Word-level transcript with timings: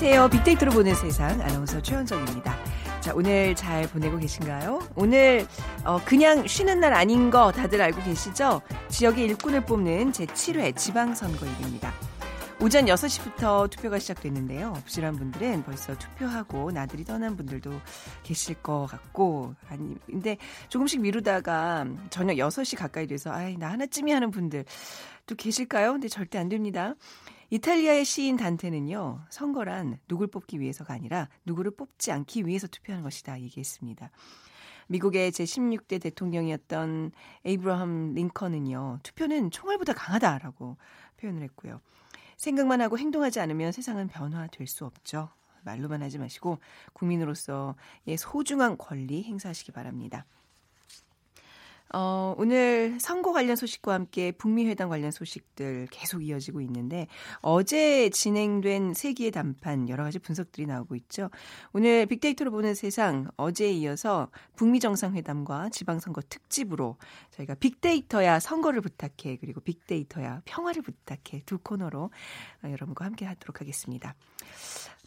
안녕하세요. 0.00 0.28
빅데이터로 0.28 0.70
보는 0.70 0.94
세상 0.94 1.40
아나운서 1.40 1.82
최현정입니다. 1.82 2.56
자, 3.00 3.12
오늘 3.16 3.56
잘 3.56 3.82
보내고 3.88 4.16
계신가요? 4.18 4.78
오늘 4.94 5.44
어, 5.84 5.98
그냥 6.04 6.46
쉬는 6.46 6.78
날 6.78 6.94
아닌 6.94 7.30
거 7.32 7.50
다들 7.50 7.82
알고 7.82 8.04
계시죠? 8.04 8.62
지역의 8.90 9.24
일꾼을 9.24 9.62
뽑는 9.62 10.12
제7회 10.12 10.76
지방선거일입니다. 10.76 11.92
오전 12.60 12.84
6시부터 12.86 13.68
투표가 13.70 13.98
시작됐는데요. 13.98 14.74
부실한 14.84 15.16
분들은 15.16 15.64
벌써 15.64 15.98
투표하고 15.98 16.70
나들이 16.70 17.04
떠난 17.04 17.36
분들도 17.36 17.72
계실 18.22 18.54
것 18.54 18.86
같고, 18.86 19.56
아니, 19.68 19.96
근데 20.06 20.36
조금씩 20.68 21.00
미루다가 21.00 21.86
저녁 22.10 22.34
6시 22.34 22.78
가까이 22.78 23.08
돼서, 23.08 23.32
아이, 23.32 23.56
나 23.56 23.72
하나쯤이 23.72 24.12
하는 24.12 24.30
분들 24.30 24.64
또 25.26 25.34
계실까요? 25.34 25.92
근데 25.92 26.06
절대 26.06 26.38
안 26.38 26.48
됩니다. 26.48 26.94
이탈리아의 27.50 28.04
시인 28.04 28.36
단테는요, 28.36 29.24
선거란 29.30 29.98
누굴 30.06 30.26
뽑기 30.26 30.60
위해서가 30.60 30.92
아니라 30.92 31.30
누구를 31.46 31.70
뽑지 31.70 32.12
않기 32.12 32.46
위해서 32.46 32.66
투표하는 32.66 33.02
것이다 33.02 33.40
얘기했습니다. 33.40 34.10
미국의 34.88 35.32
제16대 35.32 36.00
대통령이었던 36.02 37.12
에이브러함 37.46 38.12
링컨은요, 38.14 39.00
투표는 39.02 39.50
총알보다 39.50 39.94
강하다라고 39.94 40.76
표현을 41.16 41.42
했고요. 41.44 41.80
생각만 42.36 42.82
하고 42.82 42.98
행동하지 42.98 43.40
않으면 43.40 43.72
세상은 43.72 44.08
변화될 44.08 44.66
수 44.66 44.84
없죠. 44.84 45.30
말로만 45.64 46.02
하지 46.02 46.18
마시고 46.18 46.58
국민으로서의 46.92 48.18
소중한 48.18 48.76
권리 48.76 49.24
행사하시기 49.24 49.72
바랍니다. 49.72 50.26
어, 51.94 52.34
오늘 52.36 52.98
선거 53.00 53.32
관련 53.32 53.56
소식과 53.56 53.94
함께 53.94 54.30
북미 54.32 54.66
회담 54.66 54.88
관련 54.88 55.10
소식들 55.10 55.88
계속 55.90 56.22
이어지고 56.22 56.60
있는데 56.60 57.06
어제 57.40 58.10
진행된 58.10 58.94
세기의 58.94 59.30
담판 59.30 59.88
여러 59.88 60.04
가지 60.04 60.18
분석들이 60.18 60.66
나오고 60.66 60.96
있죠. 60.96 61.30
오늘 61.72 62.06
빅데이터로 62.06 62.50
보는 62.50 62.74
세상 62.74 63.30
어제에 63.36 63.70
이어서 63.72 64.28
북미 64.54 64.80
정상회담과 64.80 65.70
지방선거 65.70 66.20
특집으로 66.28 66.96
저희가 67.30 67.54
빅데이터야 67.54 68.38
선거를 68.38 68.82
부탁해 68.82 69.38
그리고 69.40 69.60
빅데이터야 69.60 70.42
평화를 70.44 70.82
부탁해 70.82 71.42
두 71.46 71.58
코너로 71.58 72.10
여러분과 72.64 73.06
함께 73.06 73.24
하도록 73.24 73.60
하겠습니다. 73.60 74.14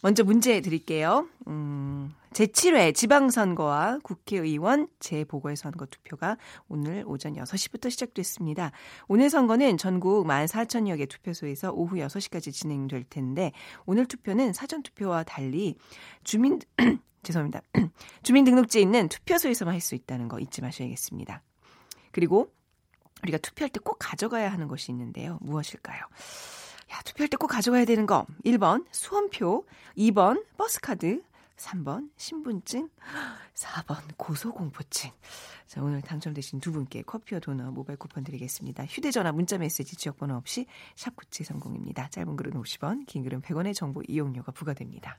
먼저 0.02 0.24
문제 0.24 0.60
드릴게요. 0.60 1.28
음, 1.46 2.12
제7회 2.32 2.92
지방선거와 2.92 4.00
국회의원 4.02 4.88
재보궐선거 4.98 5.86
투표가 5.86 6.38
오늘 6.68 7.04
오전 7.06 7.34
6시부터 7.34 7.88
시작됐습니다. 7.88 8.72
오늘 9.06 9.30
선거는 9.30 9.76
전국 9.76 10.26
14,000여 10.26 10.98
개 10.98 11.06
투표소에서 11.06 11.70
오후 11.72 11.96
6시까지 11.96 12.52
진행될 12.52 13.04
텐데 13.04 13.52
오늘 13.86 14.06
투표는 14.06 14.52
사전투표와 14.52 15.22
달리 15.22 15.76
주민 16.24 16.58
죄송합니다. 17.22 17.60
주민등록지에 18.24 18.82
있는 18.82 19.08
투표소에서만 19.08 19.72
할 19.74 19.80
수 19.80 19.94
있다는 19.94 20.26
거 20.26 20.40
잊지 20.40 20.62
마셔야겠습니다. 20.62 21.42
그리고 22.10 22.52
우리가 23.22 23.38
투표할 23.38 23.68
때 23.70 23.78
꼭 23.78 23.98
가져가야 24.00 24.50
하는 24.50 24.66
것이 24.66 24.90
있는데요. 24.90 25.38
무엇일까요? 25.42 26.00
야, 26.92 27.00
투표할 27.04 27.28
때 27.28 27.36
꼭 27.36 27.46
가져가야 27.48 27.84
되는 27.84 28.06
거. 28.06 28.26
1번 28.44 28.84
수험표, 28.92 29.64
2번 29.96 30.44
버스카드, 30.56 31.22
3번 31.56 32.10
신분증, 32.16 32.88
4번 33.54 33.96
고소공포증. 34.16 35.10
자, 35.66 35.82
오늘 35.82 36.02
당첨되신 36.02 36.60
두 36.60 36.70
분께 36.72 37.02
커피와 37.02 37.40
도넛 37.40 37.72
모바일 37.72 37.98
쿠폰 37.98 38.24
드리겠습니다. 38.24 38.84
휴대전화, 38.84 39.32
문자메시지, 39.32 39.96
지역번호 39.96 40.34
없이 40.34 40.66
샵9730입니다. 40.96 42.10
짧은 42.10 42.36
글은 42.36 42.52
50원, 42.52 43.06
긴 43.06 43.22
글은 43.22 43.40
100원의 43.42 43.74
정보 43.74 44.02
이용료가 44.06 44.52
부과됩니다. 44.52 45.18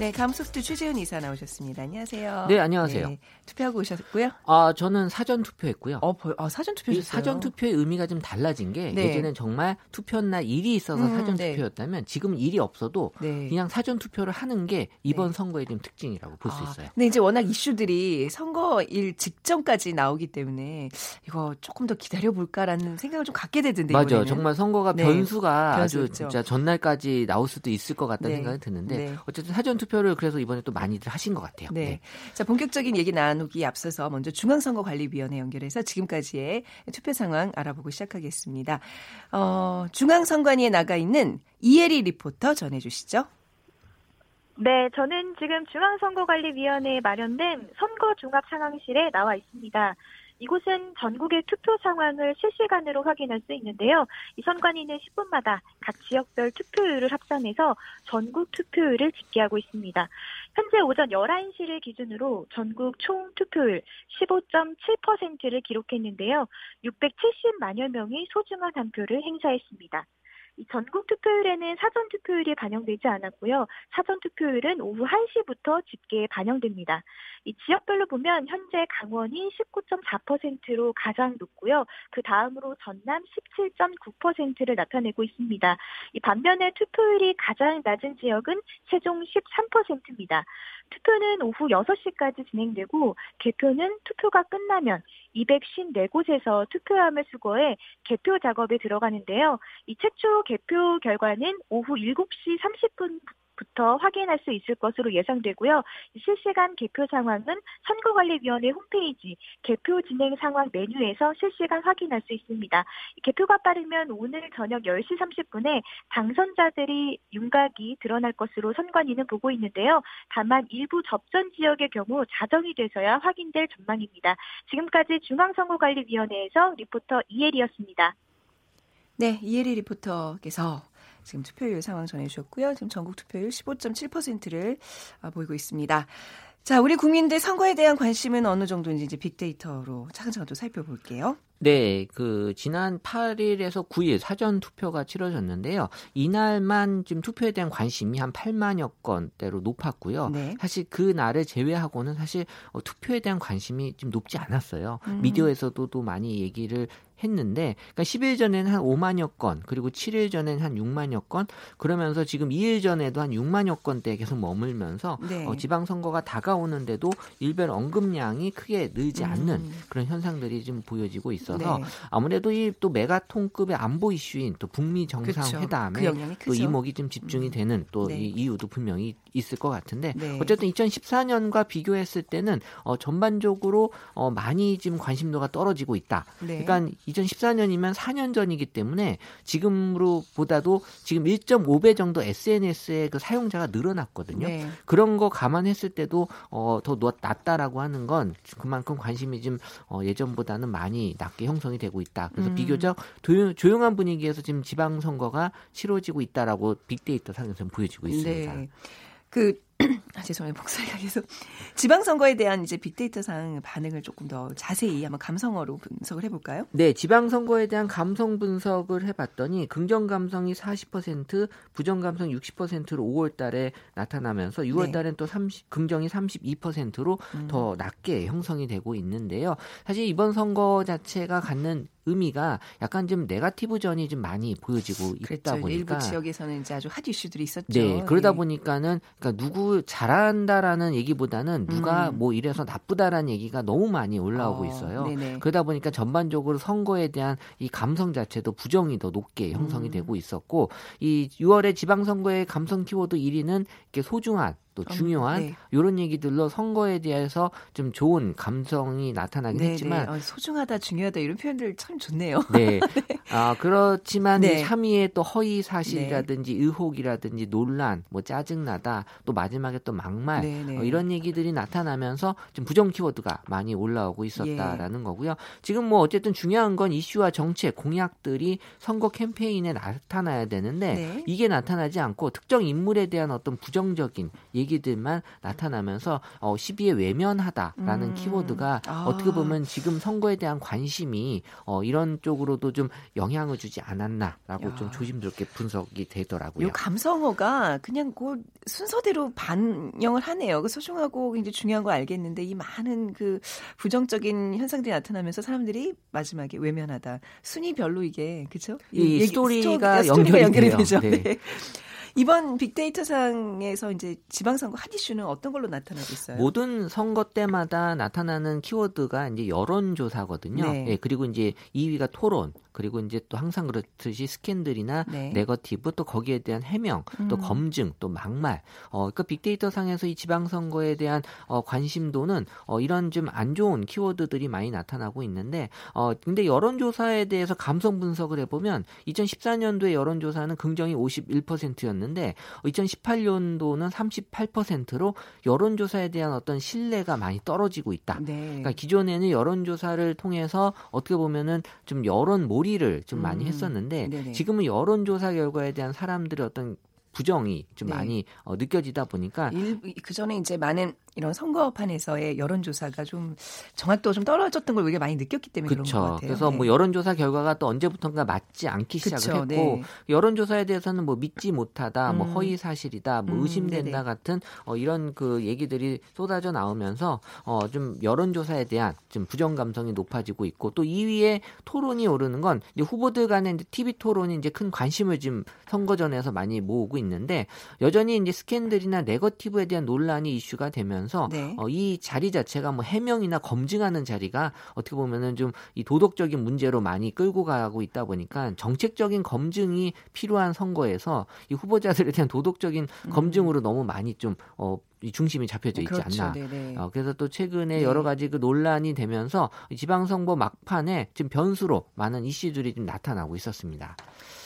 네, 0.00 0.12
감소프트 0.12 0.62
최재훈 0.62 0.96
이사 0.96 1.20
나오셨습니다. 1.20 1.82
안녕하세요. 1.82 2.46
네, 2.48 2.58
안녕하세요. 2.58 3.06
네, 3.06 3.18
투표하고 3.44 3.80
오셨고요. 3.80 4.30
아, 4.46 4.72
저는 4.74 5.10
사전 5.10 5.42
투표했고요. 5.42 5.98
어, 6.00 6.16
아, 6.38 6.48
사전 6.48 6.74
투표했어요. 6.74 7.02
사전 7.02 7.38
투표의 7.38 7.74
의미가 7.74 8.06
좀 8.06 8.18
달라진 8.18 8.72
게 8.72 8.92
네. 8.92 9.10
예전엔 9.10 9.34
정말 9.34 9.76
투표날 9.92 10.44
일이 10.44 10.74
있어서 10.74 11.04
음, 11.04 11.10
사전 11.10 11.36
네. 11.36 11.50
투표였다면 11.50 12.06
지금 12.06 12.34
일이 12.34 12.58
없어도 12.58 13.12
네. 13.20 13.50
그냥 13.50 13.68
사전 13.68 13.98
투표를 13.98 14.32
하는 14.32 14.66
게 14.66 14.88
이번 15.02 15.32
네. 15.32 15.32
선거의 15.34 15.66
좀 15.66 15.78
특징이라고 15.82 16.36
볼수 16.38 16.56
아, 16.60 16.70
있어요. 16.70 16.88
근데 16.94 17.04
이제 17.04 17.20
워낙 17.20 17.42
이슈들이 17.42 18.30
선거일 18.30 19.18
직전까지 19.18 19.92
나오기 19.92 20.28
때문에 20.28 20.88
이거 21.28 21.54
조금 21.60 21.86
더 21.86 21.94
기다려 21.94 22.32
볼까라는 22.32 22.96
생각을 22.96 23.26
좀 23.26 23.34
갖게 23.34 23.60
되던데 23.60 23.92
맞아요. 23.92 24.24
정말 24.24 24.54
선거가 24.54 24.94
네. 24.94 25.04
변수가 25.04 25.76
아주 25.76 26.08
진짜 26.08 26.42
전날까지 26.42 27.26
나올 27.28 27.46
수도 27.46 27.68
있을 27.68 27.94
것 27.94 28.06
같다는 28.06 28.36
생각이 28.36 28.60
드는데 28.60 29.18
어쨌든 29.26 29.52
사전 29.52 29.76
투표 29.76 29.89
투표를 29.90 30.14
그래서 30.14 30.38
이번에 30.38 30.62
또 30.62 30.72
많이들 30.72 31.12
하신 31.12 31.34
것 31.34 31.42
같아요. 31.42 31.68
네. 31.72 31.84
네. 31.84 32.00
자, 32.32 32.44
본격적인 32.44 32.96
얘기 32.96 33.12
나누기 33.12 33.66
앞서서 33.66 34.08
먼저 34.08 34.30
중앙선거관리위원회 34.30 35.38
연결해서 35.38 35.82
지금까지의 35.82 36.64
투표 36.92 37.12
상황 37.12 37.52
알아보고 37.56 37.90
시작하겠습니다. 37.90 38.80
어, 39.32 39.86
중앙선관위에 39.92 40.70
나가 40.70 40.96
있는 40.96 41.40
이혜리 41.60 42.02
리포터 42.02 42.54
전해주시죠. 42.54 43.24
네, 44.56 44.90
저는 44.94 45.36
지금 45.38 45.64
중앙선거관리위원회에 45.66 47.00
마련된 47.00 47.70
선거종합상황실에 47.78 49.10
나와 49.10 49.34
있습니다. 49.34 49.96
이곳은 50.40 50.94
전국의 50.98 51.42
투표 51.46 51.76
상황을 51.82 52.34
실시간으로 52.38 53.02
확인할 53.02 53.40
수 53.46 53.52
있는데요. 53.52 54.06
이 54.36 54.42
선관위는 54.42 54.98
10분마다 54.98 55.60
각 55.80 55.94
지역별 56.08 56.50
투표율을 56.52 57.12
합산해서 57.12 57.76
전국 58.04 58.50
투표율을 58.50 59.12
집계하고 59.12 59.58
있습니다. 59.58 60.08
현재 60.54 60.80
오전 60.80 61.10
11시를 61.10 61.80
기준으로 61.82 62.46
전국 62.52 62.98
총 62.98 63.30
투표율 63.36 63.82
15.7%를 64.18 65.60
기록했는데요. 65.60 66.46
670만여 66.84 67.90
명이 67.90 68.26
소중한 68.32 68.72
한 68.74 68.90
표를 68.90 69.22
행사했습니다. 69.22 70.06
전국 70.70 71.06
투표율에는 71.06 71.76
사전 71.80 72.08
투표율이 72.08 72.54
반영되지 72.54 73.06
않았고요. 73.06 73.66
사전 73.94 74.18
투표율은 74.20 74.80
오후 74.80 75.06
1시부터 75.06 75.84
집계에 75.86 76.26
반영됩니다. 76.28 77.02
이 77.44 77.54
지역별로 77.64 78.06
보면 78.06 78.46
현재 78.48 78.86
강원이 78.90 79.50
19.4%로 79.50 80.92
가장 80.94 81.36
높고요. 81.38 81.86
그 82.10 82.22
다음으로 82.22 82.76
전남 82.82 83.22
17.9%를 83.56 84.74
나타내고 84.74 85.22
있습니다. 85.24 85.76
이 86.12 86.20
반면에 86.20 86.72
투표율이 86.74 87.34
가장 87.38 87.80
낮은 87.84 88.18
지역은 88.18 88.60
세종 88.90 89.22
13%입니다. 89.22 90.44
투표는 90.90 91.42
오후 91.42 91.68
6시까지 91.68 92.48
진행되고 92.50 93.16
개표는 93.38 93.98
투표가 94.04 94.42
끝나면 94.44 95.02
254곳에서 95.34 96.68
투표함을 96.70 97.24
수거해 97.30 97.76
개표 98.04 98.38
작업에 98.38 98.78
들어가는데요. 98.78 99.58
이 99.86 99.96
최초 99.96 100.42
개표 100.44 100.98
결과는 101.00 101.58
오후 101.68 101.94
7시 101.94 102.58
30분 102.60 103.20
부터 103.60 103.96
확인할 103.96 104.38
수 104.42 104.52
있을 104.52 104.74
것으로 104.76 105.12
예상되고요. 105.12 105.82
실시간 106.24 106.74
개표 106.76 107.06
상황은 107.10 107.44
선거관리위원회 107.86 108.70
홈페이지 108.70 109.36
개표 109.62 110.00
진행 110.02 110.34
상황 110.36 110.70
메뉴에서 110.72 111.34
실시간 111.38 111.82
확인할 111.82 112.22
수 112.26 112.32
있습니다. 112.32 112.84
개표가 113.22 113.58
빠르면 113.58 114.12
오늘 114.12 114.48
저녁 114.56 114.82
10시 114.82 115.18
30분에 115.18 115.82
당선자들이 116.08 117.18
윤곽이 117.34 117.98
드러날 118.00 118.32
것으로 118.32 118.72
선관위는 118.72 119.26
보고 119.26 119.50
있는데요. 119.50 120.00
다만 120.30 120.66
일부 120.70 121.02
접전 121.06 121.52
지역의 121.52 121.90
경우 121.90 122.24
자정이 122.30 122.74
돼서야 122.74 123.18
확인될 123.18 123.68
전망입니다. 123.68 124.36
지금까지 124.70 125.20
중앙선거관리위원회에서 125.20 126.74
리포터 126.78 127.20
이혜리였습니다. 127.28 128.14
네, 129.18 129.38
이혜리 129.42 129.74
리포터께서 129.74 130.89
지금 131.24 131.42
투표율 131.42 131.82
상황 131.82 132.06
전해주셨고요. 132.06 132.74
지금 132.74 132.88
전국 132.88 133.16
투표율 133.16 133.48
15.7%를 133.48 134.78
아, 135.20 135.30
보이고 135.30 135.54
있습니다. 135.54 136.06
자, 136.62 136.80
우리 136.80 136.96
국민들 136.96 137.40
선거에 137.40 137.74
대한 137.74 137.96
관심은 137.96 138.46
어느 138.46 138.66
정도인지 138.66 139.04
이제 139.04 139.16
빅데이터로 139.16 140.08
차근차근 140.12 140.46
또 140.46 140.54
살펴볼게요. 140.54 141.36
네, 141.62 142.06
그 142.14 142.54
지난 142.56 142.98
8일에서 143.00 143.86
9일 143.86 144.18
사전 144.18 144.60
투표가 144.60 145.04
치러졌는데요. 145.04 145.90
이날만 146.14 147.04
지금 147.04 147.20
투표에 147.20 147.52
대한 147.52 147.68
관심이 147.68 148.18
한 148.18 148.32
8만여 148.32 148.92
건대로 149.02 149.60
높았고요. 149.60 150.30
네. 150.30 150.56
사실 150.58 150.84
그 150.88 151.02
날을 151.02 151.44
제외하고는 151.44 152.14
사실 152.14 152.46
어, 152.72 152.80
투표에 152.80 153.20
대한 153.20 153.38
관심이 153.38 153.92
좀 153.98 154.08
높지 154.08 154.38
않았어요. 154.38 155.00
음. 155.06 155.20
미디어에서도 155.20 155.86
또 155.88 156.00
많이 156.00 156.40
얘기를 156.40 156.88
했는데 157.22 157.76
그러니까 157.94 158.02
10일 158.02 158.38
전에는 158.38 158.72
한 158.72 158.82
5만여 158.82 159.36
건 159.38 159.62
그리고 159.66 159.90
7일 159.90 160.32
전에는 160.32 160.62
한 160.62 160.74
6만여 160.74 161.28
건 161.28 161.46
그러면서 161.76 162.24
지금 162.24 162.48
2일 162.48 162.82
전에도 162.82 163.20
한 163.20 163.30
6만여 163.30 163.82
건대 163.82 164.16
계속 164.16 164.38
머물면서 164.38 165.18
네. 165.28 165.46
어, 165.46 165.56
지방 165.56 165.84
선거가 165.84 166.22
다가오는데도 166.22 167.10
일별 167.38 167.70
언급량이 167.70 168.50
크게 168.50 168.92
늘지 168.94 169.24
음. 169.24 169.30
않는 169.30 169.54
음. 169.56 169.72
그런 169.88 170.06
현상들이 170.06 170.64
좀 170.64 170.82
보여지고 170.82 171.32
있어서 171.32 171.78
네. 171.78 171.84
아무래도 172.10 172.50
이 172.50 172.70
또 172.80 172.88
메가톤급의 172.88 173.76
안보 173.76 174.12
이슈인 174.12 174.56
또 174.58 174.66
북미 174.66 175.06
정상회담에 175.06 176.12
그또 176.38 176.54
이목이 176.54 176.92
좀 176.94 177.08
집중이 177.08 177.46
음. 177.46 177.50
되는 177.50 177.86
또이 177.92 178.08
네. 178.08 178.18
이유도 178.18 178.66
분명히 178.66 179.16
있을 179.32 179.58
것 179.58 179.68
같은데 179.68 180.12
네. 180.16 180.38
어쨌든 180.40 180.68
2014년과 180.70 181.68
비교했을 181.68 182.22
때는 182.22 182.60
어, 182.82 182.96
전반적으로 182.96 183.92
어, 184.14 184.30
많이 184.30 184.78
지금 184.78 184.98
관심도가 184.98 185.48
떨어지고 185.52 185.96
있다. 185.96 186.24
네. 186.40 186.64
그러니까 186.64 186.90
2014년이면 187.12 187.94
4년 187.94 188.34
전이기 188.34 188.66
때문에 188.66 189.18
지금으로 189.44 190.22
보다도 190.34 190.82
지금 191.04 191.24
1.5배 191.24 191.96
정도 191.96 192.22
SNS의 192.22 193.10
그 193.10 193.18
사용자가 193.18 193.68
늘어났거든요. 193.68 194.46
네. 194.46 194.66
그런 194.84 195.16
거 195.16 195.28
감안했을 195.28 195.90
때도 195.90 196.28
어, 196.50 196.80
더 196.82 196.98
낮다라고 197.20 197.80
하는 197.80 198.06
건 198.06 198.34
그만큼 198.58 198.96
관심이 198.96 199.42
좀 199.42 199.58
어, 199.88 200.00
예전보다는 200.02 200.68
많이 200.68 201.14
낮게 201.18 201.46
형성이 201.46 201.78
되고 201.78 202.00
있다. 202.00 202.30
그래서 202.32 202.50
음. 202.50 202.54
비교적 202.54 202.96
조용, 203.22 203.82
한 203.82 203.96
분위기에서 203.96 204.42
지금 204.42 204.62
지방선거가 204.62 205.52
치러지고 205.72 206.20
있다라고 206.20 206.76
빅데이터 206.86 207.32
상에서 207.32 207.64
보여지고 207.64 208.08
있습니다. 208.08 208.54
네. 208.54 208.68
그 209.30 209.54
아, 210.14 210.22
죄송해요. 210.22 210.54
목소리가 210.56 210.98
계속. 210.98 211.26
지방선거에 211.74 212.34
대한 212.36 212.62
이제 212.62 212.76
빅데이터상 212.76 213.60
반응을 213.62 214.02
조금 214.02 214.28
더 214.28 214.50
자세히 214.54 215.02
한번 215.02 215.18
감성어로 215.18 215.78
분석을 215.78 216.24
해볼까요? 216.24 216.66
네, 216.72 216.92
지방선거에 216.92 217.66
대한 217.66 217.86
감성 217.86 218.38
분석을 218.38 219.04
해봤더니 219.06 219.68
긍정 219.68 220.06
감성이 220.06 220.52
40%, 220.52 221.48
부정 221.72 222.00
감성 222.00 222.28
60%로 222.28 223.02
5월 223.02 223.36
달에 223.36 223.72
나타나면서 223.94 224.62
6월 224.62 224.92
달엔 224.92 225.16
또 225.16 225.26
30, 225.26 225.70
긍정이 225.70 226.08
32%로 226.08 227.18
음. 227.34 227.48
더 227.48 227.74
낮게 227.78 228.26
형성이 228.26 228.66
되고 228.66 228.94
있는데요. 228.94 229.56
사실 229.86 230.04
이번 230.04 230.32
선거 230.32 230.84
자체가 230.84 231.40
갖는 231.40 231.88
의미가 232.06 232.60
약간 232.82 233.06
좀 233.06 233.26
네가티브전이 233.26 234.08
좀 234.08 234.20
많이 234.20 234.54
보여지고 234.54 235.16
있다 235.16 235.26
그렇죠. 235.26 235.60
보니까 235.60 235.70
일부 235.70 235.98
지역에서는 235.98 236.60
이제 236.60 236.74
아주 236.74 236.88
핫 236.90 237.06
이슈들이 237.06 237.44
있었죠. 237.44 237.66
네, 237.68 238.04
그러다 238.04 238.30
네. 238.30 238.36
보니까는 238.36 239.00
그러니까 239.18 239.44
누구 239.44 239.82
잘한다라는 239.84 240.94
얘기보다는 240.94 241.66
누가 241.66 242.10
음. 242.10 242.18
뭐 242.18 242.32
이래서 242.32 242.64
나쁘다라는 242.64 243.30
얘기가 243.30 243.62
너무 243.62 243.88
많이 243.88 244.18
올라오고 244.18 244.64
어, 244.64 244.66
있어요. 244.66 245.04
네네. 245.04 245.38
그러다 245.40 245.62
보니까 245.62 245.90
전반적으로 245.90 246.58
선거에 246.58 247.08
대한 247.08 247.36
이 247.58 247.68
감성 247.68 248.12
자체도 248.12 248.52
부정이 248.52 248.98
더 248.98 249.10
높게 249.10 249.52
형성이 249.52 249.88
음. 249.88 249.90
되고 249.90 250.16
있었고 250.16 250.70
이 251.00 251.28
6월에 251.40 251.76
지방선거의 251.76 252.46
감성 252.46 252.84
키워드 252.84 253.16
1위는 253.16 253.66
이렇게 253.92 254.02
소중한 254.02 254.54
또 254.74 254.84
중요한 254.84 255.40
네. 255.40 255.54
이런 255.70 255.98
얘기들로 255.98 256.48
선거에 256.48 257.00
대해서 257.00 257.50
좀 257.74 257.92
좋은 257.92 258.34
감성이 258.34 259.12
나타나긴 259.12 259.58
네, 259.58 259.70
했지만 259.70 260.06
네. 260.06 260.12
어, 260.12 260.18
소중하다 260.18 260.78
중요하다 260.78 261.20
이런 261.20 261.36
표현들 261.36 261.76
참 261.76 261.98
좋네요. 261.98 262.42
네. 262.52 262.60
네. 262.70 262.80
아 263.30 263.56
그렇지만 263.58 264.40
네. 264.40 264.64
3위에 264.64 265.12
또 265.14 265.22
허위 265.22 265.62
사실이라든지 265.62 266.54
네. 266.54 266.60
의혹이라든지 266.60 267.46
논란, 267.46 268.04
뭐 268.08 268.22
짜증나다, 268.22 269.04
또 269.24 269.32
마지막에 269.32 269.78
또 269.84 269.92
막말 269.92 270.42
네, 270.42 270.64
네. 270.64 270.78
어, 270.78 270.82
이런 270.82 271.10
얘기들이 271.10 271.52
나타나면서 271.52 272.34
좀 272.52 272.64
부정 272.64 272.90
키워드가 272.90 273.42
많이 273.46 273.74
올라오고 273.74 274.24
있었다라는 274.24 275.00
예. 275.00 275.04
거고요. 275.04 275.34
지금 275.62 275.84
뭐 275.84 276.00
어쨌든 276.00 276.32
중요한 276.32 276.76
건 276.76 276.92
이슈와 276.92 277.30
정책, 277.30 277.76
공약들이 277.76 278.58
선거 278.78 279.08
캠페인에 279.08 279.72
나타나야 279.72 280.46
되는데 280.46 281.22
이게 281.26 281.48
나타나지 281.48 282.00
않고 282.00 282.30
특정 282.30 282.62
인물에 282.62 283.06
대한 283.06 283.30
어떤 283.30 283.56
부정적인 283.56 284.30
얘기 284.54 284.59
들만 284.66 285.22
나타나면서 285.42 286.20
어, 286.40 286.56
시비에 286.56 286.92
외면하다라는 286.92 288.08
음. 288.08 288.14
키워드가 288.14 288.82
아. 288.86 289.04
어떻게 289.06 289.30
보면 289.30 289.64
지금 289.64 289.98
선거에 289.98 290.36
대한 290.36 290.60
관심이 290.60 291.42
어, 291.64 291.82
이런 291.84 292.18
쪽으로도 292.22 292.72
좀 292.72 292.88
영향을 293.16 293.58
주지 293.58 293.80
않았나라고 293.80 294.70
야. 294.70 294.74
좀 294.76 294.90
조심스럽게 294.90 295.46
분석이 295.46 296.08
되더라고요. 296.08 296.66
이 296.66 296.70
감성어가 296.70 297.78
그냥 297.82 298.12
그 298.12 298.42
순서대로 298.66 299.32
반영을 299.34 300.20
하네요. 300.20 300.62
그 300.62 300.68
소중하고 300.68 301.36
이제 301.36 301.50
중요한 301.50 301.82
거 301.82 301.90
알겠는데 301.90 302.42
이 302.44 302.54
많은 302.54 303.12
그 303.12 303.40
부정적인 303.76 304.56
현상들이 304.56 304.92
나타나면서 304.92 305.42
사람들이 305.42 305.94
마지막에 306.10 306.58
외면하다. 306.58 307.20
순위별로 307.42 308.02
이게 308.02 308.46
그렇죠? 308.50 308.78
이, 308.92 309.16
이 309.16 309.26
스토리가, 309.26 310.02
스토리가 310.02 310.40
연결이 310.40 310.70
되죠. 310.70 311.00
네. 311.00 311.10
네. 311.22 311.38
이번 312.16 312.58
빅데이터상에서 312.58 313.92
이제 313.92 314.16
지방선거 314.28 314.76
핫 314.78 314.94
이슈는 314.94 315.24
어떤 315.24 315.52
걸로 315.52 315.68
나타나고 315.68 316.06
있어요? 316.12 316.36
모든 316.36 316.88
선거 316.88 317.24
때마다 317.24 317.94
나타나는 317.94 318.60
키워드가 318.60 319.28
이제 319.28 319.48
여론조사거든요. 319.48 320.64
네. 320.64 320.82
네 320.84 320.96
그리고 320.96 321.24
이제 321.24 321.54
2위가 321.74 322.10
토론, 322.12 322.52
그리고 322.72 323.00
이제 323.00 323.20
또 323.28 323.36
항상 323.36 323.66
그렇듯이 323.66 324.26
스캔들이나 324.26 325.04
네. 325.10 325.32
네거티브 325.34 325.92
또 325.96 326.04
거기에 326.04 326.38
대한 326.40 326.62
해명 326.62 327.04
또 327.28 327.36
음. 327.36 327.40
검증 327.40 327.92
또 327.98 328.08
막말 328.08 328.62
어 328.90 329.10
그러니까 329.10 329.22
빅데이터 329.24 329.70
상에서 329.70 330.06
이 330.06 330.14
지방 330.14 330.46
선거에 330.46 330.94
대한 330.94 331.22
어 331.46 331.62
관심도는 331.62 332.46
어 332.66 332.80
이런 332.80 333.10
좀 333.10 333.28
안 333.32 333.54
좋은 333.54 333.86
키워드들이 333.86 334.48
많이 334.48 334.70
나타나고 334.70 335.22
있는데 335.22 335.68
어 335.94 336.12
근데 336.14 336.46
여론조사에 336.46 337.26
대해서 337.26 337.54
감성 337.54 338.00
분석을 338.00 338.38
해 338.38 338.44
보면 338.44 338.84
2014년도에 339.06 339.92
여론조사는 339.92 340.56
긍정이 340.56 340.94
51%였는데 340.94 341.99
2018년도는 342.64 343.90
38%로 343.90 345.14
여론조사에 345.44 346.08
대한 346.10 346.32
어떤 346.32 346.60
신뢰가 346.60 347.16
많이 347.16 347.40
떨어지고 347.44 347.92
있다. 347.92 348.20
네. 348.20 348.46
그러니까 348.46 348.70
기존에는 348.72 349.30
여론조사를 349.30 350.14
통해서 350.14 350.72
어떻게 350.92 351.16
보면은 351.16 351.62
좀 351.84 352.04
여론 352.04 352.46
모 352.46 352.60
몰이를 352.60 353.02
좀 353.06 353.22
많이 353.22 353.44
음. 353.44 353.48
했었는데 353.48 354.08
네네. 354.08 354.32
지금은 354.32 354.64
여론조사 354.66 355.32
결과에 355.32 355.72
대한 355.72 355.92
사람들의 355.92 356.44
어떤 356.44 356.76
부정이 357.12 357.66
좀 357.74 357.88
네. 357.88 357.94
많이 357.94 358.24
어, 358.44 358.54
느껴지다 358.54 359.06
보니까 359.06 359.50
그 360.02 360.14
전에 360.14 360.36
이제 360.36 360.56
많은 360.56 360.92
이런 361.16 361.32
선거판에서의 361.32 362.38
여론조사가 362.38 363.04
좀 363.04 363.36
정확도가 363.74 364.14
좀 364.14 364.24
떨어졌던 364.24 364.74
걸 364.74 364.84
우리가 364.84 364.98
많이 364.98 365.16
느꼈기 365.16 365.50
때문에 365.50 365.74
그쵸. 365.74 365.82
그런 365.82 366.02
것 366.02 366.14
같아요. 366.14 366.28
그래서 366.28 366.50
네. 366.50 366.56
뭐 366.56 366.66
여론조사 366.66 367.14
결과가 367.14 367.54
또 367.54 367.66
언제부턴가 367.66 368.24
맞지 368.24 368.68
않기 368.68 369.00
그쵸. 369.00 369.16
시작을 369.16 369.40
했고 369.40 369.76
네. 369.76 369.82
여론조사에 370.08 370.64
대해서는 370.64 371.04
뭐 371.04 371.16
믿지 371.16 371.52
못하다, 371.52 372.12
뭐 372.12 372.26
음. 372.26 372.30
뭐 372.30 372.34
허위 372.34 372.56
사실이다, 372.56 373.22
뭐 373.22 373.36
음, 373.36 373.42
의심된다 373.42 374.00
음, 374.00 374.04
같은 374.04 374.40
어, 374.64 374.76
이런 374.76 375.14
그 375.14 375.44
얘기들이 375.44 376.00
쏟아져 376.14 376.52
나오면서 376.52 377.20
어, 377.44 377.68
좀 377.68 377.96
여론조사에 378.02 378.64
대한 378.64 378.94
좀 379.08 379.26
부정 379.26 379.54
감성이 379.54 379.92
높아지고 379.92 380.44
있고 380.44 380.70
또 380.70 380.82
2위에 380.82 381.40
토론이 381.64 382.06
오르는 382.06 382.40
건 382.40 382.60
이제 382.74 382.84
후보들 382.84 383.26
간의 383.26 383.54
이제 383.54 383.64
TV 383.70 383.94
토론이 383.98 384.36
이제 384.36 384.48
큰 384.48 384.70
관심을 384.70 385.18
지금 385.18 385.44
선거전에서 385.68 386.32
많이 386.32 386.60
모으고 386.60 386.98
있는데 386.98 387.46
여전히 387.80 388.16
이제 388.16 388.32
스캔들이나 388.32 389.02
네거티브에 389.02 389.66
대한 389.66 389.84
논란이 389.84 390.34
이슈가 390.36 390.70
되면 390.70 390.99
서 391.08 391.28
네. 391.30 391.54
어, 391.58 391.68
이 391.68 391.98
자리 391.98 392.30
자체가 392.30 392.72
뭐 392.72 392.84
해명이나 392.84 393.38
검증하는 393.38 394.04
자리가 394.04 394.52
어떻게 394.74 394.96
보면은 394.96 395.36
좀 395.36 395.50
이 395.74 395.84
도덕적인 395.84 396.42
문제로 396.42 396.80
많이 396.80 397.14
끌고 397.14 397.44
가고 397.44 397.82
있다 397.82 398.04
보니까 398.04 398.52
정책적인 398.56 399.22
검증이 399.22 399.92
필요한 400.12 400.52
선거에서 400.52 401.26
이 401.48 401.54
후보자들에 401.54 402.12
대한 402.12 402.28
도덕적인 402.28 402.86
음. 403.06 403.10
검증으로 403.10 403.60
너무 403.60 403.84
많이 403.84 404.14
좀 404.14 404.34
어, 404.56 404.78
이 405.02 405.12
중심이 405.12 405.46
잡혀져 405.46 405.82
있지 405.82 405.92
그렇죠. 405.92 406.22
않나. 406.22 406.34
어, 406.76 406.90
그래서 406.92 407.12
또 407.14 407.28
최근에 407.28 407.78
네. 407.78 407.82
여러 407.82 408.02
가지 408.02 408.28
그 408.28 408.36
논란이 408.36 408.94
되면서 408.94 409.50
지방선거 409.76 410.36
막판에 410.36 411.08
지금 411.14 411.28
변수로 411.28 411.86
많은 411.94 412.24
이슈들이 412.24 412.74
좀 412.74 412.86
나타나고 412.86 413.36
있었습니다. 413.36 413.96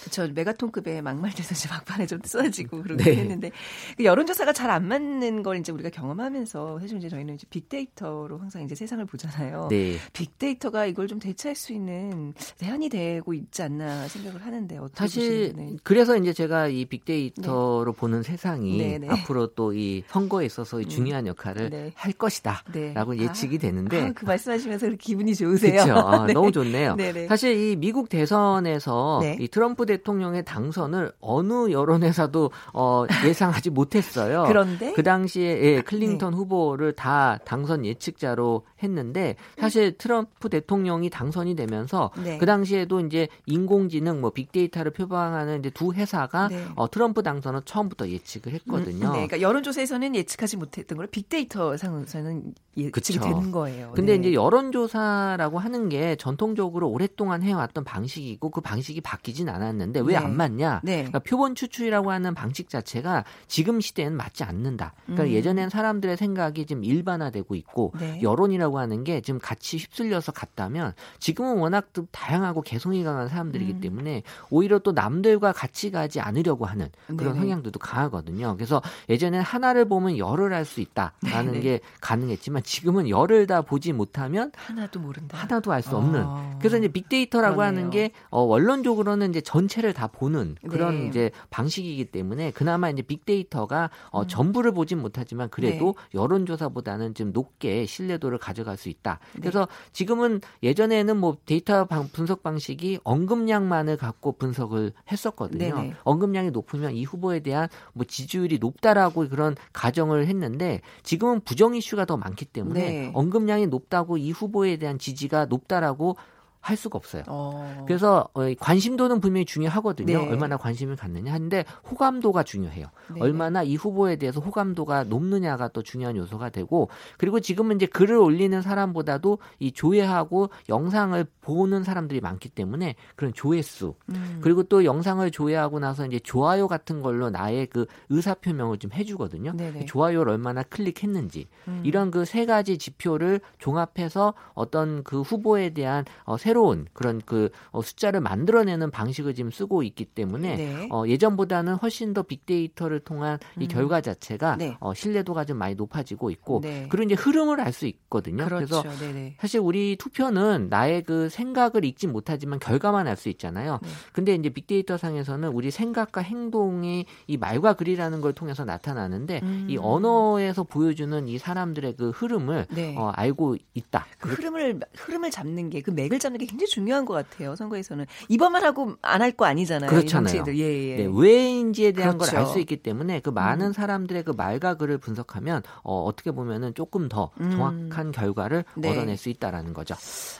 그렇죠. 0.00 0.32
메가톤급의 0.34 1.00
막말들도 1.02 1.48
이제 1.54 1.68
막판에 1.68 2.06
좀 2.06 2.20
쏟아지고 2.24 2.82
그러긴 2.84 3.04
네. 3.04 3.16
했는데 3.16 3.50
그 3.96 4.04
여론조사가 4.04 4.52
잘 4.52 4.64
안 4.74 4.88
맞는 4.88 5.42
걸 5.44 5.58
이제 5.58 5.70
우리가 5.72 5.90
경험하면서 5.90 6.80
사실 6.80 6.96
이제 6.96 7.08
저희는 7.08 7.34
이제 7.34 7.46
빅데이터로 7.50 8.38
항상 8.38 8.62
이제 8.62 8.74
세상을 8.74 9.04
보잖아요. 9.04 9.68
네. 9.70 9.96
빅데이터가 10.12 10.86
이걸 10.86 11.06
좀 11.06 11.18
대체할 11.20 11.54
수 11.54 11.72
있는 11.72 12.34
대안이 12.58 12.88
되고 12.88 13.34
있지 13.34 13.62
않나 13.62 14.08
생각을 14.08 14.44
하는데 14.44 14.78
어떻게 14.78 14.98
사실 14.98 15.78
그래서 15.84 16.16
이제 16.16 16.32
제가 16.32 16.68
이 16.68 16.86
빅데이터로 16.86 17.92
네. 17.92 17.98
보는 18.00 18.22
세상이 18.22 18.78
네, 18.78 18.98
네. 18.98 19.08
앞으로 19.08 19.48
또 19.48 19.74
이 19.74 20.04
선거에 20.08 20.43
선거에 20.44 20.46
있어서 20.46 20.78
음. 20.78 20.88
중요한 20.88 21.26
역할을 21.26 21.70
네. 21.70 21.92
할 21.96 22.12
것이다라고 22.12 23.14
네. 23.14 23.22
예측이 23.24 23.58
되는데 23.58 24.02
아, 24.02 24.12
그 24.14 24.24
말씀하시면서 24.24 24.90
기분이 24.98 25.34
좋으세요. 25.34 25.84
그렇죠. 25.84 25.94
아, 25.94 26.26
네. 26.26 26.32
너무 26.32 26.52
좋네요. 26.52 26.96
네네. 26.96 27.26
사실 27.28 27.56
이 27.56 27.76
미국 27.76 28.08
대선에서 28.08 29.18
네. 29.22 29.36
이 29.40 29.48
트럼프 29.48 29.86
대통령의 29.86 30.44
당선을 30.44 31.12
어느 31.20 31.70
여론회사도 31.70 32.50
어, 32.72 33.06
예상하지 33.26 33.70
못했어요. 33.70 34.44
그런데 34.48 34.92
그 34.92 35.02
당시에 35.02 35.60
예, 35.62 35.80
클린턴 35.82 36.32
네. 36.32 36.36
후보를 36.36 36.92
다 36.92 37.38
당선 37.44 37.84
예측자로 37.84 38.64
했는데 38.84 39.36
사실 39.58 39.96
트럼프 39.98 40.48
대통령이 40.48 41.10
당선이 41.10 41.56
되면서 41.56 42.10
네. 42.22 42.38
그 42.38 42.46
당시에도 42.46 43.00
이제 43.00 43.28
인공지능 43.46 44.20
뭐 44.20 44.30
빅데이터를 44.30 44.92
표방하는 44.92 45.58
이제 45.60 45.70
두 45.70 45.92
회사가 45.92 46.48
네. 46.48 46.64
어, 46.76 46.90
트럼프 46.90 47.22
당선을 47.22 47.62
처음부터 47.64 48.08
예측을 48.08 48.52
했거든요. 48.54 49.06
음, 49.08 49.12
네, 49.12 49.26
그러니까 49.26 49.40
여론조사에서는 49.40 50.14
예측하지 50.14 50.56
못했던 50.56 50.96
걸 50.96 51.06
빅데이터 51.08 51.76
상에서는 51.76 52.54
예측이 52.76 53.18
되는 53.18 53.50
거예요. 53.50 53.92
근데 53.94 54.12
네. 54.12 54.20
이제 54.20 54.34
여론조사라고 54.34 55.58
하는 55.58 55.88
게 55.88 56.16
전통적으로 56.16 56.88
오랫동안 56.88 57.42
해왔던 57.42 57.84
방식이고 57.84 58.50
그 58.50 58.60
방식이 58.60 59.00
바뀌진 59.00 59.48
않았는데 59.48 60.00
왜 60.00 60.18
안 60.18 60.30
네. 60.30 60.36
맞냐? 60.36 60.80
네. 60.82 60.96
그러니까 60.96 61.20
표본 61.20 61.54
추출이라고 61.54 62.10
하는 62.10 62.34
방식 62.34 62.68
자체가 62.68 63.24
지금 63.46 63.80
시대에는 63.80 64.16
맞지 64.16 64.44
않는다. 64.44 64.94
그러니까 65.04 65.24
음. 65.24 65.30
예전엔 65.30 65.68
사람들의 65.68 66.16
생각이 66.16 66.66
지금 66.66 66.84
일반화되고 66.84 67.54
있고 67.54 67.92
네. 67.98 68.20
여론이라고 68.22 68.73
하는 68.78 69.04
게 69.04 69.20
지금 69.20 69.38
같이 69.40 69.76
휩쓸려서 69.78 70.32
갔다면 70.32 70.92
지금은 71.18 71.58
워낙 71.58 71.88
또 71.92 72.06
다양하고 72.10 72.62
개성이 72.62 73.04
강한 73.04 73.28
사람들이기 73.28 73.72
음. 73.74 73.80
때문에 73.80 74.22
오히려 74.50 74.78
또 74.78 74.92
남들과 74.92 75.52
같이 75.52 75.90
가지 75.90 76.20
않으려고 76.20 76.64
하는 76.66 76.88
그런 77.16 77.34
네 77.34 77.40
성향들도 77.40 77.78
강하거든요. 77.78 78.54
그래서 78.56 78.82
예전엔 79.08 79.40
하나를 79.42 79.84
보면 79.86 80.18
열을 80.18 80.52
알 80.52 80.64
수 80.64 80.80
있다라는 80.80 81.52
네네. 81.52 81.60
게 81.60 81.80
가능했지만 82.00 82.62
지금은 82.62 83.08
열을 83.10 83.46
다 83.46 83.60
보지 83.60 83.92
못하면 83.92 84.50
하나도 84.56 84.98
모른다. 84.98 85.36
하나도 85.36 85.72
알 85.72 85.82
수 85.82 85.94
없는. 85.96 86.22
아, 86.24 86.56
그래서 86.58 86.78
이제 86.78 86.88
빅데이터라고 86.88 87.56
그러네요. 87.56 87.78
하는 87.78 87.90
게 87.90 88.10
어, 88.30 88.40
원론적으로는 88.40 89.28
이제 89.30 89.42
전체를 89.42 89.92
다 89.92 90.06
보는 90.06 90.56
그런 90.70 91.02
네. 91.02 91.06
이제 91.08 91.30
방식이기 91.50 92.06
때문에 92.06 92.50
그나마 92.52 92.88
이제 92.88 93.02
빅데이터가 93.02 93.90
어, 94.10 94.22
음. 94.22 94.28
전부를 94.28 94.72
보진 94.72 95.00
못하지만 95.02 95.50
그래도 95.50 95.94
네. 96.12 96.18
여론조사보다는 96.18 97.14
좀 97.14 97.32
높게 97.32 97.84
신뢰도를 97.86 98.38
가져 98.38 98.63
갈 98.64 98.74
수 98.84 98.88
있다. 98.88 99.18
네. 99.34 99.40
그래서 99.40 99.68
지금은 99.92 100.40
예전에는 100.62 101.16
뭐 101.16 101.36
데이터 101.46 101.84
방, 101.86 102.08
분석 102.08 102.42
방식이 102.42 102.98
언급량만을 103.04 103.96
갖고 103.96 104.32
분석을 104.32 104.92
했었거든요. 105.10 105.74
네네. 105.76 105.94
언급량이 106.04 106.50
높으면 106.50 106.92
이 106.92 107.04
후보에 107.04 107.40
대한 107.40 107.68
뭐 107.92 108.04
지지율이 108.04 108.58
높다라고 108.58 109.28
그런 109.28 109.56
가정을 109.72 110.26
했는데 110.26 110.80
지금은 111.02 111.40
부정 111.40 111.74
이슈가 111.74 112.04
더 112.04 112.16
많기 112.16 112.44
때문에 112.44 112.80
네. 112.80 113.10
언급량이 113.14 113.66
높다고 113.68 114.16
이 114.18 114.30
후보에 114.30 114.76
대한 114.76 114.98
지지가 114.98 115.46
높다라고 115.46 116.16
할 116.64 116.76
수가 116.76 116.96
없어요. 116.96 117.22
어. 117.28 117.84
그래서 117.86 118.28
어, 118.34 118.42
관심도는 118.58 119.20
분명히 119.20 119.44
중요하거든요. 119.44 120.06
네. 120.06 120.28
얼마나 120.28 120.56
관심을 120.56 120.96
갖느냐 120.96 121.32
하는데 121.32 121.64
호감도가 121.90 122.42
중요해요. 122.42 122.86
네. 123.14 123.20
얼마나 123.20 123.62
이 123.62 123.76
후보에 123.76 124.16
대해서 124.16 124.40
호감도가 124.40 125.04
높느냐가 125.04 125.68
또 125.68 125.82
중요한 125.82 126.16
요소가 126.16 126.50
되고 126.50 126.88
그리고 127.18 127.40
지금은 127.40 127.76
이제 127.76 127.86
글을 127.86 128.16
올리는 128.16 128.60
사람보다도 128.60 129.38
이 129.60 129.72
조회하고 129.72 130.50
영상을 130.68 131.24
보는 131.40 131.84
사람들이 131.84 132.20
많기 132.20 132.48
때문에 132.48 132.96
그런 133.16 133.32
조회수 133.32 133.94
음. 134.10 134.38
그리고 134.42 134.64
또 134.64 134.84
영상을 134.84 135.30
조회하고 135.30 135.78
나서 135.78 136.06
이제 136.06 136.18
좋아요 136.18 136.66
같은 136.68 137.00
걸로 137.02 137.30
나의 137.30 137.66
그 137.66 137.86
의사 138.08 138.34
표명을 138.34 138.78
좀 138.78 138.92
해주거든요. 138.92 139.52
네네. 139.56 139.84
좋아요를 139.86 140.32
얼마나 140.32 140.62
클릭했는지 140.62 141.46
음. 141.68 141.82
이런 141.84 142.10
그 142.10 142.24
세 142.24 142.46
가지 142.46 142.78
지표를 142.78 143.40
종합해서 143.58 144.34
어떤 144.54 145.04
그 145.04 145.20
후보에 145.20 145.70
대한 145.70 146.04
어, 146.24 146.36
새로 146.36 146.53
새로운 146.54 146.86
그런 146.92 147.20
그 147.26 147.50
어, 147.72 147.82
숫자를 147.82 148.20
만들어내는 148.20 148.92
방식을 148.92 149.34
지금 149.34 149.50
쓰고 149.50 149.82
있기 149.82 150.04
때문에 150.04 150.56
네. 150.56 150.88
어, 150.92 151.04
예전보다는 151.06 151.74
훨씬 151.74 152.14
더 152.14 152.22
빅데이터를 152.22 153.00
통한 153.00 153.38
이 153.58 153.64
음. 153.64 153.68
결과 153.68 154.00
자체가 154.00 154.56
네. 154.56 154.76
어, 154.78 154.94
신뢰도가 154.94 155.44
좀 155.46 155.58
많이 155.58 155.74
높아지고 155.74 156.30
있고 156.30 156.60
네. 156.62 156.86
그런 156.88 157.06
이제 157.10 157.16
흐름을 157.16 157.60
알 157.60 157.74
수 157.74 157.86
있거든요. 157.86 158.44
그렇죠. 158.44 158.82
그래서 158.84 158.98
네네. 159.00 159.34
사실 159.40 159.58
우리 159.58 159.96
투표는 159.96 160.68
나의 160.70 161.02
그 161.02 161.28
생각을 161.28 161.84
읽지 161.84 162.06
못하지만 162.06 162.60
결과만 162.60 163.08
알 163.08 163.16
수 163.16 163.28
있잖아요. 163.30 163.80
네. 163.82 163.88
근데 164.12 164.34
이제 164.36 164.48
빅데이터 164.48 164.96
상에서는 164.96 165.48
우리 165.48 165.72
생각과 165.72 166.20
행동이 166.20 167.06
이 167.26 167.36
말과 167.36 167.72
글이라는 167.72 168.20
걸 168.20 168.32
통해서 168.32 168.64
나타나는데 168.64 169.40
음. 169.42 169.66
이 169.68 169.76
언어에서 169.76 170.62
보여주는 170.62 171.26
이 171.26 171.38
사람들의 171.38 171.96
그 171.96 172.10
흐름을 172.10 172.66
네. 172.70 172.94
어, 172.96 173.08
알고 173.08 173.56
있다. 173.74 174.06
그 174.20 174.28
흐름을 174.28 174.78
흐름을 174.94 175.30
잡는 175.32 175.70
게 175.70 175.80
그 175.84 175.90
맥을 175.90 176.18
잡는 176.18 176.38
게 176.38 176.43
굉장히 176.46 176.68
중요한 176.68 177.04
것 177.04 177.14
같아요. 177.14 177.54
선거에서는 177.56 178.06
이번만 178.28 178.64
하고 178.64 178.94
안 179.02 179.20
할 179.20 179.34
거 179.34 179.46
아니잖아요. 179.46 179.90
그렇잖아요. 179.90 180.44
예, 180.48 180.52
예. 180.90 180.96
네, 180.96 181.08
왜인지에 181.12 181.92
대한 181.92 182.18
그렇죠. 182.18 182.32
걸알 182.32 182.46
수 182.46 182.60
있기 182.60 182.76
때문에 182.78 183.20
그 183.20 183.30
많은 183.30 183.68
음. 183.68 183.72
사람들의 183.72 184.22
그 184.22 184.30
말과 184.30 184.74
글을 184.74 184.98
분석하면 184.98 185.62
어, 185.82 186.04
어떻게 186.04 186.30
보면은 186.30 186.74
조금 186.74 187.08
더 187.08 187.30
음. 187.40 187.50
정확한 187.50 188.12
결과를 188.12 188.64
네. 188.76 188.90
얻어낼 188.90 189.16
수 189.16 189.28
있다라는 189.28 189.72
거죠. 189.72 189.94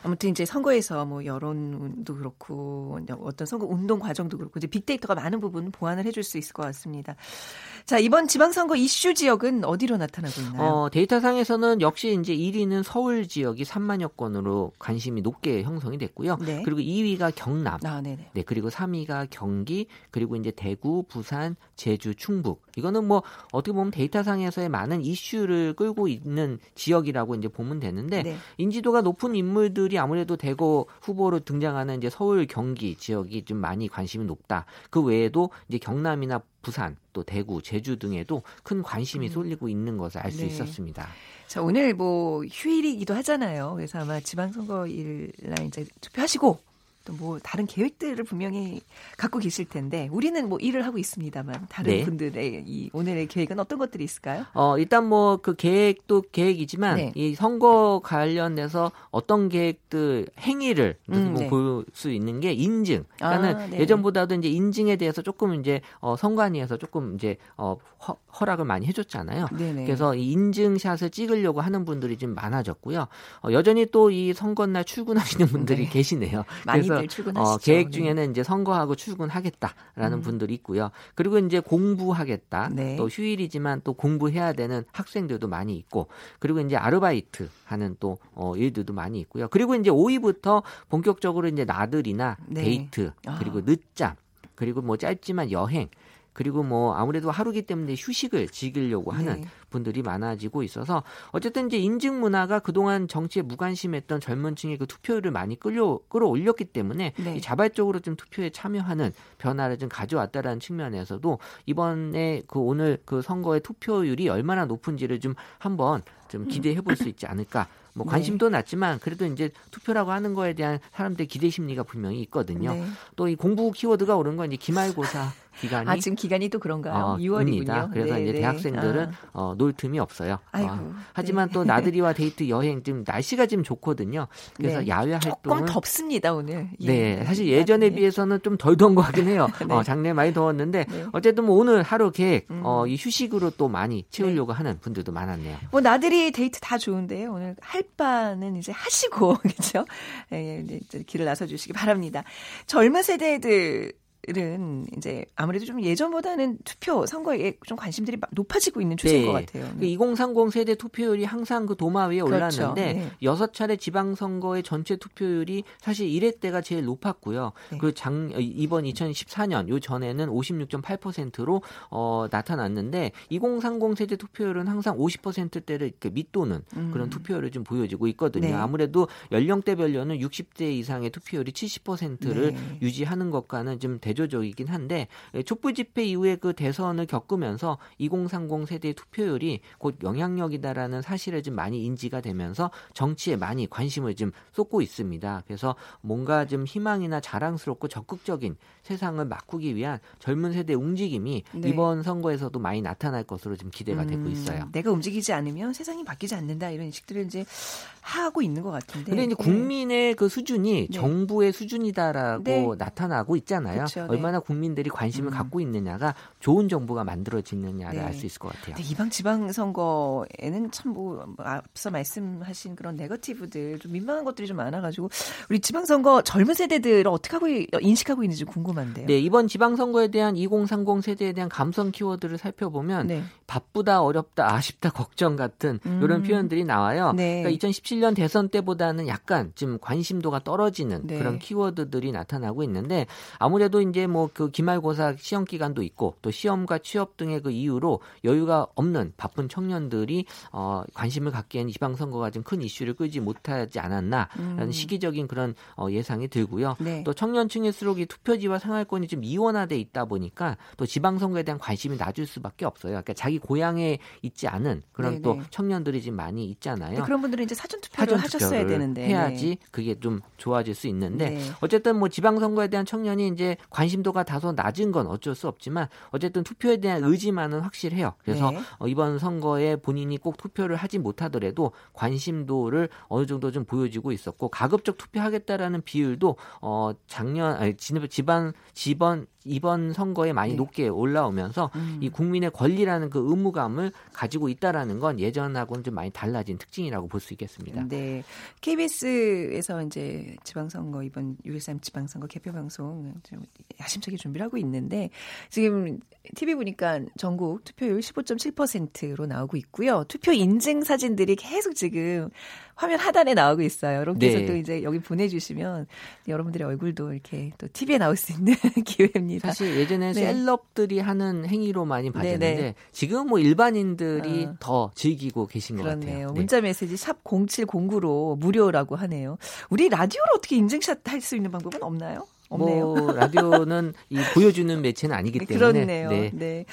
아무튼 0.05 0.31
이제 0.31 0.45
선거에서 0.45 1.05
뭐 1.05 1.25
여론도 1.25 2.15
그렇고 2.17 2.99
어떤 3.21 3.47
선거 3.47 3.67
운동 3.67 3.99
과정도 3.99 4.39
그렇고 4.39 4.59
이제 4.59 4.67
빅데이터가 4.67 5.15
많은 5.15 5.41
부분 5.41 5.71
보완을 5.73 6.05
해줄 6.05 6.23
수 6.23 6.39
있을 6.39 6.53
것 6.53 6.63
같습니다. 6.65 7.17
자 7.87 7.99
이번 7.99 8.29
지방선거 8.29 8.77
이슈 8.77 9.13
지역은 9.13 9.65
어디로 9.65 9.99
나타나고 9.99 10.41
있나요? 10.41 10.63
어, 10.63 10.91
데이터상에서는 10.91 11.83
역시 11.83 12.17
이제 12.19 12.35
1위는 12.35 12.83
서울 12.83 13.29
지역이 13.29 13.65
3만여 13.65 14.17
건으로 14.17 14.73
관심이 14.79 15.21
높게 15.21 15.63
형성이 15.63 15.99
됐고요. 15.99 16.39
네. 16.39 16.63
그리고 16.65 16.81
2위가 16.81 17.33
경남. 17.35 17.79
아, 17.85 18.01
네네. 18.01 18.31
네, 18.33 18.43
그리고 18.43 18.71
3위가 18.71 19.27
경기, 19.29 19.87
그리고 20.11 20.37
이제 20.37 20.51
대구, 20.51 21.03
부산, 21.07 21.57
제주, 21.77 22.15
충북. 22.15 22.64
이거는 22.77 23.07
뭐 23.07 23.23
어떻게 23.53 23.73
보면 23.73 23.91
데이터상에서의 23.91 24.69
많은 24.69 25.03
이슈를 25.03 25.75
끌고 25.75 26.09
있는 26.09 26.59
지역이라고 26.75 27.35
이제 27.37 27.49
보면 27.49 27.81
되는데 27.81 28.23
네. 28.23 28.37
인지도가 28.59 29.03
높은 29.03 29.35
인물들이 29.35 29.99
아무래도 29.99 30.37
대거 30.37 30.87
후보로 31.03 31.41
등장하는 31.41 31.99
이제 31.99 32.11
서울, 32.11 32.47
경기 32.47 32.97
지역이 32.97 33.45
좀 33.45 33.59
많이 33.59 33.89
관심이 33.89 34.25
높다. 34.25 34.67
그 34.91 35.03
외에도 35.03 35.51
이제 35.69 35.79
경남이나 35.79 36.43
부산, 36.63 36.97
또 37.13 37.23
대구, 37.23 37.63
제주 37.63 37.99
등에도 37.99 38.43
큰 38.63 38.83
관심이 38.83 39.27
음. 39.27 39.33
쏠리고 39.33 39.69
있는 39.69 39.99
것을 39.99 40.21
알수 40.21 40.39
네. 40.39 40.47
있었습니다. 40.47 41.07
자, 41.47 41.63
오늘 41.63 41.95
뭐 41.95 42.43
휴일이기도 42.45 43.15
하잖아요. 43.15 43.75
그래서 43.77 44.01
아마 44.01 44.19
지방선거일 44.19 45.33
날 45.43 45.67
이제 45.67 45.85
투표하시고 46.01 46.59
또 47.05 47.15
뭐 47.15 47.39
다른 47.39 47.67
계획들을 47.67 48.25
분명히 48.25 48.81
갖고 49.17 49.39
계실 49.39 49.65
텐데 49.67 50.09
우리는 50.11 50.49
뭐 50.49 50.59
일을 50.59 50.85
하고 50.85 50.99
있습니다만 50.99 51.67
다른 51.69 51.91
네. 51.93 52.05
분들의 52.05 52.65
이 52.67 52.91
오늘의 52.93 53.29
계획은 53.29 53.59
어떤 53.61 53.79
것들이 53.79 54.05
있을까요? 54.05 54.45
어 54.53 54.79
일단 54.79 55.07
뭐 55.09 55.37
그 55.43 55.55
계획도 55.55 56.25
계획이지만 56.33 56.97
네. 56.97 57.13
이 57.15 57.35
선거 57.35 58.01
관련해서 58.03 58.91
어떤 59.11 59.49
계획들 59.49 60.29
행위를 60.41 60.97
음, 61.13 61.33
뭐 61.33 61.41
네. 61.41 61.49
볼수 61.49 62.11
있는 62.11 62.41
게 62.41 62.53
인증. 62.53 63.05
그러니까는 63.17 63.57
아, 63.57 63.67
네. 63.69 63.81
예전보다도 63.81 64.35
이제 64.37 64.49
인증에 64.49 64.97
대해서 64.97 65.23
조금 65.23 65.55
이제 65.61 65.81
어 66.01 66.17
선관위에서 66.17 66.79
조금 66.79 67.15
이제 67.15 67.37
어 67.57 67.77
허, 68.07 68.17
허락을 68.41 68.65
많이 68.65 68.87
해줬잖아요. 68.87 69.47
그래서 69.57 70.15
이 70.15 70.33
인증샷을 70.33 71.11
찍으려고 71.11 71.61
하는 71.61 71.85
분들이 71.85 72.17
좀 72.17 72.35
많아졌고요. 72.35 73.07
어, 73.43 73.53
여전히 73.53 73.87
또 73.87 74.11
이 74.15 74.33
선거날 74.33 74.85
출근하시는 74.85 75.47
분들이 75.49 75.85
네. 75.85 75.91
계시네요. 75.91 76.45
그래서 76.65 76.94
그래서 76.97 77.41
어, 77.41 77.57
계획 77.59 77.87
네. 77.87 77.91
중에는 77.91 78.31
이제 78.31 78.43
선거하고 78.43 78.95
출근하겠다라는 78.95 80.19
음. 80.19 80.21
분들이 80.23 80.55
있고요. 80.55 80.91
그리고 81.15 81.39
이제 81.39 81.61
공부하겠다. 81.61 82.71
네. 82.73 82.97
또 82.97 83.09
휴일이지만 83.09 83.83
또 83.85 83.93
공부해야 83.93 84.53
되는 84.53 84.85
학생들도 84.93 85.49
많이 85.49 85.77
있고 85.77 86.09
그리고 86.39 86.61
이제 86.61 86.77
아르바이트 86.77 87.49
하는 87.65 87.97
또 88.01 88.19
어, 88.35 88.57
일들도 88.57 88.93
많이 88.93 89.21
있고요. 89.21 89.49
그리고 89.49 89.75
이제 89.75 89.91
5위부터 89.91 90.63
본격적으로 90.89 91.49
이제 91.49 91.65
나들이나 91.65 92.37
네. 92.47 92.63
데이트 92.63 93.13
아. 93.27 93.39
그리고 93.39 93.59
아. 93.59 93.63
늦잠 93.65 94.15
그리고 94.55 94.83
뭐 94.83 94.97
짧지만 94.97 95.51
여행 95.51 95.89
그리고 96.35 96.63
뭐 96.63 96.95
아무래도 96.95 97.31
하루기 97.31 97.63
때문에 97.63 97.95
휴식을 97.97 98.49
즐기려고 98.49 99.13
하는 99.13 99.41
네. 99.41 99.49
분들이 99.71 100.03
많아지고 100.03 100.63
있어서 100.63 101.03
어쨌든 101.31 101.69
이제 101.69 101.79
인증 101.79 102.21
문화가 102.21 102.59
그동안 102.59 103.09
정치에 103.09 103.43
무관심했던 103.43 104.21
젊은 104.21 104.55
층의 104.57 104.77
그 104.77 104.87
투표율을 104.87 105.31
많이 105.31 105.59
끌려 105.59 105.99
끌어올렸기 106.09 106.67
때문에 106.67 107.13
네. 107.17 107.41
자발적으로 107.41 108.01
좀 108.01 108.17
투표에 108.17 108.51
참여하는 108.51 109.13
변화를 109.39 109.79
좀 109.79 109.89
가져왔다라는 109.89 110.61
측면에서도 110.61 111.39
이번에 111.67 112.43
그 112.47 112.59
오늘 112.59 112.99
그 113.05 113.23
선거의 113.23 113.61
투표율이 113.61 114.29
얼마나 114.29 114.65
높은지를 114.67 115.21
좀 115.21 115.35
한번 115.59 116.03
좀 116.29 116.47
기대해 116.49 116.81
볼 116.81 116.97
수 116.97 117.09
있지 117.09 117.27
않을까 117.27 117.69
뭐 117.95 118.05
네. 118.07 118.11
관심도 118.11 118.49
네. 118.49 118.59
낮지만 118.59 118.99
그래도 118.99 119.25
이제 119.27 119.51
투표라고 119.71 120.11
하는 120.11 120.35
거에 120.35 120.53
대한 120.53 120.79
사람들의 120.93 121.29
기대 121.29 121.49
심리가 121.49 121.83
분명히 121.85 122.21
있거든요. 122.23 122.73
네. 122.75 122.85
또 123.17 123.32
이 123.32 123.37
공부 123.37 123.71
키워드가 123.71 124.17
오늘 124.17 124.37
건 124.37 124.53
이제 124.53 124.57
기말고사 124.57 125.33
기간이 125.61 125.89
아 125.89 125.97
지금 125.97 126.17
기간이 126.17 126.49
또 126.49 126.59
그런가요? 126.59 127.05
어, 127.05 127.17
6월입니다. 127.19 127.91
그래서 127.93 128.15
네, 128.15 128.23
이제 128.23 128.33
네. 128.33 128.41
대학생들은 128.41 129.09
아. 129.09 129.31
어, 129.33 129.55
놀 129.57 129.73
틈이 129.73 129.99
없어요. 129.99 130.39
아이고, 130.53 130.73
어, 130.73 130.95
하지만 131.13 131.51
또 131.51 131.65
나들이와 131.65 132.13
데이트 132.13 132.49
여행 132.49 132.83
좀 132.83 133.05
날씨가 133.07 133.47
지금 133.47 133.63
좋거든요. 133.63 134.27
그래서 134.55 134.81
네. 134.81 134.89
야외 134.89 135.13
활동은 135.13 135.39
조금 135.41 135.67
덥습니다 135.67 136.35
오늘. 136.35 136.71
예. 136.81 136.87
네, 136.87 137.25
사실 137.25 137.47
예전에 137.47 137.91
비해서는 137.91 138.41
좀 138.43 138.55
덜 138.65 138.77
더운 138.77 138.95
것 138.95 139.03
같긴 139.03 139.29
해요. 139.29 139.47
네. 139.67 139.75
어, 139.75 139.83
작년에 139.83 140.15
많이 140.15 140.33
더웠는데 140.33 140.87
네. 140.89 141.05
어쨌든 141.13 141.45
뭐 141.45 141.57
오늘 141.57 141.83
하루 141.83 142.11
계획 142.11 142.51
음. 142.51 142.63
어, 142.65 142.87
이 142.87 142.97
휴식으로 142.97 143.51
또 143.51 143.69
많이 143.69 144.05
채우려고 144.11 144.53
네. 144.53 144.57
하는 144.57 144.79
분들도 144.81 145.13
많았네요. 145.13 145.59
뭐 145.71 145.81
나들이 145.81 146.31
데이트 146.33 146.61
다 146.61 146.79
좋은데요. 146.79 147.33
오늘 147.33 147.57
할 147.61 147.83
바는 147.97 148.57
이제 148.57 148.73
하시고 148.73 149.37
그렇죠? 149.43 149.85
예, 150.33 150.65
예, 150.67 151.03
길을 151.03 151.27
나서 151.27 151.47
주시기 151.47 151.73
바랍니다. 151.73 152.25
젊은 152.67 153.03
세대들 153.03 153.93
은 154.37 154.87
이제 154.97 155.25
아무래도 155.37 155.67
좀 155.67 155.83
예전보다는 155.83 156.59
투표 156.65 157.05
선거에 157.05 157.55
좀 157.67 157.77
관심들이 157.77 158.17
높아지고 158.31 158.81
있는 158.81 158.97
추세인 158.97 159.23
네. 159.23 159.27
것 159.27 159.33
같아요. 159.33 159.71
네. 159.77 159.87
2030 159.89 160.53
세대 160.53 160.75
투표율이 160.75 161.25
항상 161.25 161.67
그 161.67 161.77
도마 161.77 162.07
위에 162.07 162.23
그렇죠. 162.23 162.63
올랐는데 162.63 163.11
여섯 163.23 163.47
네. 163.47 163.53
차례 163.53 163.77
지방 163.77 164.15
선거의 164.15 164.63
전체 164.63 164.97
투표율이 164.97 165.65
사실 165.79 166.09
1회 166.09 166.41
때가 166.41 166.63
제일 166.63 166.85
높았고요. 166.85 167.53
네. 167.73 167.79
그장 167.79 168.33
이번 168.39 168.85
2014년 168.85 169.69
요 169.69 169.79
전에는 169.79 170.29
56.8%로 170.29 171.63
어, 171.91 172.27
나타났는데 172.31 173.13
2030 173.29 173.99
세대 173.99 174.17
투표율은 174.17 174.69
항상 174.69 174.97
50%대를 174.97 175.89
이렇게 175.89 176.09
밑도는 176.09 176.63
음. 176.77 176.91
그런 176.93 177.11
투표율을 177.11 177.51
좀 177.51 177.63
보여지고 177.63 178.07
있거든요. 178.09 178.49
네. 178.49 178.53
아무래도 178.55 179.09
연령대별로는 179.33 180.19
60대 180.19 180.73
이상의 180.73 181.11
투표율이 181.11 181.53
70%를 181.53 182.55
유지하는 182.81 183.31
것과는 183.31 183.81
좀 183.81 183.99
대. 184.01 184.14
대조적이긴 184.15 184.69
한데 184.69 185.09
예, 185.35 185.43
촛불 185.43 185.75
집회 185.75 186.05
이후에 186.05 186.37
그 186.37 186.53
대선을 186.53 187.07
겪으면서 187.07 187.79
2030 187.99 188.69
세대의 188.69 188.95
투표율이 188.95 189.61
곧 189.79 189.97
영향력이다라는 190.03 191.03
사실을 191.03 191.43
좀 191.43 191.55
많이 191.55 191.85
인지가 191.85 192.21
되면서 192.21 192.71
정치에 192.95 193.37
많이 193.37 193.69
관심을 193.69 194.15
좀 194.15 194.31
쏟고 194.53 194.81
있습니다. 194.81 195.43
그래서 195.47 195.75
뭔가 196.01 196.47
좀 196.47 196.65
희망이나 196.65 197.21
자랑스럽고 197.21 197.89
적극적인 197.89 198.57
세상을 198.83 199.29
바꾸기 199.29 199.75
위한 199.75 199.99
젊은 200.19 200.53
세대 200.53 200.75
움직임이 200.75 201.43
네. 201.53 201.71
이번 201.71 202.03
선거에서도 202.03 202.59
많이 202.59 202.83
나타날 202.83 203.25
것으로 203.25 203.57
좀 203.57 203.71
기대가 203.71 204.03
음, 204.03 204.07
되고 204.07 204.29
있어요. 204.29 204.69
내가 204.73 204.91
움직이지 204.91 205.33
않으면 205.33 205.73
세상이 205.73 206.05
바뀌지 206.05 206.35
않는다 206.35 206.71
이런 206.71 206.87
인식들을 206.87 207.25
이제 207.25 207.45
하고 208.03 208.43
있는 208.43 208.63
것 208.63 208.71
같은데. 208.71 209.11
근데 209.11 209.25
이제 209.25 209.35
네. 209.35 209.43
국민의 209.43 210.15
그 210.15 210.29
수준이 210.29 210.89
네. 210.91 210.99
정부의 210.99 211.53
수준이다라고 211.53 212.45
네. 212.45 212.75
나타나고 212.79 213.37
있잖아요. 213.37 213.87
그 213.95 214.04
렇죠. 214.05 214.13
네. 214.13 214.17
얼마나 214.19 214.41
국민들이 214.41 214.91
관심을 214.91 215.31
음. 215.31 215.37
갖고 215.37 215.61
있느냐가 215.61 216.15
좋은 216.41 216.69
정부가 216.69 217.05
만들어지느냐를 217.05 218.01
알 218.01 218.15
수 218.15 218.27
있을 218.27 218.39
것 218.39 218.53
같아요. 218.53 218.77
이방 218.79 219.11
지방 219.11 219.51
선거에는 219.53 220.71
참 220.71 220.95
뭐 220.95 221.27
앞서 221.39 221.91
말씀하신 221.91 222.77
그런 222.77 222.95
네거티브들 222.97 223.81
좀 223.81 223.93
민망한 223.93 224.25
것들이 224.25 224.47
좀 224.47 224.57
많아가지고 224.59 225.11
우리 225.51 225.59
지방 225.59 225.85
선거 225.87 226.23
젊은 226.23 226.55
세대들을 226.55 227.09
어떻게 227.09 227.35
하고 227.37 227.49
인식하고 227.81 228.23
있는지 228.23 228.45
궁금. 228.45 228.65
궁금한데요. 228.75 229.07
네, 229.07 229.19
이번 229.19 229.47
지방 229.49 229.77
선거에 229.77 230.09
대한 230.09 230.37
2030 230.37 231.03
세대에 231.05 231.33
대한 231.33 231.49
감성 231.49 231.91
키워드를 231.91 232.39
살펴보면 232.39 233.09
네. 233.09 233.23
바쁘다, 233.47 234.03
어렵다, 234.03 234.55
아쉽다, 234.55 234.91
걱정 234.91 235.37
같은 235.37 235.81
음. 235.85 236.01
이런 236.03 236.23
표현들이 236.23 236.65
나와요. 236.65 237.13
네. 237.13 237.43
그러니까 237.43 237.69
2017년 237.69 238.15
대선 238.17 238.49
때보다는 238.49 239.07
약간 239.09 239.53
좀 239.55 239.79
관심도가 239.81 240.41
떨어지는 240.45 241.07
네. 241.07 241.19
그런 241.19 241.39
키워드들이 241.39 242.13
나타나고 242.13 242.63
있는데 242.63 243.07
아무래도 243.39 243.83
이제 243.95 244.09
뭐 244.09 244.29
그 244.35 244.51
기말고사 244.51 245.15
시험 245.19 245.45
기간도 245.45 245.83
있고 245.83 246.17
또 246.21 246.31
시험과 246.31 246.79
취업 246.79 247.17
등의 247.17 247.41
그 247.41 247.51
이유로 247.53 248.01
여유가 248.25 248.67
없는 248.75 249.13
바쁜 249.17 249.49
청년들이 249.49 250.25
어 250.51 250.83
관심을 250.93 251.31
갖기에는 251.31 251.71
지방선거가 251.73 252.31
좀 252.31 252.45
큰 252.45 252.61
이슈를 252.61 252.93
끌지 252.95 253.21
못하지 253.21 253.79
않았나라는 253.79 254.67
음. 254.67 254.71
시기적인 254.73 255.29
그런 255.29 255.55
어 255.77 255.91
예상이 255.91 256.29
들고요. 256.29 256.77
네. 256.79 257.03
또 257.05 257.15
청년층일수록 257.15 258.01
이 258.01 258.07
투표지와 258.07 258.59
생활권이 258.59 259.09
좀 259.09 259.25
이원화돼 259.25 259.79
있다 259.79 260.05
보니까 260.05 260.59
또 260.77 260.85
지방선거에 260.85 261.43
대한 261.43 261.59
관심이 261.59 261.97
낮을 261.97 262.27
수밖에 262.27 262.67
없어요. 262.67 262.91
그러니까 262.91 263.15
자기 263.15 263.39
고향에 263.39 263.99
있지 264.21 264.47
않은 264.47 264.83
그런 264.93 265.13
네네. 265.13 265.23
또 265.23 265.41
청년들이 265.51 266.03
지금 266.03 266.17
많이 266.17 266.45
있잖아요. 266.47 267.03
그런 267.05 267.23
분들은 267.23 267.45
이제 267.45 267.55
사전 267.55 267.81
투표를 267.81 268.19
하셨어야 268.19 268.67
되는데 268.67 269.07
해야지 269.07 269.47
네. 269.47 269.59
그게 269.71 269.99
좀 269.99 270.21
좋아질 270.37 270.75
수 270.75 270.87
있는데 270.89 271.31
네. 271.31 271.41
어쨌든 271.61 271.99
뭐 271.99 272.09
지방선거에 272.09 272.69
대한 272.69 272.85
청년이 272.85 273.29
이제 273.29 273.57
관 273.71 273.84
심도가 273.89 274.23
다소 274.23 274.53
낮은 274.53 274.93
건 274.93 275.07
어쩔 275.07 275.35
수 275.35 275.49
없지만 275.49 275.89
어쨌든 276.11 276.45
투표에 276.45 276.79
대한 276.79 277.05
의지만은 277.05 277.61
확실해요. 277.61 278.15
그래서 278.19 278.51
네. 278.51 278.61
어, 278.79 278.89
이번 278.89 279.19
선거에 279.19 279.77
본인이 279.77 280.19
꼭 280.19 280.37
투표를 280.37 280.77
하지 280.77 280.99
못하더라도 280.99 281.73
관심도를 281.93 282.89
어느 283.09 283.27
정도 283.27 283.51
좀 283.51 283.65
보여주고 283.65 284.13
있었고 284.13 284.49
가급적 284.49 284.99
투표하겠다라는 284.99 285.83
비율도 285.83 286.37
어 286.61 286.93
작년 287.07 287.57
아니 287.57 287.77
지방 287.77 288.53
지번 288.73 289.27
이번 289.45 289.93
선거에 289.93 290.33
많이 290.33 290.53
네. 290.53 290.57
높게 290.57 290.89
올라오면서 290.89 291.71
음. 291.75 291.99
이 292.01 292.09
국민의 292.09 292.51
권리라는 292.51 293.11
그 293.11 293.19
의무감을 293.19 293.93
가지고 294.13 294.49
있다라는 294.49 294.99
건 294.99 295.21
예전하고는 295.21 295.85
좀 295.85 295.95
많이 295.95 296.11
달라진 296.11 296.59
특징이라고 296.59 297.09
볼 297.09 297.25
수 297.25 297.33
있겠습니다. 297.33 297.87
네. 297.89 298.23
KBS에서 298.61 299.83
이제 299.83 300.37
지방선거 300.45 301.03
이번 301.03 301.37
6.13 301.47 301.81
지방선거 301.83 302.27
개표 302.27 302.53
방송 302.53 303.15
좀 303.23 303.43
야심차게 303.81 304.17
준비를 304.19 304.45
하고 304.45 304.57
있는데 304.59 305.11
지금 305.49 306.01
TV 306.35 306.55
보니까 306.55 307.01
전국 307.17 307.65
투표율 307.65 308.01
15.7%로 308.01 309.27
나오고 309.27 309.57
있고요. 309.57 310.05
투표 310.09 310.33
인증 310.33 310.83
사진들이 310.83 311.37
계속 311.37 311.75
지금 311.75 312.29
화면 312.77 312.99
하단에 312.99 313.35
나오고 313.35 313.63
있어요. 313.63 313.99
여러분께서 314.01 314.39
네. 314.39 314.47
또 314.47 314.57
이제 314.57 314.83
여기 314.83 314.99
보내주시면 314.99 315.87
여러분들의 316.27 316.67
얼굴도 316.67 317.13
이렇게 317.13 317.53
또 317.57 317.69
TV에 317.73 317.99
나올 317.99 318.17
수 318.17 318.33
있는 318.33 318.55
기회입니다. 318.85 319.34
사실 319.39 319.77
예전에 319.77 320.13
네. 320.13 320.21
셀럽들이 320.33 320.99
하는 321.01 321.47
행위로 321.47 321.85
많이 321.85 322.11
봤는데 322.11 322.39
네, 322.55 322.75
지금 322.93 323.29
뭐 323.29 323.39
일반인들이 323.39 324.45
어. 324.47 324.57
더 324.61 324.91
즐기고 324.95 325.47
계신 325.47 325.77
그렇네요. 325.77 325.95
것 326.01 326.07
같아요. 326.07 326.27
네. 326.29 326.33
문자 326.33 326.61
메시지 326.61 326.97
샵 326.97 327.23
0709로 327.25 328.39
무료라고 328.39 328.97
하네요. 328.97 329.37
우리 329.71 329.89
라디오로 329.89 330.27
어떻게 330.37 330.57
인증샷 330.57 331.01
할 331.09 331.21
수 331.21 331.37
있는 331.37 331.51
방법은 331.51 331.83
없나요? 331.83 332.27
없네요. 332.55 332.95
뭐 332.95 333.13
라디오는 333.13 333.95
이 334.11 334.19
보여주는 334.35 334.83
매체는 334.83 335.15
아니기 335.15 335.39
네, 335.39 335.47
때문에 335.47 335.73
그렇네요. 335.73 336.09
네. 336.11 336.31
네. 336.35 336.65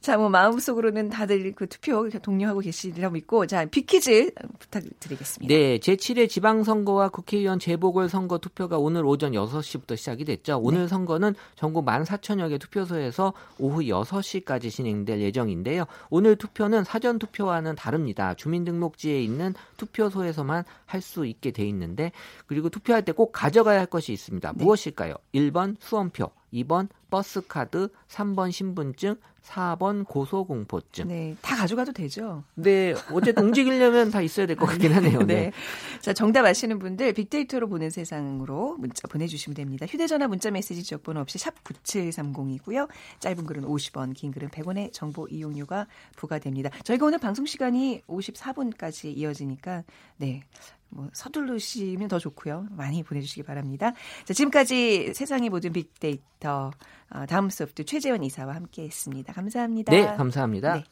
자, 0.00 0.16
뭐 0.16 0.28
마음속으로는 0.28 1.08
다들 1.08 1.52
그 1.54 1.66
투표 1.66 2.08
독려하고 2.08 2.60
계시리라 2.60 3.10
믿고 3.10 3.46
자, 3.46 3.64
비키즈 3.64 4.30
부탁드리겠습니다. 4.58 5.52
네, 5.52 5.78
제7회 5.78 6.28
지방 6.28 6.64
선거와 6.64 7.08
국회의원 7.08 7.58
재보궐 7.58 8.08
선거 8.08 8.38
투표가 8.38 8.78
오늘 8.78 9.04
오전 9.04 9.32
6시부터 9.32 9.96
시작이 9.96 10.24
됐죠. 10.24 10.60
오늘 10.62 10.82
네. 10.82 10.88
선거는 10.88 11.34
전국 11.54 11.86
14,000여 11.86 12.50
개 12.50 12.58
투표소에서 12.58 13.32
오후 13.58 13.80
6시까지 13.80 14.70
진행될 14.70 15.20
예정인데요. 15.20 15.84
오늘 16.10 16.36
투표는 16.36 16.84
사전 16.84 17.18
투표와는 17.18 17.74
다릅니다. 17.76 18.34
주민등록지에 18.34 19.20
있는 19.22 19.54
투표소에서만 19.78 20.64
할 20.84 21.06
수 21.06 21.24
있게 21.24 21.52
돼 21.52 21.64
있는데 21.68 22.10
그리고 22.46 22.68
투표할 22.68 23.04
때 23.04 23.12
꼭 23.16 23.32
가져가야 23.32 23.78
할 23.78 23.86
것이 23.86 24.12
있습니다. 24.12 24.52
네. 24.52 24.64
무엇일까요? 24.64 25.14
1번 25.34 25.76
수험표, 25.80 26.30
2번 26.52 26.88
버스카드, 27.10 27.88
3번 28.08 28.50
신분증, 28.50 29.16
4번 29.44 30.04
고소공포증. 30.06 31.06
네, 31.06 31.36
다 31.40 31.54
가져가도 31.54 31.92
되죠. 31.92 32.42
네, 32.54 32.94
어쨌든 33.12 33.44
움직이려면 33.44 34.10
다 34.10 34.20
있어야 34.20 34.44
될 34.44 34.56
것 34.56 34.66
같긴 34.66 34.92
하네요. 34.92 35.20
네. 35.22 35.34
네. 35.34 35.52
자, 36.00 36.12
정답 36.12 36.44
아시는 36.44 36.80
분들 36.80 37.12
빅데이터로 37.12 37.68
보는 37.68 37.90
세상으로 37.90 38.76
문자 38.78 39.06
보내주시면 39.06 39.54
됩니다. 39.54 39.86
휴대전화 39.86 40.26
문자 40.26 40.50
메시지 40.50 40.82
지역번호 40.82 41.20
없이 41.20 41.38
샵 41.38 41.54
9730이고요. 41.62 42.88
짧은 43.20 43.46
글은 43.46 43.62
50원, 43.64 44.14
긴 44.14 44.32
글은 44.32 44.48
100원의 44.48 44.92
정보 44.92 45.28
이용료가 45.28 45.86
부과됩니다. 46.16 46.70
저희가 46.82 47.06
오늘 47.06 47.18
방송 47.18 47.46
시간이 47.46 48.02
54분까지 48.08 49.16
이어지니까 49.16 49.84
네. 50.16 50.42
뭐 50.88 51.08
서두르시면 51.12 52.08
더 52.08 52.18
좋고요. 52.18 52.66
많이 52.70 53.02
보내주시기 53.02 53.42
바랍니다. 53.42 53.92
자, 54.24 54.34
지금까지 54.34 55.12
세상의 55.14 55.50
모든 55.50 55.72
빅데이터 55.72 56.70
어, 57.10 57.26
다음 57.26 57.50
소프트 57.50 57.84
최재원 57.84 58.24
이사와 58.24 58.54
함께했습니다. 58.54 59.32
감사합니다. 59.32 59.92
네, 59.92 60.06
감사합니다. 60.16 60.74
네. 60.74 60.84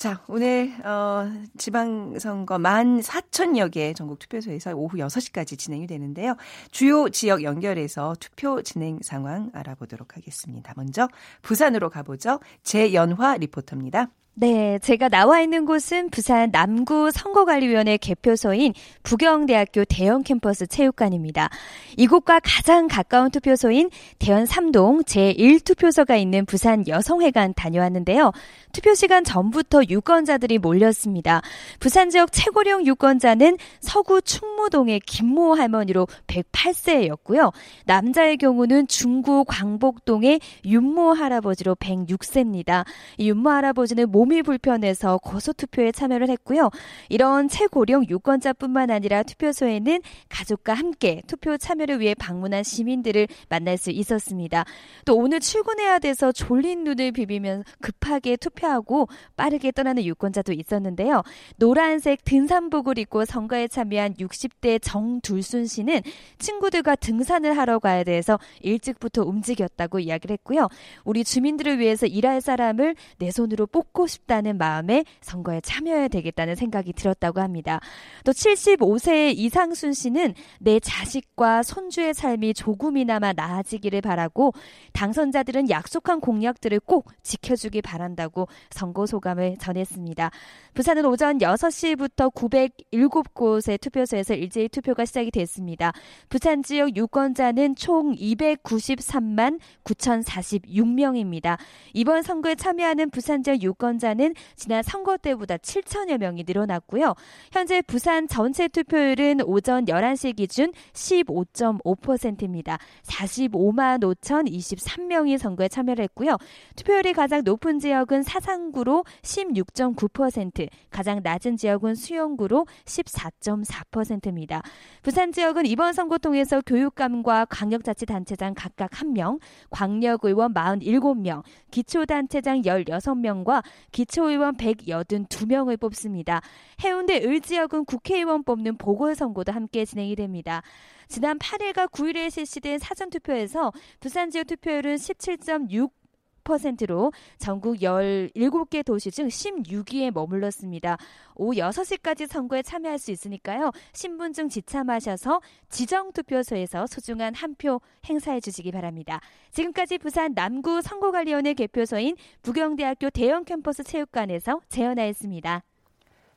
자, 0.00 0.24
오늘 0.28 0.72
어 0.82 1.30
지방선거 1.58 2.58
만 2.58 3.00
4천여 3.00 3.70
개 3.70 3.92
전국 3.92 4.18
투표소에서 4.18 4.74
오후 4.74 4.96
6시까지 4.96 5.58
진행이 5.58 5.86
되는데요. 5.86 6.36
주요 6.70 7.10
지역 7.10 7.42
연결해서 7.42 8.14
투표 8.18 8.62
진행 8.62 9.00
상황 9.02 9.50
알아보도록 9.52 10.16
하겠습니다. 10.16 10.72
먼저 10.74 11.06
부산으로 11.42 11.90
가보죠. 11.90 12.40
재연화 12.62 13.36
리포터입니다. 13.36 14.08
네, 14.40 14.78
제가 14.78 15.10
나와 15.10 15.42
있는 15.42 15.66
곳은 15.66 16.08
부산 16.08 16.50
남구 16.50 17.10
선거관리위원회 17.10 17.98
개표소인 17.98 18.72
부경대학교 19.02 19.84
대형 19.84 20.22
캠퍼스 20.22 20.66
체육관입니다. 20.66 21.50
이곳과 21.98 22.40
가장 22.42 22.88
가까운 22.88 23.30
투표소인 23.30 23.90
대연 24.18 24.44
3동 24.44 25.04
제1투표소가 25.04 26.18
있는 26.18 26.46
부산 26.46 26.88
여성회관 26.88 27.52
다녀왔는데요. 27.52 28.32
투표 28.72 28.94
시간 28.94 29.24
전부터 29.24 29.82
유권자들이 29.90 30.56
몰렸습니다. 30.56 31.42
부산 31.78 32.08
지역 32.08 32.32
최고령 32.32 32.86
유권자는 32.86 33.58
서구 33.80 34.22
충무동의 34.22 35.00
김모 35.00 35.52
할머니로 35.52 36.08
108세였고요. 36.28 37.52
남자의 37.84 38.38
경우는 38.38 38.88
중구 38.88 39.44
광복동의 39.46 40.40
윤모 40.64 41.12
할아버지로 41.12 41.74
106세입니다. 41.74 42.86
이 43.18 43.28
윤모 43.28 43.50
할아버지는 43.50 44.10
몸 44.10 44.29
몸이 44.30 44.42
불편해서 44.42 45.18
거소투표에 45.18 45.90
참여를 45.90 46.30
했고요. 46.30 46.70
이런 47.08 47.48
최고령 47.48 48.06
유권자뿐만 48.08 48.90
아니라 48.90 49.24
투표소에는 49.24 50.00
가족과 50.28 50.72
함께 50.72 51.20
투표 51.26 51.56
참여를 51.56 51.98
위해 51.98 52.14
방문한 52.14 52.62
시민들을 52.62 53.26
만날 53.48 53.76
수 53.76 53.90
있었습니다. 53.90 54.64
또 55.04 55.16
오늘 55.16 55.40
출근해야 55.40 55.98
돼서 55.98 56.30
졸린 56.30 56.84
눈을 56.84 57.10
비비면 57.12 57.64
급하게 57.80 58.36
투표하고 58.36 59.08
빠르게 59.36 59.72
떠나는 59.72 60.04
유권자도 60.04 60.52
있었는데요. 60.52 61.22
노란색 61.56 62.24
등산복을 62.24 62.98
입고 62.98 63.24
선거에 63.24 63.66
참여한 63.66 64.14
60대 64.14 64.78
정둘순 64.80 65.66
씨는 65.66 66.02
친구들과 66.38 66.94
등산을 66.94 67.56
하러 67.58 67.80
가야 67.80 68.04
돼서 68.04 68.38
일찍부터 68.60 69.22
움직였다고 69.22 69.98
이야기를 69.98 70.34
했고요. 70.34 70.68
우리 71.04 71.24
주민들을 71.24 71.80
위해서 71.80 72.06
일할 72.06 72.40
사람을 72.40 72.94
내 73.18 73.30
손으로 73.32 73.66
뽑고 73.66 74.06
싶 74.10 74.30
싶다는 74.30 74.58
마음에 74.58 75.04
선거에 75.20 75.60
참여해야 75.60 76.08
되겠다는 76.08 76.54
생각이 76.54 76.92
들었다고 76.92 77.40
합니다. 77.40 77.80
또 78.24 78.32
75세 78.32 79.34
이상순 79.36 79.92
씨는 79.92 80.34
내 80.60 80.78
자식과 80.80 81.64
손주의 81.64 82.14
삶이 82.14 82.54
조금이나마 82.54 83.32
나아지기를 83.32 84.00
바라고 84.00 84.52
당선자들은 84.92 85.68
약속한 85.70 86.20
공약들을 86.20 86.80
꼭 86.80 87.10
지켜주기 87.22 87.82
바란다고 87.82 88.48
선거 88.70 89.06
소감을 89.06 89.56
전했습니다. 89.58 90.30
부산은 90.74 91.04
오전 91.06 91.38
6시부터 91.38 92.32
907곳의 92.32 93.80
투표소에서 93.80 94.34
일제히 94.34 94.68
투표가 94.68 95.04
시작이 95.04 95.30
됐습니다. 95.32 95.92
부산 96.28 96.62
지역 96.62 96.96
유권자는 96.96 97.74
총 97.74 98.14
293만 98.14 99.58
9,046명입니다. 99.84 101.58
이번 101.94 102.22
선거에 102.22 102.54
참여하는 102.54 103.10
부산 103.10 103.42
지역 103.42 103.62
유권자 103.62 103.99
는 104.00 104.34
지난 104.56 104.82
선거 104.82 105.16
때보다 105.16 105.56
7천여 105.56 106.18
명이 106.18 106.44
늘어났고요. 106.46 107.14
현재 107.52 107.80
부산 107.82 108.26
전체 108.26 108.66
투표율은 108.66 109.42
오전 109.44 109.84
11시 109.84 110.34
기준 110.36 110.72
15.5%입니다. 110.92 112.78
45만 113.04 114.02
5,023명이 114.02 115.38
선거에 115.38 115.68
참여를 115.68 116.02
했고요. 116.04 116.36
투표율이 116.76 117.12
가장 117.12 117.42
높은 117.44 117.78
지역은 117.78 118.22
사상구로 118.22 119.04
16.9%, 119.22 120.68
가장 120.90 121.20
낮은 121.22 121.56
지역은 121.56 121.94
수영구로 121.94 122.66
14.4%입니다. 122.84 124.62
부산 125.02 125.32
지역은 125.32 125.66
이번 125.66 125.92
선거 125.92 126.18
통해서 126.18 126.60
교육감과 126.64 127.46
광역자치단체장 127.46 128.54
각각 128.54 128.90
1명, 128.90 129.38
광역의원 129.70 130.54
47명, 130.54 131.42
기초단체장 131.70 132.62
16명과 132.62 133.62
기초의원 133.92 134.56
182명을 134.56 135.78
뽑습니다. 135.80 136.40
해운대 136.82 137.22
을지역은 137.22 137.84
국회의원 137.84 138.44
뽑는 138.44 138.78
보궐선거도 138.78 139.52
함께 139.52 139.84
진행이 139.84 140.16
됩니다. 140.16 140.62
지난 141.08 141.38
8일과 141.38 141.90
9일에 141.90 142.30
실시된 142.30 142.78
사전투표에서 142.78 143.72
부산 143.98 144.30
지역 144.30 144.46
투표율은 144.46 144.96
17.6 144.96 145.99
10%로 146.44 147.12
전국 147.38 147.76
17개 147.76 148.84
도시 148.84 149.10
중 149.10 149.28
16위에 149.28 150.10
머물렀습니다. 150.12 150.96
오후 151.36 151.54
6시까지 151.54 152.26
선거에 152.26 152.62
참여할 152.62 152.98
수 152.98 153.10
있으니까요. 153.10 153.70
신분증 153.92 154.48
지참하셔서 154.48 155.40
지정투표소에서 155.68 156.86
소중한 156.86 157.34
한 157.34 157.50
표 157.60 157.80
행사해 158.08 158.40
주시기 158.40 158.72
바랍니다. 158.72 159.20
지금까지 159.50 159.98
부산 159.98 160.32
남구 160.34 160.80
선거관리원회 160.80 161.52
개표소인 161.54 162.16
부경대학교 162.42 163.10
대형 163.10 163.44
캠퍼스 163.44 163.82
체육관에서 163.82 164.60
재현하였습니다. 164.68 165.62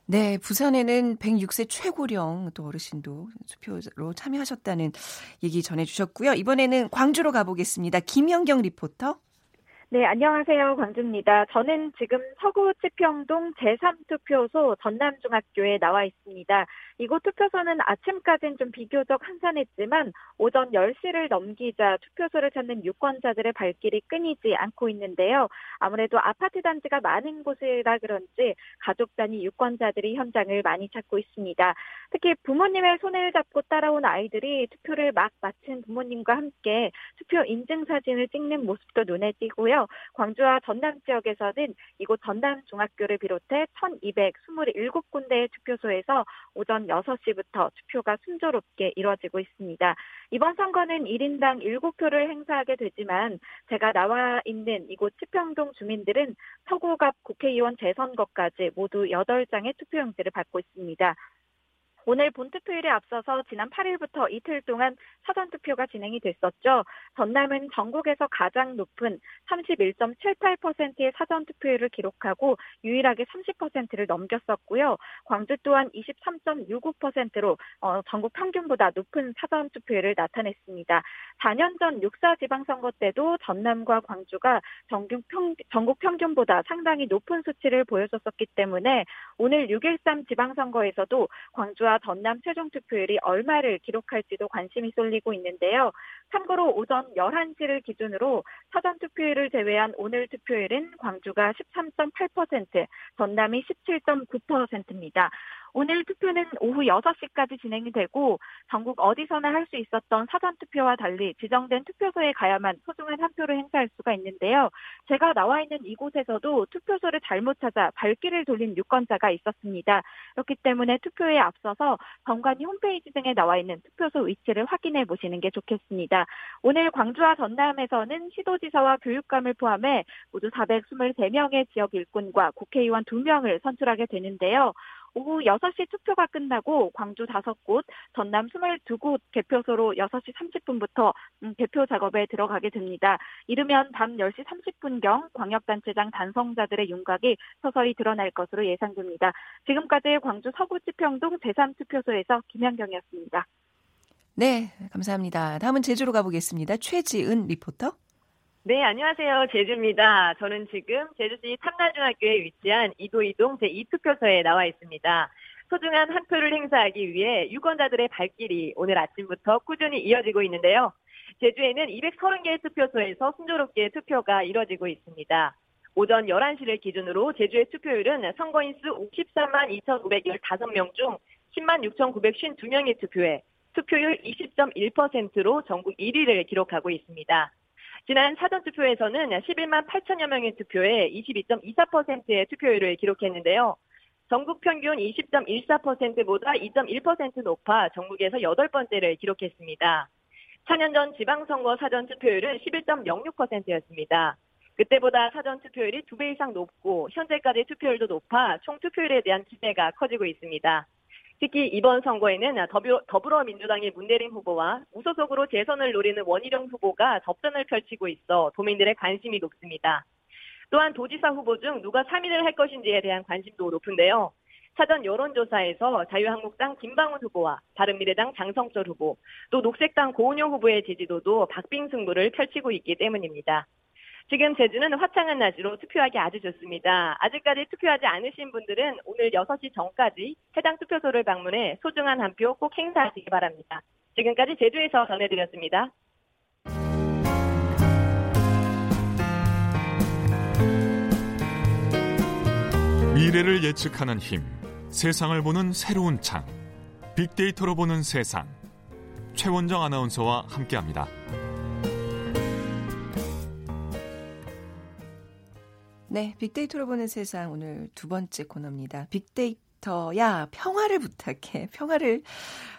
네, 0.06 0.38
부산에는 0.38 1.18
106세 1.18 1.70
최고령 1.70 2.52
또 2.54 2.66
어르신도 2.66 3.30
투표로 3.48 4.14
참여하셨다는 4.14 4.92
얘기 5.44 5.64
전해주셨고요. 5.64 6.34
이번에는 6.34 6.90
광주로 6.90 7.32
가보겠습니다. 7.32 8.02
김영경 8.02 8.64
리포터. 8.64 9.18
네, 9.94 10.06
안녕하세요. 10.06 10.76
광주입니다. 10.76 11.46
저는 11.52 11.92
지금 12.00 12.18
서구 12.42 12.74
치평동 12.82 13.54
제3투표소 13.54 14.76
전남중학교에 14.82 15.78
나와 15.78 16.04
있습니다. 16.04 16.66
이곳 16.98 17.24
투표소는 17.24 17.78
아침까지는 17.80 18.58
좀 18.58 18.72
비교적 18.72 19.28
한산했지만 19.28 20.14
오전 20.38 20.72
10시를 20.72 21.30
넘기자 21.30 21.98
투표소를 21.98 22.52
찾는 22.52 22.86
유권자들의 22.86 23.54
발길이 23.54 24.02
끊이지 24.08 24.56
않고 24.56 24.90
있는데요. 24.90 25.48
아무래도 25.80 26.20
아파트 26.20 26.62
단지가 26.62 27.00
많은 27.02 27.44
곳이라 27.44 27.98
그런지 28.00 28.56
가족 28.80 29.16
단위 29.16 29.44
유권자들이 29.46 30.16
현장을 30.16 30.62
많이 30.64 30.90
찾고 30.90 31.18
있습니다. 31.18 31.74
특히 32.12 32.36
부모님의 32.44 33.00
손을 33.02 33.32
잡고 33.32 33.64
따라온 33.64 34.06
아이들이 34.06 34.68
투표를 34.68 35.12
막 35.14 35.32
마친 35.42 35.82
부모님과 35.82 36.36
함께 36.36 36.92
투표 37.18 37.44
인증 37.44 37.86
사진을 37.86 38.28
찍는 38.28 38.66
모습도 38.66 39.04
눈에 39.06 39.34
띄고요. 39.40 39.88
광주와 40.14 40.60
전남 40.66 41.00
지역에서는 41.06 41.74
이곳 42.00 42.20
전남 42.24 42.62
중학교를 42.66 43.18
비롯해 43.18 43.66
1227군데의 43.80 45.50
투표소에서 45.52 46.26
오전 46.54 46.83
6시부터 46.88 47.72
투표가 47.74 48.18
순조롭게 48.24 48.94
이루어지고 48.96 49.40
있습니다. 49.40 49.96
이번 50.32 50.56
선거는 50.56 51.06
1인당 51.06 51.64
7표를 51.64 52.30
행사하게 52.30 52.76
되지만 52.76 53.40
제가 53.70 53.92
나와 53.94 54.42
있는 54.46 54.90
이곳 54.90 55.14
치평동 55.20 55.74
주민들은 55.74 56.36
서구갑 56.70 57.16
국회의원 57.24 57.76
재선거까지 57.78 58.72
모두 58.76 59.04
8장의 59.06 59.78
투표용지를 59.78 60.32
받고 60.32 60.60
있습니다. 60.60 61.16
오늘 62.06 62.32
본투표일에 62.32 62.90
앞서서 62.90 63.44
지난 63.50 63.70
8일부터 63.70 64.32
이틀 64.32 64.62
동안 64.64 64.96
사전투표가 65.26 65.88
진행이 65.88 66.20
됐었죠. 66.20 66.84
전남은 67.16 67.70
전국에서 67.74 68.28
가장 68.30 68.76
높은 68.76 69.20
31.78%의 69.50 71.14
사전투표율을 71.16 71.90
기록하고 71.90 72.58
유일하게 72.84 73.26
30%를 73.26 74.06
넘겼었고요. 74.08 74.98
광주 75.26 75.56
또한 75.64 75.90
23.65%로 75.92 77.58
어, 77.82 78.02
전국 78.10 78.34
평균보다 78.34 78.92
높은 78.96 79.34
사전투표율을 79.40 80.16
나타냈습니다. 80.18 81.02
4년 81.42 81.80
전 81.80 82.02
6사 82.02 82.40
지방선거 82.40 82.92
때도 83.00 83.38
전남과 83.44 84.02
광주가 84.02 84.62
전국 84.90 86.00
평균보다 86.00 86.64
상당히 86.68 87.08
높은 87.08 87.42
수치를 87.44 87.86
보여줬었기 87.86 88.48
때문에 88.56 89.06
오늘 89.38 89.68
6.13 89.68 90.28
지방선거에서도 90.28 91.28
광주와 91.54 91.93
전남 92.00 92.42
최종 92.44 92.70
투표율이 92.70 93.20
얼마를 93.22 93.80
기록할지도 93.80 94.48
관심이 94.48 94.92
쏠리고 94.96 95.34
있는데요. 95.34 95.92
참고로 96.32 96.76
오전 96.76 97.14
11시를 97.16 97.84
기준으로 97.84 98.44
사전 98.72 98.98
투표율을 99.00 99.50
제외한 99.52 99.94
오늘 99.98 100.28
투표율은 100.28 100.98
광주가 100.98 101.54
13.8%, 101.54 102.88
전남이 103.18 103.64
17.9%입니다. 103.64 105.30
오늘 105.74 106.04
투표는 106.06 106.46
오후 106.62 106.82
6시까지 106.82 107.60
진행이 107.62 107.92
되고 107.92 108.40
전국 108.70 109.00
어디서나 109.00 109.54
할 109.54 109.64
수 109.74 109.78
있었던 109.78 110.28
사전 110.30 110.56
투표와 110.58 110.96
달리 110.96 111.34
지정된 111.40 111.84
투표소에 111.86 112.34
가야만 112.34 112.76
소중한 112.86 113.20
한 113.20 113.30
표를 113.36 113.58
행사할 113.58 113.90
수가 113.96 114.14
있는데요. 114.14 114.70
제가 115.08 115.34
나와 115.34 115.62
있는 115.62 115.80
이곳에서도 115.84 116.68
투표소를 116.70 117.22
잘못 117.26 117.60
찾아 117.60 117.92
발길을 117.96 118.46
돌린 118.46 118.76
유권자가 118.78 119.32
있었습니다. 119.32 120.04
그렇기 120.34 120.56
때문에 120.64 121.00
투표에 121.02 121.40
앞서서 121.40 121.98
정관이 122.26 122.66
홈페이지 122.66 123.12
등에 123.12 123.34
나와 123.34 123.58
있는 123.58 123.82
투표소 123.82 124.26
위치를 124.26 124.66
확인해 124.66 125.06
보시는 125.06 125.40
게 125.40 125.50
좋겠습니다. 125.52 126.26
오늘 126.62 126.92
광주와 126.92 127.36
전남에서는 127.36 128.30
시도지사와 128.36 128.98
교육감을 128.98 129.54
포함해 129.56 130.04
모두 130.32 130.50
423명의 130.50 131.68
지역 131.74 131.94
일꾼과 131.94 132.52
국회의원 132.56 133.04
2명을 133.06 133.62
선출하게 133.64 134.08
되는데요. 134.08 134.74
오후 135.16 135.42
6시 135.42 135.90
투표가 135.90 136.28
끝나고 136.28 136.92
광주 136.92 137.26
5곳, 137.26 137.84
전남 138.16 138.48
22곳 138.48 139.20
개표소로 139.32 139.94
6시 139.94 140.34
30분부터 140.34 141.14
음, 141.44 141.54
개표 141.58 141.86
작업에 141.86 142.26
들어가게 142.28 142.70
됩니다. 142.70 143.18
이르면 143.48 143.92
밤 143.92 144.18
10시 144.18 144.44
30분경 144.46 145.30
광역단체장 145.34 146.12
단성자들의 146.12 146.90
윤곽이 146.90 147.38
서서히 147.62 147.94
드러날 147.94 148.32
것으로 148.32 148.66
예상됩니다. 148.66 149.34
지금까지 149.66 150.20
광주 150.22 150.52
서구지평동 150.58 151.38
제3투표소에서 151.40 152.42
김현경이었습니다. 152.50 153.46
네, 154.36 154.72
감사합니다. 154.92 155.60
다음은 155.60 155.84
제주로 155.84 156.12
가보겠습니다. 156.12 156.78
최지은 156.78 157.48
리포터. 157.48 157.94
네, 158.66 158.82
안녕하세요. 158.82 159.48
제주입니다. 159.52 160.36
저는 160.36 160.70
지금 160.72 161.06
제주시 161.18 161.58
탐나중학교에 161.60 162.44
위치한 162.44 162.94
이도이동 162.98 163.58
제2투표소에 163.58 164.42
나와 164.42 164.64
있습니다. 164.64 165.30
소중한 165.70 166.10
한 166.10 166.26
표를 166.28 166.54
행사하기 166.54 167.12
위해 167.12 167.50
유권자들의 167.52 168.08
발길이 168.08 168.72
오늘 168.78 168.98
아침부터 168.98 169.60
꾸준히 169.66 170.00
이어지고 170.00 170.44
있는데요. 170.44 170.94
제주에는 171.42 171.88
230개의 171.88 172.62
투표소에서 172.62 173.34
순조롭게 173.36 173.90
투표가 173.90 174.44
이뤄지고 174.44 174.88
있습니다. 174.88 175.56
오전 175.96 176.28
11시를 176.28 176.80
기준으로 176.80 177.34
제주의 177.34 177.66
투표율은 177.66 178.32
선거인 178.38 178.76
수 178.82 179.10
54만 179.12 179.78
2,515명 179.82 180.94
중 180.94 181.18
10만 181.58 181.84
6,952명이 181.98 182.98
투표해 183.02 183.44
투표율 183.74 184.20
20.1%로 184.24 185.64
전국 185.64 185.98
1위를 185.98 186.48
기록하고 186.48 186.90
있습니다. 186.92 187.52
지난 188.06 188.36
사전투표에서는 188.36 189.30
11만 189.30 189.88
8천여 189.88 190.28
명의 190.28 190.54
투표에 190.58 191.10
22.24%의 191.12 192.46
투표율을 192.48 192.98
기록했는데요. 192.98 193.78
전국 194.28 194.60
평균 194.60 194.98
20.14%보다 194.98 196.52
2.1% 196.52 197.44
높아 197.44 197.90
전국에서 197.90 198.42
여덟 198.42 198.68
번째를 198.68 199.16
기록했습니다. 199.16 200.10
4년 200.66 200.94
전 200.94 201.14
지방선거 201.16 201.78
사전투표율은 201.78 202.60
11.06%였습니다. 202.60 204.36
그때보다 204.76 205.30
사전투표율이 205.30 206.02
2배 206.02 206.34
이상 206.34 206.52
높고 206.52 207.08
현재까지 207.12 207.64
투표율도 207.70 208.08
높아 208.08 208.58
총 208.64 208.80
투표율에 208.80 209.22
대한 209.22 209.46
기대가 209.46 209.92
커지고 209.92 210.26
있습니다. 210.26 210.88
특히 211.44 211.68
이번 211.68 212.00
선거에는 212.00 212.56
더불어, 213.08 213.44
민주당의 213.44 213.92
문대림 213.94 214.32
후보와 214.32 214.80
무소속으로 214.94 215.48
재선을 215.48 215.92
노리는 215.92 216.24
원희룡 216.26 216.68
후보가 216.68 217.20
접전을 217.26 217.66
펼치고 217.66 218.08
있어 218.08 218.50
도민들의 218.56 218.96
관심이 218.96 219.40
높습니다. 219.40 220.06
또한 220.70 220.94
도지사 220.94 221.32
후보 221.32 221.60
중 221.60 221.82
누가 221.82 222.04
3위를 222.04 222.44
할 222.44 222.54
것인지에 222.54 223.02
대한 223.02 223.26
관심도 223.26 223.72
높은데요. 223.72 224.32
사전 224.78 225.04
여론조사에서 225.04 226.06
자유한국당 226.06 226.78
김방훈 226.78 227.20
후보와 227.22 227.60
바른미래당 227.76 228.36
장성철 228.38 228.88
후보, 228.88 229.18
또 229.52 229.60
녹색당 229.60 230.14
고은영 230.14 230.54
후보의 230.54 230.84
지지도도 230.84 231.48
박빙 231.48 231.90
승부를 231.90 232.30
펼치고 232.30 232.72
있기 232.72 232.96
때문입니다. 232.96 233.68
지금 234.30 234.56
제주는 234.56 234.92
화창한 234.98 235.38
낮으로 235.40 235.78
투표하기 235.78 236.18
아주 236.18 236.40
좋습니다. 236.42 237.16
아직까지 237.20 237.66
투표하지 237.70 238.06
않으신 238.06 238.52
분들은 238.52 238.98
오늘 239.06 239.30
6시 239.32 239.74
전까지 239.76 240.36
해당 240.58 240.78
투표소를 240.80 241.24
방문해 241.24 241.78
소중한 241.82 242.20
한 242.22 242.34
표 242.36 242.54
꼭 242.56 242.76
행사하시기 242.78 243.26
바랍니다. 243.30 243.82
지금까지 244.16 244.56
제주에서 244.60 245.06
전해드렸습니다. 245.08 245.90
미래를 253.16 253.64
예측하는 253.64 254.18
힘, 254.20 254.42
세상을 254.90 255.40
보는 255.44 255.72
새로운 255.74 256.20
창, 256.22 256.46
빅데이터로 257.16 257.76
보는 257.76 258.02
세상. 258.04 258.48
최원정 259.36 259.82
아나운서와 259.82 260.46
함께합니다. 260.50 261.08
네, 266.14 266.36
빅데이터로 266.38 266.86
보는 266.86 267.08
세상 267.08 267.52
오늘 267.52 267.90
두 267.96 268.08
번째 268.08 268.44
코너입니다. 268.44 269.08
빅데이터야 269.10 270.48
평화를 270.52 271.00
부탁해. 271.00 271.70
평화를 271.72 272.22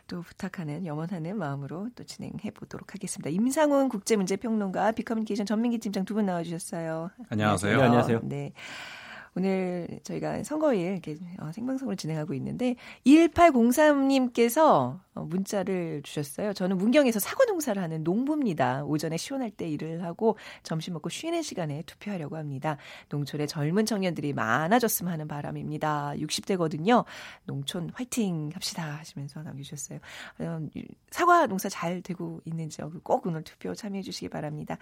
또 0.06 0.22
부탁하는 0.22 0.86
염원하는 0.86 1.36
마음으로 1.36 1.88
또 1.96 2.04
진행해 2.04 2.52
보도록 2.54 2.94
하겠습니다. 2.94 3.30
임상훈 3.30 3.88
국제문제평론가 3.88 4.92
빅커뮤니케이션 4.92 5.46
전민기 5.46 5.78
팀장 5.78 6.04
두 6.04 6.14
분 6.14 6.26
나와주셨어요. 6.26 7.10
안녕하세요. 7.28 7.76
네, 7.76 7.82
안녕하세요. 7.82 8.20
네. 8.22 8.52
오늘 9.36 9.88
저희가 10.04 10.44
선거일 10.44 10.92
이렇게 10.92 11.16
어, 11.40 11.50
생방송을 11.52 11.96
진행하고 11.96 12.34
있는데 12.34 12.76
1803님께서 13.04 15.00
어, 15.14 15.24
문자를 15.24 16.02
주셨어요. 16.02 16.52
저는 16.52 16.78
문경에서 16.78 17.18
사과 17.18 17.44
농사를 17.44 17.80
하는 17.82 18.04
농부입니다. 18.04 18.84
오전에 18.84 19.16
시원할 19.16 19.50
때 19.50 19.68
일을 19.68 20.04
하고 20.04 20.36
점심 20.62 20.94
먹고 20.94 21.08
쉬는 21.08 21.42
시간에 21.42 21.82
투표하려고 21.86 22.36
합니다. 22.36 22.76
농촌에 23.08 23.46
젊은 23.46 23.86
청년들이 23.86 24.32
많아졌으면 24.34 25.12
하는 25.12 25.26
바람입니다. 25.26 26.14
60대거든요. 26.16 27.04
농촌 27.44 27.90
화이팅 27.94 28.50
합시다 28.54 28.98
하시면서 28.98 29.42
남겨주셨어요. 29.42 29.98
어, 30.40 30.60
사과 31.10 31.46
농사 31.46 31.68
잘 31.68 32.02
되고 32.02 32.40
있는지 32.44 32.80
꼭 33.02 33.26
오늘 33.26 33.42
투표 33.42 33.74
참여해 33.74 34.02
주시기 34.02 34.28
바랍니다. 34.28 34.78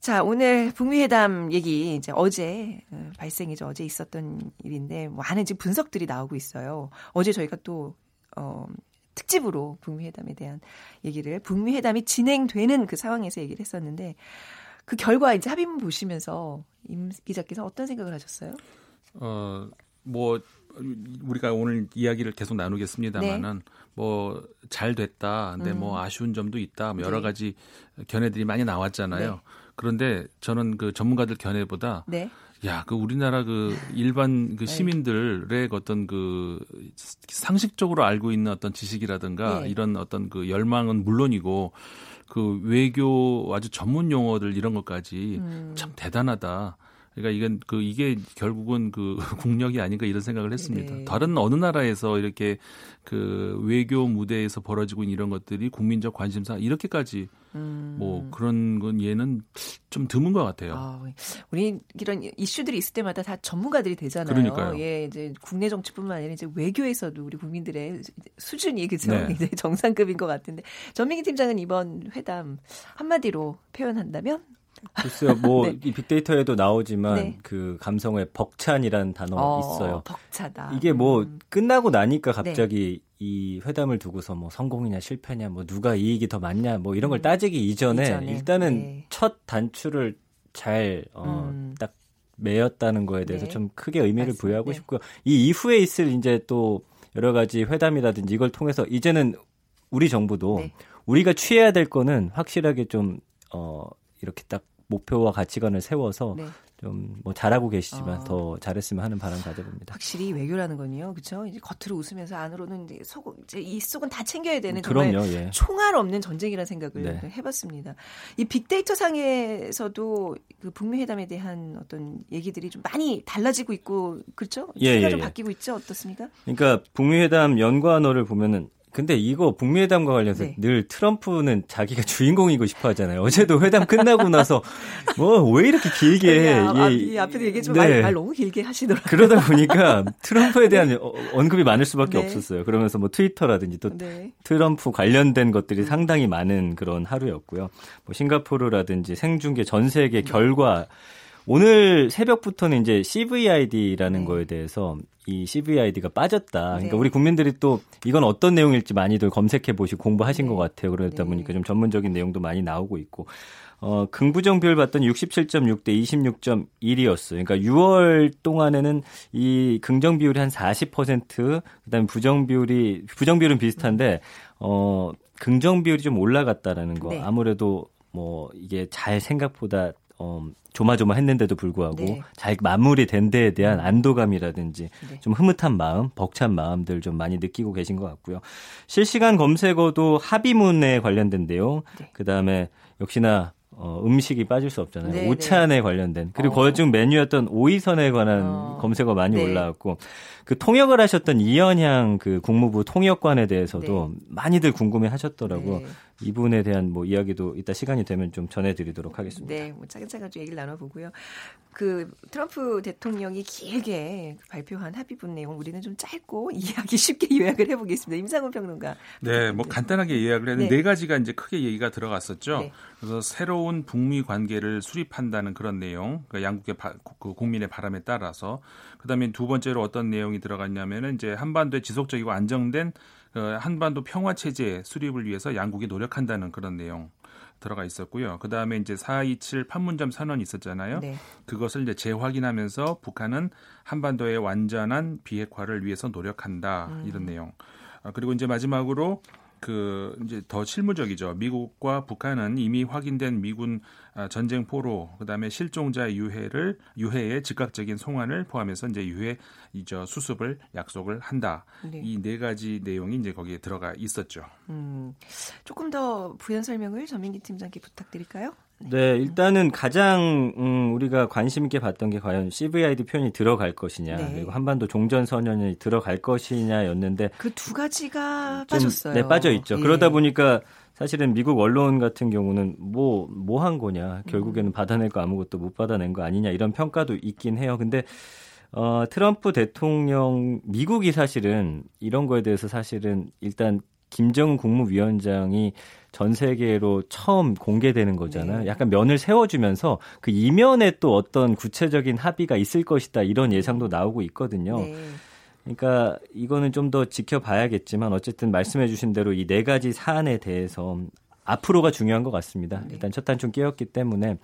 자, 0.00 0.22
오늘 0.22 0.72
북미 0.72 1.00
회담 1.02 1.52
얘기 1.52 1.96
이제 1.96 2.12
어제 2.14 2.80
어, 2.90 3.10
발생이죠. 3.18 3.66
어제 3.66 3.84
있었던 3.84 4.52
일인데 4.62 5.08
많은 5.08 5.44
지금 5.44 5.58
분석들이 5.58 6.06
나오고 6.06 6.36
있어요. 6.36 6.90
어제 7.12 7.32
저희가 7.32 7.56
또 7.64 7.96
어, 8.36 8.66
특집으로 9.14 9.78
북미 9.80 10.06
회담에 10.06 10.34
대한 10.34 10.60
얘기를 11.04 11.40
북미 11.40 11.74
회담이 11.74 12.04
진행되는 12.04 12.86
그 12.86 12.96
상황에서 12.96 13.40
얘기를 13.40 13.60
했었는데 13.60 14.14
그 14.84 14.96
결과 14.96 15.34
이제 15.34 15.50
합의문 15.50 15.78
보시면서 15.78 16.64
임 16.88 17.10
기자께서 17.24 17.64
어떤 17.64 17.86
생각을 17.86 18.14
하셨어요? 18.14 18.54
어, 19.14 19.68
뭐 20.04 20.40
우리가 21.24 21.52
오늘 21.52 21.88
이야기를 21.94 22.32
계속 22.32 22.54
나누겠습니다만은 22.54 23.58
네. 23.58 23.72
뭐잘 23.94 24.94
됐다. 24.94 25.56
근데 25.56 25.72
뭐 25.72 25.76
음. 25.76 25.80
뭐 25.80 26.00
아쉬운 26.00 26.32
점도 26.32 26.58
있다. 26.58 26.94
뭐 26.94 27.02
여러 27.02 27.16
네. 27.16 27.22
가지 27.22 27.54
견해들이 28.06 28.44
많이 28.44 28.64
나왔잖아요. 28.64 29.30
네. 29.32 29.40
그런데 29.78 30.26
저는 30.40 30.76
그 30.76 30.92
전문가들 30.92 31.36
견해보다 31.36 32.04
네. 32.08 32.28
야, 32.66 32.82
그 32.84 32.96
우리나라 32.96 33.44
그 33.44 33.76
일반 33.94 34.56
그 34.56 34.66
네. 34.66 34.66
시민들의 34.66 35.68
어떤 35.70 36.08
그 36.08 36.58
상식적으로 37.28 38.04
알고 38.04 38.32
있는 38.32 38.50
어떤 38.50 38.72
지식이라든가 38.72 39.60
네. 39.60 39.68
이런 39.70 39.96
어떤 39.96 40.28
그 40.28 40.50
열망은 40.50 41.04
물론이고 41.04 41.70
그 42.28 42.60
외교 42.64 43.54
아주 43.54 43.70
전문 43.70 44.10
용어들 44.10 44.56
이런 44.56 44.74
것까지 44.74 45.36
음. 45.40 45.72
참 45.76 45.92
대단하다. 45.94 46.76
그러니까 47.14 47.30
이건 47.30 47.60
그 47.64 47.80
이게 47.80 48.16
결국은 48.34 48.90
그 48.90 49.16
국력이 49.38 49.80
아닌가 49.80 50.06
이런 50.06 50.20
생각을 50.20 50.52
했습니다. 50.52 50.92
네. 50.92 51.04
다른 51.04 51.38
어느 51.38 51.54
나라에서 51.54 52.18
이렇게 52.18 52.58
그 53.04 53.60
외교 53.62 54.08
무대에서 54.08 54.60
벌어지고 54.60 55.04
있는 55.04 55.14
이런 55.14 55.30
것들이 55.30 55.68
국민적 55.68 56.14
관심사 56.14 56.56
이렇게까지 56.56 57.28
음. 57.54 57.96
뭐 57.98 58.28
그런 58.30 58.78
건 58.78 59.02
얘는 59.02 59.42
좀 59.90 60.06
드문 60.06 60.32
것 60.32 60.44
같아요. 60.44 60.74
아, 60.76 61.02
우리 61.50 61.78
이런 61.98 62.22
이슈들이 62.36 62.76
있을 62.78 62.92
때마다 62.92 63.22
다 63.22 63.36
전문가들이 63.36 63.96
되잖아요. 63.96 64.34
그러니까요. 64.34 64.78
예, 64.78 65.04
이제 65.04 65.32
국내 65.40 65.68
정치뿐만 65.68 66.18
아니라 66.18 66.32
이제 66.32 66.46
외교에서도 66.54 67.24
우리 67.24 67.36
국민들의 67.36 68.02
수준이 68.36 68.86
그죠 68.88 69.12
네. 69.12 69.28
이제 69.32 69.48
정상급인 69.48 70.16
것 70.16 70.26
같은데 70.26 70.62
전민기 70.94 71.22
팀장은 71.22 71.58
이번 71.58 72.10
회담 72.14 72.58
한마디로 72.96 73.58
표현한다면 73.72 74.57
글쎄요, 74.94 75.34
뭐, 75.36 75.66
네. 75.70 75.78
이 75.84 75.92
빅데이터에도 75.92 76.54
나오지만, 76.54 77.14
네. 77.16 77.38
그 77.42 77.76
감성의 77.80 78.28
벅찬이라는 78.32 79.12
단어 79.12 79.36
어, 79.36 79.60
있어요. 79.60 80.02
벅차다. 80.04 80.72
이게 80.74 80.92
뭐, 80.92 81.22
음. 81.22 81.38
끝나고 81.48 81.90
나니까 81.90 82.32
네. 82.32 82.36
갑자기 82.36 83.00
네. 83.00 83.08
이 83.20 83.60
회담을 83.64 83.98
두고서 83.98 84.34
뭐, 84.34 84.50
성공이냐 84.50 85.00
실패냐, 85.00 85.48
뭐, 85.48 85.64
누가 85.64 85.94
이익이 85.94 86.28
더 86.28 86.38
많냐, 86.38 86.78
뭐, 86.78 86.94
이런 86.94 87.08
걸 87.10 87.18
음. 87.20 87.22
따지기 87.22 87.68
이전에, 87.68 88.04
이전에. 88.04 88.32
일단은 88.32 88.78
네. 88.78 89.06
첫 89.10 89.38
단추를 89.46 90.16
잘, 90.52 91.04
어, 91.12 91.50
음. 91.52 91.74
딱 91.78 91.94
매였다는 92.36 93.06
거에 93.06 93.24
대해서 93.24 93.46
네. 93.46 93.50
좀 93.50 93.68
크게 93.74 94.00
의미를 94.00 94.28
맞습니다. 94.28 94.40
부여하고 94.40 94.72
싶고요. 94.72 95.00
이 95.24 95.46
이후에 95.48 95.78
있을 95.78 96.08
이제 96.08 96.40
또 96.46 96.82
여러 97.16 97.32
가지 97.32 97.64
회담이라든지 97.64 98.32
이걸 98.32 98.50
통해서 98.50 98.84
이제는 98.86 99.34
우리 99.90 100.08
정부도 100.08 100.62
우리가 101.06 101.32
취해야 101.32 101.72
될 101.72 101.86
거는 101.86 102.30
확실하게 102.34 102.84
좀, 102.84 103.18
어, 103.52 103.84
이렇게 104.22 104.42
딱 104.44 104.62
목표와 104.88 105.32
가치관을 105.32 105.80
세워서 105.80 106.34
네. 106.36 106.46
좀뭐 106.80 107.34
잘하고 107.34 107.68
계시지만 107.68 108.20
어. 108.20 108.24
더 108.24 108.58
잘했으면 108.58 109.04
하는 109.04 109.18
바람 109.18 109.40
가져봅니다. 109.40 109.92
확실히 109.92 110.32
외교라는 110.32 110.76
건요, 110.76 111.12
그렇죠? 111.12 111.44
이제 111.44 111.58
겉으로 111.58 111.98
웃으면서 111.98 112.36
안으로는 112.36 112.84
이제 112.84 113.00
속 113.04 113.36
이제 113.44 113.60
이 113.60 113.80
속은 113.80 114.08
다 114.08 114.22
챙겨야 114.22 114.60
되는 114.60 114.80
정말 114.80 115.10
그럼요, 115.10 115.26
예. 115.32 115.50
총알 115.52 115.96
없는 115.96 116.20
전쟁이라는 116.20 116.66
생각을 116.66 117.02
네. 117.02 117.30
해봤습니다. 117.36 117.96
이 118.36 118.44
빅데이터 118.44 118.94
상에서도 118.94 120.36
그 120.60 120.70
북미 120.70 121.00
회담에 121.00 121.26
대한 121.26 121.76
어떤 121.80 122.18
얘기들이 122.30 122.70
좀 122.70 122.82
많이 122.82 123.22
달라지고 123.24 123.72
있고 123.72 124.20
그렇죠? 124.36 124.68
예, 124.80 125.02
예, 125.02 125.10
좀 125.10 125.18
예. 125.18 125.24
바뀌고 125.24 125.50
있죠, 125.52 125.74
어떻습니까? 125.74 126.28
그러니까 126.44 126.84
북미 126.94 127.18
회담 127.20 127.58
연관어를 127.58 128.24
보면은 128.24 128.70
근데 128.92 129.16
이거 129.16 129.54
북미 129.54 129.80
회담과 129.80 130.12
관련해서 130.12 130.44
네. 130.44 130.54
늘 130.58 130.88
트럼프는 130.88 131.64
자기가 131.68 132.02
주인공이고 132.02 132.66
싶어 132.66 132.90
하잖아요. 132.90 133.22
어제도 133.22 133.60
회담 133.60 133.84
끝나고 133.86 134.28
나서 134.28 134.62
뭐 135.16 135.38
왜 135.50 135.68
이렇게 135.68 135.90
길게 135.90 136.40
해. 136.40 136.52
아, 136.54 136.90
예, 136.90 137.18
앞에도 137.18 137.44
얘기했지만 137.46 137.86
네. 137.86 137.92
말, 137.94 138.02
말, 138.02 138.14
너무 138.14 138.32
길게 138.32 138.62
하시더라고요. 138.62 139.04
그러다 139.08 139.40
보니까 139.46 140.04
트럼프에 140.22 140.68
대한 140.68 140.88
네. 140.88 140.98
언급이 141.32 141.64
많을 141.64 141.84
수밖에 141.84 142.18
네. 142.18 142.24
없었어요. 142.24 142.64
그러면서 142.64 142.98
뭐 142.98 143.08
트위터라든지 143.08 143.78
또 143.78 143.96
네. 143.96 144.32
트럼프 144.44 144.90
관련된 144.90 145.50
것들이 145.50 145.80
음. 145.82 145.86
상당히 145.86 146.26
많은 146.26 146.74
그런 146.76 147.04
하루였고요. 147.04 147.68
뭐 148.04 148.14
싱가포르라든지 148.14 149.16
생중계 149.16 149.64
전 149.64 149.88
세계 149.88 150.22
결과 150.22 150.86
오늘 151.50 152.10
새벽부터는 152.10 152.82
이제 152.82 153.02
CVID라는 153.02 154.20
네. 154.20 154.26
거에 154.26 154.44
대해서 154.44 154.98
이 155.26 155.46
CVID가 155.46 156.10
빠졌다. 156.10 156.50
그러니까 156.50 156.90
네. 156.90 156.96
우리 156.96 157.08
국민들이 157.08 157.54
또 157.58 157.80
이건 158.04 158.22
어떤 158.22 158.54
내용일지 158.54 158.92
많이들 158.92 159.30
검색해 159.30 159.72
보시고 159.74 160.02
공부하신 160.02 160.44
네. 160.44 160.48
것 160.50 160.56
같아요. 160.56 160.90
그러다 160.90 161.24
네. 161.24 161.28
보니까 161.28 161.54
좀 161.54 161.64
전문적인 161.64 162.12
내용도 162.12 162.38
많이 162.38 162.60
나오고 162.60 162.98
있고. 162.98 163.26
어, 163.80 164.04
긍부정 164.10 164.60
비율 164.60 164.76
봤더니 164.76 165.08
67.6 165.08 165.84
대 165.84 165.92
26.1이었어요. 165.92 167.46
그러니까 167.46 167.56
6월 167.56 168.30
동안에는 168.42 169.02
이 169.32 169.78
긍정 169.80 170.18
비율이 170.18 170.38
한 170.38 170.50
40%, 170.50 171.62
그다음에 171.84 172.06
부정 172.06 172.46
비율이 172.46 173.06
부정 173.16 173.38
비율은 173.38 173.56
비슷한데 173.56 174.20
어, 174.58 175.12
긍정 175.40 175.82
비율이 175.82 176.02
좀 176.02 176.18
올라갔다라는 176.18 176.98
거. 176.98 177.08
네. 177.08 177.22
아무래도 177.22 177.86
뭐 178.12 178.50
이게 178.54 178.86
잘 178.90 179.20
생각보다 179.20 179.92
어, 180.18 180.44
조마조마했는데도 180.72 181.56
불구하고 181.56 181.96
네. 181.96 182.22
잘 182.36 182.56
마무리된 182.60 183.30
데에 183.30 183.52
대한 183.52 183.80
음. 183.80 183.84
안도감이라든지 183.84 184.90
네. 185.10 185.20
좀 185.20 185.32
흐뭇한 185.32 185.76
마음, 185.76 186.10
벅찬 186.14 186.54
마음들 186.54 187.00
좀 187.00 187.16
많이 187.16 187.38
느끼고 187.38 187.72
계신 187.72 187.96
것 187.96 188.06
같고요. 188.06 188.40
실시간 188.86 189.36
검색어도 189.36 190.18
합의문에 190.18 191.00
관련된 191.00 191.46
내용, 191.46 191.82
네. 191.98 192.10
그 192.12 192.24
다음에 192.24 192.68
역시나 193.00 193.52
어, 193.70 194.02
음식이 194.04 194.44
빠질 194.44 194.70
수 194.70 194.80
없잖아요. 194.80 195.12
네, 195.12 195.28
오찬에 195.28 195.76
네. 195.76 195.80
관련된 195.80 196.32
그리고 196.34 196.52
어. 196.52 196.56
거의 196.56 196.74
중 196.74 196.90
메뉴였던 196.90 197.46
오이선에 197.48 198.10
관한 198.10 198.42
어. 198.42 198.78
검색어 198.80 199.14
많이 199.14 199.36
네. 199.36 199.42
올라왔고 199.44 199.98
그 200.44 200.58
통역을 200.58 201.00
하셨던 201.00 201.40
이현향 201.40 202.18
그 202.18 202.40
국무부 202.40 202.84
통역관에 202.84 203.46
대해서도 203.46 204.12
네. 204.12 204.20
많이들 204.28 204.72
궁금해하셨더라고. 204.72 205.82
네. 206.20 206.28
이분에 206.28 206.62
대한 206.62 206.90
뭐 206.90 207.04
이야기도 207.04 207.54
이따 207.56 207.72
시간이 207.72 208.04
되면 208.04 208.32
좀 208.32 208.48
전해드리도록 208.48 209.18
하겠습니다. 209.18 209.54
네, 209.54 209.72
뭐 209.72 209.86
차근차근 209.86 210.30
좀 210.30 210.40
얘기를 210.40 210.56
나눠보고요. 210.56 211.10
그 211.72 212.10
트럼프 212.30 212.82
대통령이 212.82 213.42
길게 213.44 214.36
발표한 214.48 214.94
합의문 214.94 215.34
내용 215.34 215.58
우리는 215.58 215.80
좀 215.80 215.94
짧고 215.96 216.50
이해하기 216.54 216.96
쉽게 216.96 217.38
요약을 217.38 217.68
해보겠습니다. 217.70 218.18
임상훈 218.20 218.50
평론가. 218.50 218.96
네, 219.20 219.52
뭐 219.52 219.64
간단하게 219.66 220.24
요약을 220.26 220.48
했는데 220.48 220.70
네. 220.70 220.76
네 220.78 220.82
가지가 220.82 221.16
이제 221.18 221.32
크게 221.32 221.62
얘기가 221.62 221.90
들어갔었죠. 221.90 222.58
네. 222.60 222.72
그래서 222.98 223.20
새로운 223.20 223.84
북미 223.84 224.22
관계를 224.22 224.82
수립한다는 224.82 225.54
그런 225.54 225.78
내용, 225.78 226.24
그러니까 226.28 226.42
양국의 226.42 226.76
바, 226.76 226.94
그 227.20 227.34
국민의 227.34 227.68
바람에 227.68 228.00
따라서 228.00 228.60
그다음에 228.98 229.30
두 229.30 229.46
번째로 229.46 229.80
어떤 229.82 230.10
내용이 230.10 230.40
들어갔냐면은 230.40 231.14
이제 231.14 231.32
한반도에 231.32 231.80
지속적이고 231.80 232.32
안정된 232.32 232.88
어, 232.88 232.90
한반도 233.34 234.02
평화 234.04 234.34
체제 234.34 234.82
수립을 234.84 235.24
위해서 235.24 235.54
양국이 235.54 235.86
노력한다는 235.86 236.50
그런 236.52 236.76
내용 236.76 237.10
들어가 237.60 237.84
있었고요. 237.84 238.38
그 238.38 238.48
다음에 238.48 238.76
이제 238.76 238.96
427 238.96 239.64
판문점 239.64 240.10
선언이 240.10 240.42
있었잖아요. 240.42 241.00
네. 241.00 241.16
그것을 241.46 241.82
이제 241.82 241.94
재확인하면서 241.94 243.00
북한은 243.02 243.50
한반도의 243.84 244.38
완전한 244.38 245.18
비핵화를 245.24 245.84
위해서 245.84 246.08
노력한다 246.08 246.88
음. 246.90 247.04
이런 247.06 247.24
내용. 247.24 247.52
아, 248.02 248.12
그리고 248.12 248.32
이제 248.32 248.46
마지막으로 248.46 249.22
그 249.60 250.16
이제 250.24 250.42
더 250.48 250.64
실무적이죠. 250.64 251.34
미국과 251.34 252.04
북한은 252.06 252.58
이미 252.58 252.84
확인된 252.84 253.40
미군 253.40 253.80
아, 254.14 254.28
전쟁 254.28 254.66
포로 254.66 255.10
그다음에 255.18 255.48
실종자 255.48 256.12
유해를 256.12 256.78
유해의 256.96 257.42
즉각적인 257.42 257.96
송환을 257.96 258.44
포함해서 258.44 258.88
이제 258.88 259.06
유해 259.06 259.38
이저 259.72 260.06
수습을 260.06 260.58
약속을 260.74 261.20
한다. 261.20 261.64
네. 261.90 262.00
이네 262.02 262.38
가지 262.38 262.80
내용이 262.82 263.16
이제 263.16 263.32
거기에 263.32 263.58
들어가 263.58 263.92
있었죠. 263.96 264.44
음, 264.70 265.14
조금 265.64 265.90
더 265.90 266.34
부연 266.38 266.62
설명을 266.62 267.06
전민기 267.06 267.40
팀장께 267.40 267.80
부탁드릴까요? 267.80 268.54
네, 268.80 269.16
일단은 269.16 269.72
가장 269.72 270.52
음, 270.56 270.94
우리가 270.94 271.28
관심 271.28 271.64
있게 271.64 271.80
봤던 271.80 272.10
게 272.10 272.20
과연 272.20 272.50
CVID 272.50 273.04
표현이 273.04 273.32
들어갈 273.32 273.72
것이냐, 273.72 274.16
네. 274.16 274.32
그리고 274.34 274.52
한반도 274.52 274.86
종전 274.86 275.26
선언이 275.26 275.76
들어갈 275.80 276.18
것이냐였는데 276.18 277.30
그 277.38 277.50
두 277.54 277.74
가지가 277.74 278.66
빠졌어요. 278.70 279.14
네, 279.14 279.26
빠져 279.26 279.50
있죠. 279.52 279.76
예. 279.78 279.80
그러다 279.82 280.10
보니까 280.10 280.60
사실은 280.94 281.34
미국 281.34 281.58
언론 281.58 281.98
같은 281.98 282.30
경우는 282.30 282.76
뭐 282.78 283.26
뭐 283.28 283.58
한 283.60 283.78
거냐, 283.78 284.22
결국에는 284.28 284.70
음. 284.70 284.72
받아낼 284.72 285.08
거 285.08 285.20
아무것도 285.20 285.58
못 285.58 285.74
받아낸 285.74 286.12
거 286.12 286.22
아니냐 286.22 286.50
이런 286.50 286.70
평가도 286.72 287.16
있긴 287.20 287.58
해요. 287.58 287.76
근데 287.78 288.04
어, 288.70 289.04
트럼프 289.10 289.52
대통령 289.52 290.60
미국이 290.64 291.10
사실은 291.10 291.82
이런 292.00 292.26
거에 292.26 292.42
대해서 292.42 292.68
사실은 292.68 293.30
일단 293.40 293.80
김정은 294.10 294.56
국무위원장이 294.56 295.72
전 296.12 296.32
세계로 296.32 297.02
처음 297.08 297.54
공개되는 297.54 298.16
거잖아요. 298.16 298.60
네. 298.60 298.66
약간 298.66 298.88
면을 298.90 299.18
세워주면서 299.18 299.98
그 300.20 300.30
이면에 300.30 300.92
또 301.00 301.14
어떤 301.14 301.54
구체적인 301.54 302.16
합의가 302.16 302.56
있을 302.56 302.82
것이다 302.82 303.22
이런 303.22 303.52
예상도 303.52 303.88
나오고 303.88 304.22
있거든요. 304.22 304.78
네. 304.78 304.94
그러니까 305.64 306.18
이거는 306.34 306.72
좀 306.72 306.90
더 306.90 307.04
지켜봐야겠지만 307.04 308.12
어쨌든 308.14 308.50
말씀해주신 308.50 309.12
대로 309.12 309.34
이 309.34 309.46
네 309.46 309.62
가지 309.62 309.92
사안에 309.92 310.38
대해서 310.38 310.98
앞으로가 311.44 311.90
중요한 311.90 312.22
것 312.22 312.30
같습니다. 312.30 312.80
네. 312.86 312.94
일단 312.94 313.10
첫 313.12 313.24
단추 313.26 313.50
깨었기 313.50 313.86
때문에 313.86 314.38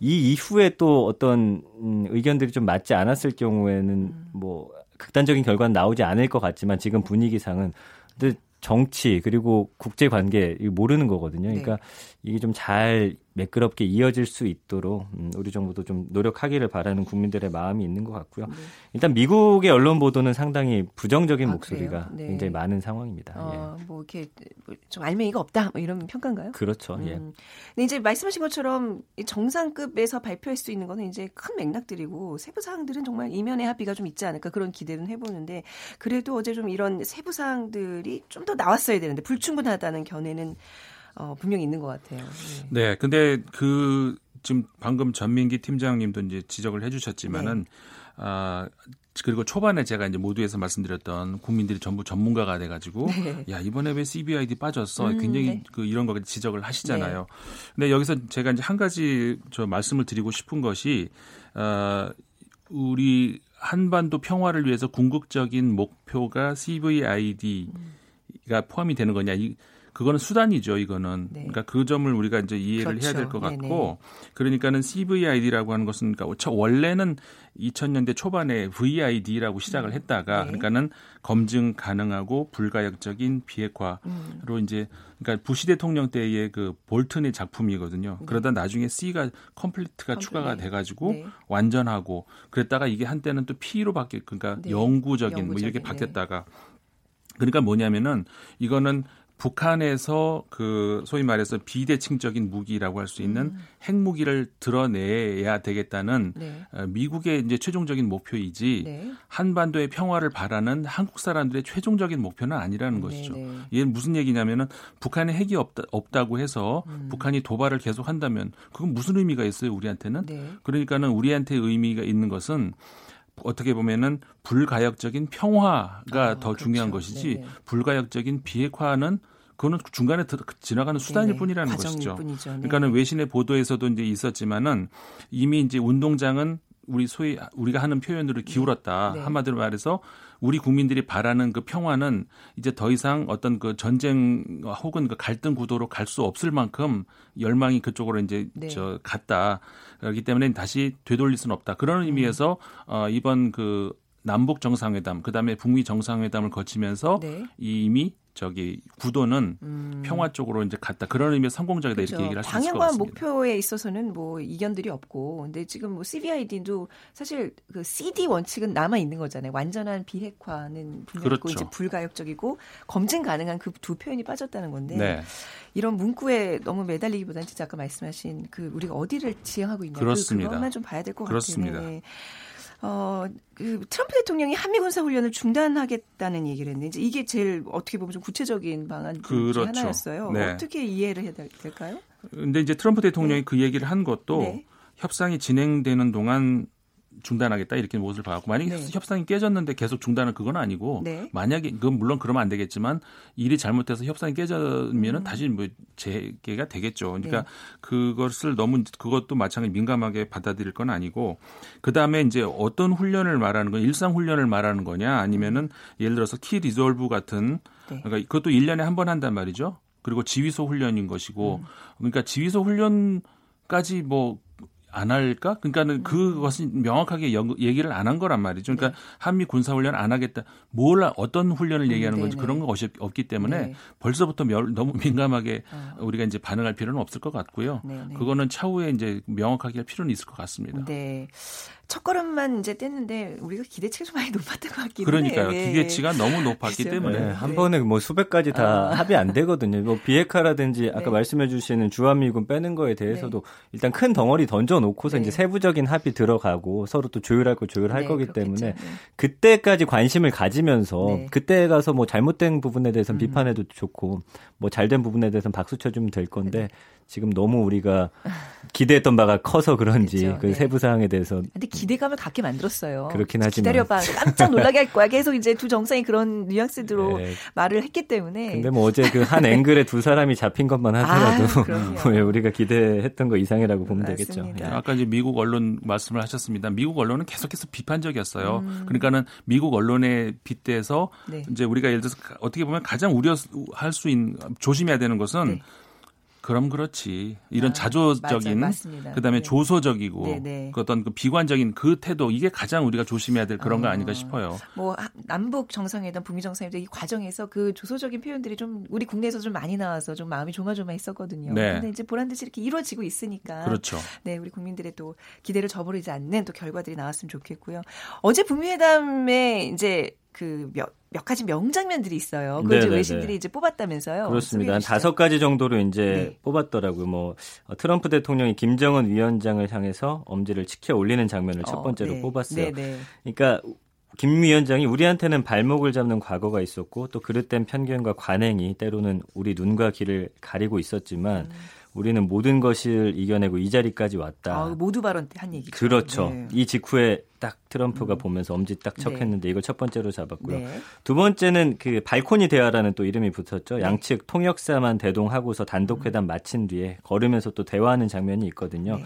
이 0.00 0.32
이후에 0.32 0.70
또 0.78 1.06
어떤 1.06 1.62
음, 1.80 2.06
의견들이 2.08 2.50
좀 2.50 2.64
맞지 2.64 2.94
않았을 2.94 3.32
경우에는 3.32 3.90
음. 3.90 4.28
뭐 4.32 4.70
극단적인 4.98 5.42
결과는 5.44 5.72
나오지 5.74 6.02
않을 6.02 6.28
것 6.28 6.40
같지만 6.40 6.78
지금 6.78 7.02
분위기상은 7.02 7.72
근데 8.18 8.36
정치 8.62 9.20
그리고 9.22 9.70
국제 9.76 10.08
관계 10.08 10.56
모르는 10.70 11.08
거거든요. 11.08 11.48
그러니까 11.48 11.76
네. 11.76 11.82
이게 12.22 12.38
좀 12.38 12.52
잘 12.54 13.16
매끄럽게 13.34 13.84
이어질 13.84 14.26
수 14.26 14.46
있도록 14.46 15.06
음, 15.14 15.30
우리 15.36 15.50
정부도 15.50 15.84
좀 15.84 16.06
노력하기를 16.10 16.68
바라는 16.68 17.04
국민들의 17.04 17.48
마음이 17.50 17.82
있는 17.82 18.04
것 18.04 18.12
같고요. 18.12 18.46
네. 18.46 18.52
일단 18.92 19.14
미국의 19.14 19.70
언론 19.70 19.98
보도는 19.98 20.34
상당히 20.34 20.84
부정적인 20.96 21.48
아, 21.48 21.52
목소리가 21.52 22.10
네. 22.12 22.26
굉장히 22.26 22.50
많은 22.50 22.80
상황입니다. 22.80 23.34
어, 23.36 23.76
예. 23.80 23.84
뭐 23.86 23.98
이렇게 24.02 24.28
뭐좀 24.66 25.02
알맹이가 25.02 25.40
없다 25.40 25.70
뭐 25.72 25.80
이런 25.80 26.06
평가인가요? 26.06 26.52
그렇죠. 26.52 26.98
예. 27.06 27.14
음. 27.14 27.32
근데 27.74 27.84
이제 27.84 27.98
말씀하신 27.98 28.42
것처럼 28.42 29.00
정상급에서 29.24 30.20
발표할 30.20 30.56
수 30.58 30.70
있는 30.70 30.86
거는 30.86 31.08
이제 31.08 31.28
큰 31.32 31.56
맥락들이고 31.56 32.36
세부 32.36 32.60
사항들은 32.60 33.04
정말 33.04 33.30
이면의 33.32 33.66
합의가 33.66 33.94
좀 33.94 34.06
있지 34.06 34.26
않을까 34.26 34.50
그런 34.50 34.72
기대는 34.72 35.08
해보는데 35.08 35.62
그래도 35.98 36.34
어제 36.36 36.52
좀 36.52 36.68
이런 36.68 37.02
세부 37.02 37.32
사항들이 37.32 38.22
좀 38.28 38.42
더 38.42 38.56
나왔어야 38.56 38.98
되는데 38.98 39.22
불충분하다는 39.22 40.02
견해는 40.02 40.56
어, 41.14 41.34
분명히 41.38 41.64
있는 41.64 41.80
것 41.80 41.86
같아요. 41.86 42.24
네. 42.70 42.88
네, 42.88 42.96
근데 42.96 43.42
그 43.52 44.16
지금 44.42 44.64
방금 44.80 45.12
전민기 45.12 45.58
팀장님도 45.58 46.20
이제 46.22 46.42
지적을 46.42 46.82
해주셨지만은 46.84 47.64
네. 47.64 47.70
아 48.16 48.68
그리고 49.24 49.44
초반에 49.44 49.84
제가 49.84 50.06
이제 50.06 50.16
모두에서 50.16 50.56
말씀드렸던 50.56 51.40
국민들이 51.40 51.78
전부 51.78 52.02
전문가가 52.02 52.58
돼가지고 52.58 53.08
네. 53.08 53.44
야 53.50 53.60
이번에 53.60 53.92
왜 53.92 54.04
CBID 54.04 54.54
빠졌어 54.54 55.08
음, 55.08 55.18
굉장히 55.18 55.46
네. 55.46 55.62
그 55.70 55.84
이런 55.84 56.06
거 56.06 56.18
지적을 56.18 56.62
하시잖아요. 56.62 57.18
네. 57.18 57.26
근데 57.74 57.90
여기서 57.90 58.26
제가 58.28 58.52
이제 58.52 58.62
한 58.62 58.78
가지 58.78 59.38
저 59.50 59.66
말씀을 59.66 60.06
드리고 60.06 60.30
싶은 60.30 60.62
것이 60.62 61.10
어, 61.54 62.10
우리 62.70 63.40
한반도 63.54 64.18
평화를 64.18 64.64
위해서 64.66 64.86
궁극적인 64.88 65.76
목표가 65.76 66.54
CVID가 66.54 67.66
포함이 68.68 68.94
되는 68.94 69.12
거냐 69.12 69.34
이 69.34 69.56
그거는 69.92 70.18
수단이죠. 70.18 70.78
이거는 70.78 71.28
네. 71.30 71.40
그러니까 71.40 71.62
그 71.62 71.84
점을 71.84 72.10
우리가 72.12 72.38
이제 72.40 72.56
이해를 72.58 72.92
그렇죠. 72.92 73.06
해야 73.06 73.14
될 73.14 73.28
것 73.28 73.40
같고. 73.40 73.98
그러니까는 74.34 74.80
CVID라고 74.82 75.72
하는 75.72 75.84
것은 75.84 76.14
그러니까 76.14 76.50
원래는 76.50 77.16
2000년대 77.58 78.16
초반에 78.16 78.68
VID라고 78.68 79.58
시작을 79.60 79.90
음. 79.90 79.92
했다가 79.94 80.38
네. 80.40 80.46
그러니까는 80.46 80.90
검증 81.22 81.74
가능하고 81.74 82.48
불가역적인 82.52 83.42
비핵화로 83.44 83.98
음. 84.06 84.60
이제 84.62 84.88
그러니까 85.22 85.44
부시 85.44 85.66
대통령 85.66 86.10
때의 86.10 86.50
그 86.50 86.72
볼튼의 86.86 87.32
작품이거든요. 87.32 88.16
네. 88.20 88.26
그러다 88.26 88.50
나중에 88.52 88.88
C가 88.88 89.28
컴플리트가 89.54 90.16
추가가 90.16 90.56
돼가지고 90.56 91.12
네. 91.12 91.26
완전하고 91.48 92.24
그랬다가 92.50 92.86
이게 92.86 93.04
한때는 93.04 93.44
또 93.44 93.54
P로 93.58 93.92
바뀌 93.92 94.20
그러니까 94.20 94.56
네. 94.62 94.70
영구적인, 94.70 95.36
영구적인, 95.38 95.46
뭐 95.46 95.60
이렇게 95.60 95.78
네. 95.78 95.82
바뀌었다가 95.82 96.46
그러니까 97.36 97.60
뭐냐면은 97.60 98.24
이거는 98.58 99.04
북한에서 99.42 100.44
그 100.50 101.02
소위 101.04 101.24
말해서 101.24 101.58
비대칭적인 101.64 102.48
무기라고 102.48 103.00
할 103.00 103.08
수 103.08 103.22
있는 103.22 103.42
음. 103.42 103.58
핵무기를 103.82 104.52
드러내야 104.60 105.58
되겠다는 105.58 106.32
네. 106.36 106.64
어, 106.72 106.86
미국의 106.86 107.40
이제 107.40 107.58
최종적인 107.58 108.08
목표이지 108.08 108.82
네. 108.86 109.12
한반도의 109.26 109.88
평화를 109.88 110.30
바라는 110.30 110.84
한국 110.84 111.18
사람들의 111.18 111.64
최종적인 111.64 112.22
목표는 112.22 112.56
아니라는 112.56 113.00
네, 113.00 113.02
것이죠. 113.02 113.34
네. 113.34 113.50
이게 113.72 113.84
무슨 113.84 114.14
얘기냐면은 114.14 114.66
북한에 115.00 115.32
핵이 115.32 115.56
없다, 115.56 115.82
없다고 115.90 116.38
해서 116.38 116.84
음. 116.86 117.08
북한이 117.10 117.40
도발을 117.40 117.78
계속 117.78 118.06
한다면 118.06 118.52
그건 118.72 118.94
무슨 118.94 119.16
의미가 119.16 119.42
있어요 119.44 119.74
우리한테는? 119.74 120.26
네. 120.26 120.52
그러니까는 120.62 121.10
우리한테 121.10 121.56
의미가 121.56 122.04
있는 122.04 122.28
것은 122.28 122.72
어떻게 123.42 123.74
보면은 123.74 124.20
불가역적인 124.44 125.26
평화가 125.26 126.00
아, 126.12 126.34
더 126.36 126.50
그렇죠. 126.50 126.64
중요한 126.64 126.92
것이지 126.92 127.34
네네. 127.34 127.46
불가역적인 127.64 128.42
비핵화는 128.44 129.18
그거는 129.56 129.78
중간에 129.90 130.24
지나가는 130.60 130.98
수단일 130.98 131.32
네 131.32 131.38
뿐이라는 131.38 131.76
것이죠. 131.76 132.16
뿐이죠. 132.16 132.50
네. 132.50 132.56
그러니까는 132.58 132.92
외신의 132.92 133.26
보도에서도 133.26 133.86
이제 133.88 134.02
있었지만은 134.02 134.88
이미 135.30 135.60
이제 135.60 135.78
운동장은 135.78 136.58
우리 136.86 137.06
소위 137.06 137.38
우리가 137.54 137.80
하는 137.80 138.00
표현으로 138.00 138.42
네. 138.42 138.44
기울었다. 138.44 139.12
네. 139.14 139.20
한마디로 139.20 139.56
말해서 139.56 140.00
우리 140.40 140.58
국민들이 140.58 141.06
바라는 141.06 141.52
그 141.52 141.60
평화는 141.60 142.26
이제 142.56 142.74
더 142.74 142.90
이상 142.90 143.26
어떤 143.28 143.60
그 143.60 143.76
전쟁 143.76 144.60
혹은 144.64 145.06
그 145.06 145.14
갈등 145.16 145.54
구도로 145.54 145.88
갈 145.88 146.06
수 146.08 146.24
없을 146.24 146.50
만큼 146.50 147.04
열망이 147.38 147.78
그쪽으로 147.80 148.18
이제 148.18 148.48
네. 148.54 148.66
저 148.68 148.98
갔다. 149.04 149.60
그렇기 150.00 150.22
때문에 150.22 150.52
다시 150.52 150.96
되돌릴 151.04 151.38
수는 151.38 151.54
없다. 151.54 151.74
그런 151.74 152.02
의미에서 152.02 152.56
어 152.86 153.08
이번 153.08 153.52
그 153.52 153.92
남북 154.22 154.60
정상회담, 154.60 155.22
그다음에 155.22 155.54
북미 155.56 155.84
정상회담을 155.84 156.50
거치면서 156.50 157.18
네. 157.20 157.44
이미 157.58 158.14
저기 158.34 158.80
구도는 158.98 159.58
음. 159.62 160.02
평화 160.06 160.32
쪽으로 160.32 160.62
이제 160.62 160.78
갔다 160.80 161.04
그런 161.04 161.34
의미의 161.34 161.50
성공적이다 161.50 161.96
그렇죠. 161.96 162.14
이렇게 162.14 162.24
얘기를 162.24 162.38
할 162.42 162.44
수 162.44 162.48
있을 162.60 162.72
것 162.72 162.78
같습니다. 162.78 162.86
방향과 162.88 162.96
목표에 163.28 163.58
있어서는 163.58 164.14
뭐 164.14 164.40
이견들이 164.40 164.88
없고, 164.88 165.42
근데 165.42 165.66
지금 165.66 165.92
뭐 165.92 166.02
CBID도 166.02 166.88
사실 167.12 167.54
그 167.74 167.82
CD 167.82 168.26
원칙은 168.26 168.72
남아 168.72 168.96
있는 168.96 169.18
거잖아요. 169.18 169.52
완전한 169.52 170.04
비핵화는 170.04 171.04
분명히 171.04 171.28
그렇죠. 171.28 171.48
이제 171.50 171.66
불가역적이고 171.70 172.56
검증 172.86 173.22
가능한 173.22 173.58
그 173.58 173.70
두 173.82 173.96
표현이 173.96 174.22
빠졌다는 174.24 174.70
건데 174.70 174.96
네. 174.96 175.22
이런 175.74 175.96
문구에 175.98 176.60
너무 176.64 176.84
매달리기보다는 176.84 177.46
진짜 177.46 177.64
아까 177.64 177.76
말씀하신 177.76 178.46
그 178.50 178.70
우리가 178.72 178.94
어디를 178.94 179.34
지향하고 179.42 179.84
있냐 179.84 179.98
그 179.98 180.14
그것만 180.48 180.70
좀 180.70 180.82
봐야 180.82 181.02
될 181.02 181.12
것 181.12 181.24
같아요. 181.24 181.80
네. 181.80 182.00
어, 182.82 183.26
그 183.54 183.84
트럼프 183.88 184.12
대통령이 184.14 184.54
한미 184.54 184.80
군사 184.80 185.02
훈련을 185.02 185.30
중단하겠다는 185.30 186.48
얘기를 186.48 186.72
했는데 186.72 187.00
이게 187.00 187.24
제일 187.24 187.62
어떻게 187.70 187.96
보면 187.96 188.12
좀 188.12 188.22
구체적인 188.22 188.88
방안 188.88 189.14
중 189.14 189.22
그렇죠. 189.22 189.64
하나였어요. 189.66 190.32
네. 190.32 190.52
어떻게 190.52 190.84
이해를 190.84 191.22
해야 191.22 191.32
될까요? 191.32 192.00
근데 192.30 192.60
이제 192.60 192.74
트럼프 192.74 193.00
대통령이 193.00 193.40
네. 193.40 193.44
그 193.44 193.60
얘기를 193.60 193.88
한 193.88 194.02
것도 194.02 194.40
네. 194.40 194.64
협상이 194.96 195.38
진행되는 195.38 196.10
동안 196.10 196.66
중단하겠다 197.22 197.76
이렇게 197.76 197.98
못을 197.98 198.22
봐갖고 198.22 198.50
만약에 198.50 198.70
네. 198.70 198.86
협상이 198.90 199.24
깨졌는데 199.24 199.74
계속 199.74 200.00
중단은 200.00 200.34
그건 200.34 200.56
아니고 200.56 201.02
네. 201.04 201.28
만약에 201.32 201.70
그건 201.72 201.98
물론 201.98 202.18
그러면 202.18 202.42
안 202.42 202.48
되겠지만 202.48 203.00
일이 203.36 203.58
잘못돼서 203.58 204.04
협상이 204.04 204.34
깨지면은 204.34 205.20
음. 205.20 205.24
다시 205.24 205.48
뭐 205.48 205.66
재개가 205.96 206.68
되겠죠. 206.68 207.12
그러니까 207.12 207.42
네. 207.42 207.48
그것을 207.80 208.56
너무 208.56 208.82
그것도 208.98 209.34
마찬가지 209.34 209.72
민감하게 209.72 210.28
받아들일 210.28 210.72
건 210.72 210.90
아니고 210.90 211.38
그 211.80 211.92
다음에 211.92 212.20
이제 212.22 212.42
어떤 212.42 212.92
훈련을 212.92 213.38
말하는 213.38 213.72
건 213.72 213.82
일상 213.82 214.14
훈련을 214.14 214.46
말하는 214.46 214.84
거냐 214.84 215.18
아니면은 215.18 215.68
예를 216.00 216.14
들어서 216.14 216.36
키 216.36 216.60
리졸브 216.60 217.08
같은 217.08 217.58
네. 217.90 218.00
그러니까 218.02 218.28
그것도 218.28 218.50
1년에 218.50 218.78
한 218.78 218.96
번 218.96 219.08
한단 219.08 219.32
말이죠. 219.34 219.78
그리고 220.02 220.22
지휘소 220.22 220.66
훈련인 220.66 221.06
것이고 221.06 221.60
음. 221.62 221.64
그러니까 221.98 222.22
지휘소 222.22 222.62
훈련 222.62 223.22
까지 223.68 224.02
뭐 224.02 224.38
안 224.92 225.10
할까? 225.10 225.54
그러니까는 225.54 225.94
음. 225.96 226.02
그것은 226.04 226.82
명확하게 226.82 227.32
얘기를 227.58 227.90
안 227.92 228.06
한 228.06 228.18
거란 228.18 228.40
말이죠. 228.42 228.76
그러니까 228.76 228.98
네. 228.98 229.04
한미 229.18 229.44
군사 229.46 229.72
훈련 229.72 229.94
안 229.94 230.12
하겠다. 230.12 230.42
뭘 230.70 231.10
어떤 231.16 231.50
훈련을 231.52 231.86
음, 231.86 231.92
얘기하는 231.92 232.20
건지 232.20 232.36
그런 232.36 232.58
거 232.60 232.66
없 232.66 233.14
기 233.14 233.24
때문에 233.28 233.58
네. 233.58 233.74
벌써부터 233.98 234.44
너무 234.44 234.92
민감하게 235.02 235.62
어. 235.72 235.94
우리가 236.00 236.24
이제 236.24 236.38
반응할 236.38 236.74
필요는 236.74 237.00
없을 237.00 237.20
것 237.20 237.32
같고요. 237.32 237.80
네네. 237.84 238.14
그거는 238.14 238.48
차후에 238.48 238.90
이제 238.90 239.20
명확하게 239.26 239.78
할 239.78 239.84
필요는 239.84 240.10
있을 240.12 240.26
것 240.26 240.36
같습니다. 240.36 240.84
네. 240.84 241.28
첫 241.92 242.02
걸음만 242.04 242.60
이제 242.60 242.72
뗐는데 242.72 243.36
우리가 243.42 243.64
기대치가 243.68 244.06
좀 244.06 244.14
많이 244.14 244.30
높았던 244.30 244.70
것 244.70 244.76
같긴 244.76 245.04
해요. 245.04 245.04
그러니까요. 245.04 245.50
네. 245.50 245.72
기대치가 245.72 246.12
너무 246.12 246.40
높았기 246.40 246.84
그렇죠? 246.84 246.90
때문에 246.90 247.20
네. 247.20 247.30
한 247.32 247.50
네. 247.50 247.54
번에 247.54 247.80
뭐 247.80 248.00
수백 248.00 248.30
가지 248.30 248.50
다 248.50 248.88
아. 248.88 248.94
합의 248.94 249.14
안 249.14 249.34
되거든요. 249.34 249.82
뭐 249.82 249.98
비핵화라든지 250.02 250.88
아까 250.88 251.04
네. 251.04 251.10
말씀해 251.10 251.48
주시는 251.48 251.90
주한미군 251.90 252.46
빼는 252.46 252.76
거에 252.76 252.94
대해서도 252.94 253.42
네. 253.42 253.68
일단 253.72 253.92
큰 253.92 254.14
덩어리 254.14 254.46
던져 254.46 254.80
놓고서 254.80 255.18
이제 255.18 255.30
세부적인 255.30 255.84
합의 255.84 256.14
들어가고 256.14 256.86
서로 256.86 257.08
또 257.08 257.20
조율할 257.20 257.56
거 257.56 257.66
조율할 257.66 258.06
거기 258.06 258.24
그렇겠죠. 258.24 258.32
때문에 258.32 258.74
그때까지 259.16 259.84
관심을 259.84 260.30
가지면서 260.30 261.26
그때 261.30 261.68
가서 261.68 261.92
뭐 261.92 262.06
잘못된 262.06 262.62
부분에 262.62 262.92
대해서는 262.92 263.16
음. 263.16 263.20
비판해도 263.20 263.64
좋고 263.68 264.22
뭐 264.56 264.70
잘된 264.70 265.02
부분에 265.02 265.28
대해서는 265.28 265.52
박수 265.52 265.76
쳐주면 265.76 266.10
될 266.10 266.24
건데 266.24 266.68
지금 267.06 267.30
너무 267.30 267.58
우리가 267.64 268.08
기대했던 268.72 269.16
바가 269.16 269.42
커서 269.42 269.76
그런지 269.76 270.20
그렇죠. 270.20 270.38
그 270.38 270.46
네. 270.46 270.54
세부 270.54 270.78
사항에 270.78 271.08
대해서 271.08 271.42
근데 271.52 271.66
기대감을 271.82 272.16
갖게 272.16 272.42
만들었어요. 272.42 273.08
그렇긴 273.10 273.42
하지만 273.42 273.72
기다려봐 273.72 274.00
깜짝 274.24 274.50
놀라게 274.50 274.78
할 274.78 274.92
거야. 274.92 275.08
계속 275.08 275.34
이제 275.34 275.54
두 275.54 275.66
정상이 275.68 276.02
그런 276.04 276.46
뉘앙스대로 276.46 277.18
네. 277.18 277.32
말을 277.54 277.82
했기 277.82 278.06
때문에. 278.06 278.52
근데 278.52 278.70
뭐 278.70 278.84
어제 278.86 279.02
그 279.10 279.22
한 279.32 279.44
앵글에 279.46 279.84
두 279.84 280.00
사람이 280.02 280.36
잡힌 280.36 280.66
것만 280.68 280.94
하더라도 280.94 281.72
아, 282.04 282.08
왜 282.08 282.20
우리가 282.22 282.50
기대했던 282.50 283.28
거 283.28 283.36
이상이라고 283.36 283.84
보면 283.84 284.04
맞습니다. 284.04 284.34
되겠죠. 284.34 284.54
예. 284.64 284.68
아까 284.68 284.92
이제 284.92 285.04
미국 285.04 285.38
언론 285.38 285.78
말씀을 285.82 286.22
하셨습니다. 286.22 286.70
미국 286.70 286.98
언론은 286.98 287.24
계속해서 287.26 287.66
비판적이었어요. 287.72 288.58
음. 288.58 288.82
그러니까는 288.86 289.24
미국 289.44 289.74
언론에 289.74 290.32
빗대서 290.44 291.10
네. 291.28 291.42
이제 291.50 291.64
우리가 291.64 291.88
예를 291.88 292.00
들어서 292.00 292.16
어떻게 292.40 292.64
보면 292.64 292.82
가장 292.82 293.16
우려할 293.16 293.92
수 293.92 294.08
있는 294.08 294.36
조심해야 294.58 294.98
되는 294.98 295.18
것은 295.18 295.46
네. 295.48 295.58
그럼 296.42 296.68
그렇지. 296.68 297.38
이런 297.50 297.70
아, 297.70 297.72
자조적인 297.72 298.58
맞아, 298.58 298.88
그다음에 299.14 299.38
네. 299.38 299.42
조소적이고 299.42 300.26
네, 300.26 300.40
네. 300.40 300.70
그 300.74 300.80
어떤 300.80 301.04
그 301.04 301.10
비관적인 301.10 301.72
그 301.74 302.00
태도 302.00 302.32
이게 302.32 302.48
가장 302.48 302.84
우리가 302.84 303.04
조심해야 303.04 303.46
될 303.46 303.58
그런 303.58 303.78
어, 303.78 303.82
거 303.82 303.88
아닌가 303.88 304.12
싶어요. 304.12 304.58
뭐 304.74 304.96
남북 305.26 305.70
정상회담, 305.70 306.24
북미 306.24 306.42
정상회담 306.42 306.80
이 306.80 306.86
과정에서 306.86 307.46
그 307.46 307.72
조소적인 307.74 308.20
표현들이 308.20 308.56
좀 308.56 308.84
우리 308.90 309.06
국내에서 309.06 309.38
좀 309.38 309.52
많이 309.52 309.76
나와서 309.76 310.16
좀 310.16 310.28
마음이 310.28 310.50
조마조마했었거든요. 310.50 311.52
네. 311.52 311.74
근데 311.74 311.88
이제 311.88 312.02
보란 312.02 312.26
듯이 312.26 312.44
이렇게 312.44 312.60
이루어지고 312.60 313.04
있으니까 313.04 313.64
그렇죠. 313.64 313.98
네, 314.24 314.36
우리 314.36 314.50
국민들의 314.50 314.94
또 314.96 315.14
기대를 315.44 315.68
저버리지 315.68 316.10
않는 316.10 316.44
또 316.44 316.52
결과들이 316.52 316.96
나왔으면 316.96 317.28
좋겠고요. 317.28 317.82
어제 318.20 318.42
북미 318.42 318.68
회담에 318.68 319.70
이제 319.72 320.16
그몇 320.32 321.01
몇 321.12 321.24
가지 321.24 321.44
명장면들이 321.44 322.16
있어요. 322.16 322.62
그걸 322.62 322.90
외신들이 322.90 323.34
이제 323.34 323.48
뽑았다면서요. 323.48 324.28
그렇습니다. 324.28 324.74
한 324.74 324.80
다섯 324.80 325.14
가지 325.14 325.38
정도로 325.38 325.78
이제 325.78 326.02
네. 326.02 326.38
뽑았더라고요. 326.42 327.06
뭐 327.06 327.36
어, 327.66 327.76
트럼프 327.76 328.08
대통령이 328.08 328.54
김정은 328.54 329.08
위원장을 329.08 329.70
향해서 329.70 330.22
엄지를 330.26 330.66
치켜 330.66 330.96
올리는 330.96 331.26
장면을 331.26 331.62
첫 331.66 331.78
어, 331.78 331.82
번째로 331.82 332.12
어, 332.12 332.14
네. 332.14 332.22
뽑았어요. 332.22 332.64
네, 332.64 332.72
네. 332.72 332.96
그러니까 333.22 333.60
김 334.18 334.42
위원장이 334.42 334.84
우리한테는 334.84 335.42
발목을 335.42 335.92
잡는 335.92 336.20
과거가 336.20 336.60
있었고 336.60 337.08
또 337.08 337.20
그릇된 337.20 337.64
편견과 337.64 338.14
관행이 338.14 338.74
때로는 338.74 339.22
우리 339.34 339.54
눈과 339.54 339.90
귀를 339.90 340.28
가리고 340.40 340.78
있었지만 340.78 341.46
음. 341.46 341.50
우리는 341.94 342.26
모든 342.26 342.60
것을 342.60 343.12
이겨내고 343.16 343.58
이 343.58 343.68
자리까지 343.68 344.16
왔다. 344.16 344.56
아, 344.56 344.68
모두 344.68 345.02
발언 345.02 345.28
때한 345.28 345.52
얘기죠. 345.54 345.76
그렇죠. 345.76 346.30
네. 346.30 346.48
이 346.52 346.64
직후에 346.64 347.22
딱 347.38 347.58
트럼프가 347.68 348.14
음. 348.14 348.18
보면서 348.18 348.54
엄지 348.54 348.76
딱 348.78 348.94
네. 348.94 349.02
척했는데 349.02 349.48
네. 349.48 349.50
이걸 349.50 349.62
첫 349.62 349.76
번째로 349.76 350.10
잡았고요. 350.10 350.58
네. 350.58 350.80
두 351.04 351.14
번째는 351.14 351.76
그 351.78 352.00
발코니 352.04 352.48
대화라는 352.48 352.94
또 352.94 353.04
이름이 353.04 353.30
붙었죠. 353.30 353.76
네. 353.76 353.82
양측 353.82 354.26
통역사만 354.26 354.98
대동하고서 354.98 355.66
단독 355.66 356.06
회담 356.06 356.26
마친 356.26 356.66
뒤에 356.66 356.98
걸으면서 357.02 357.50
또 357.50 357.64
대화하는 357.64 358.08
장면이 358.08 358.46
있거든요. 358.48 358.96
네. 358.96 359.04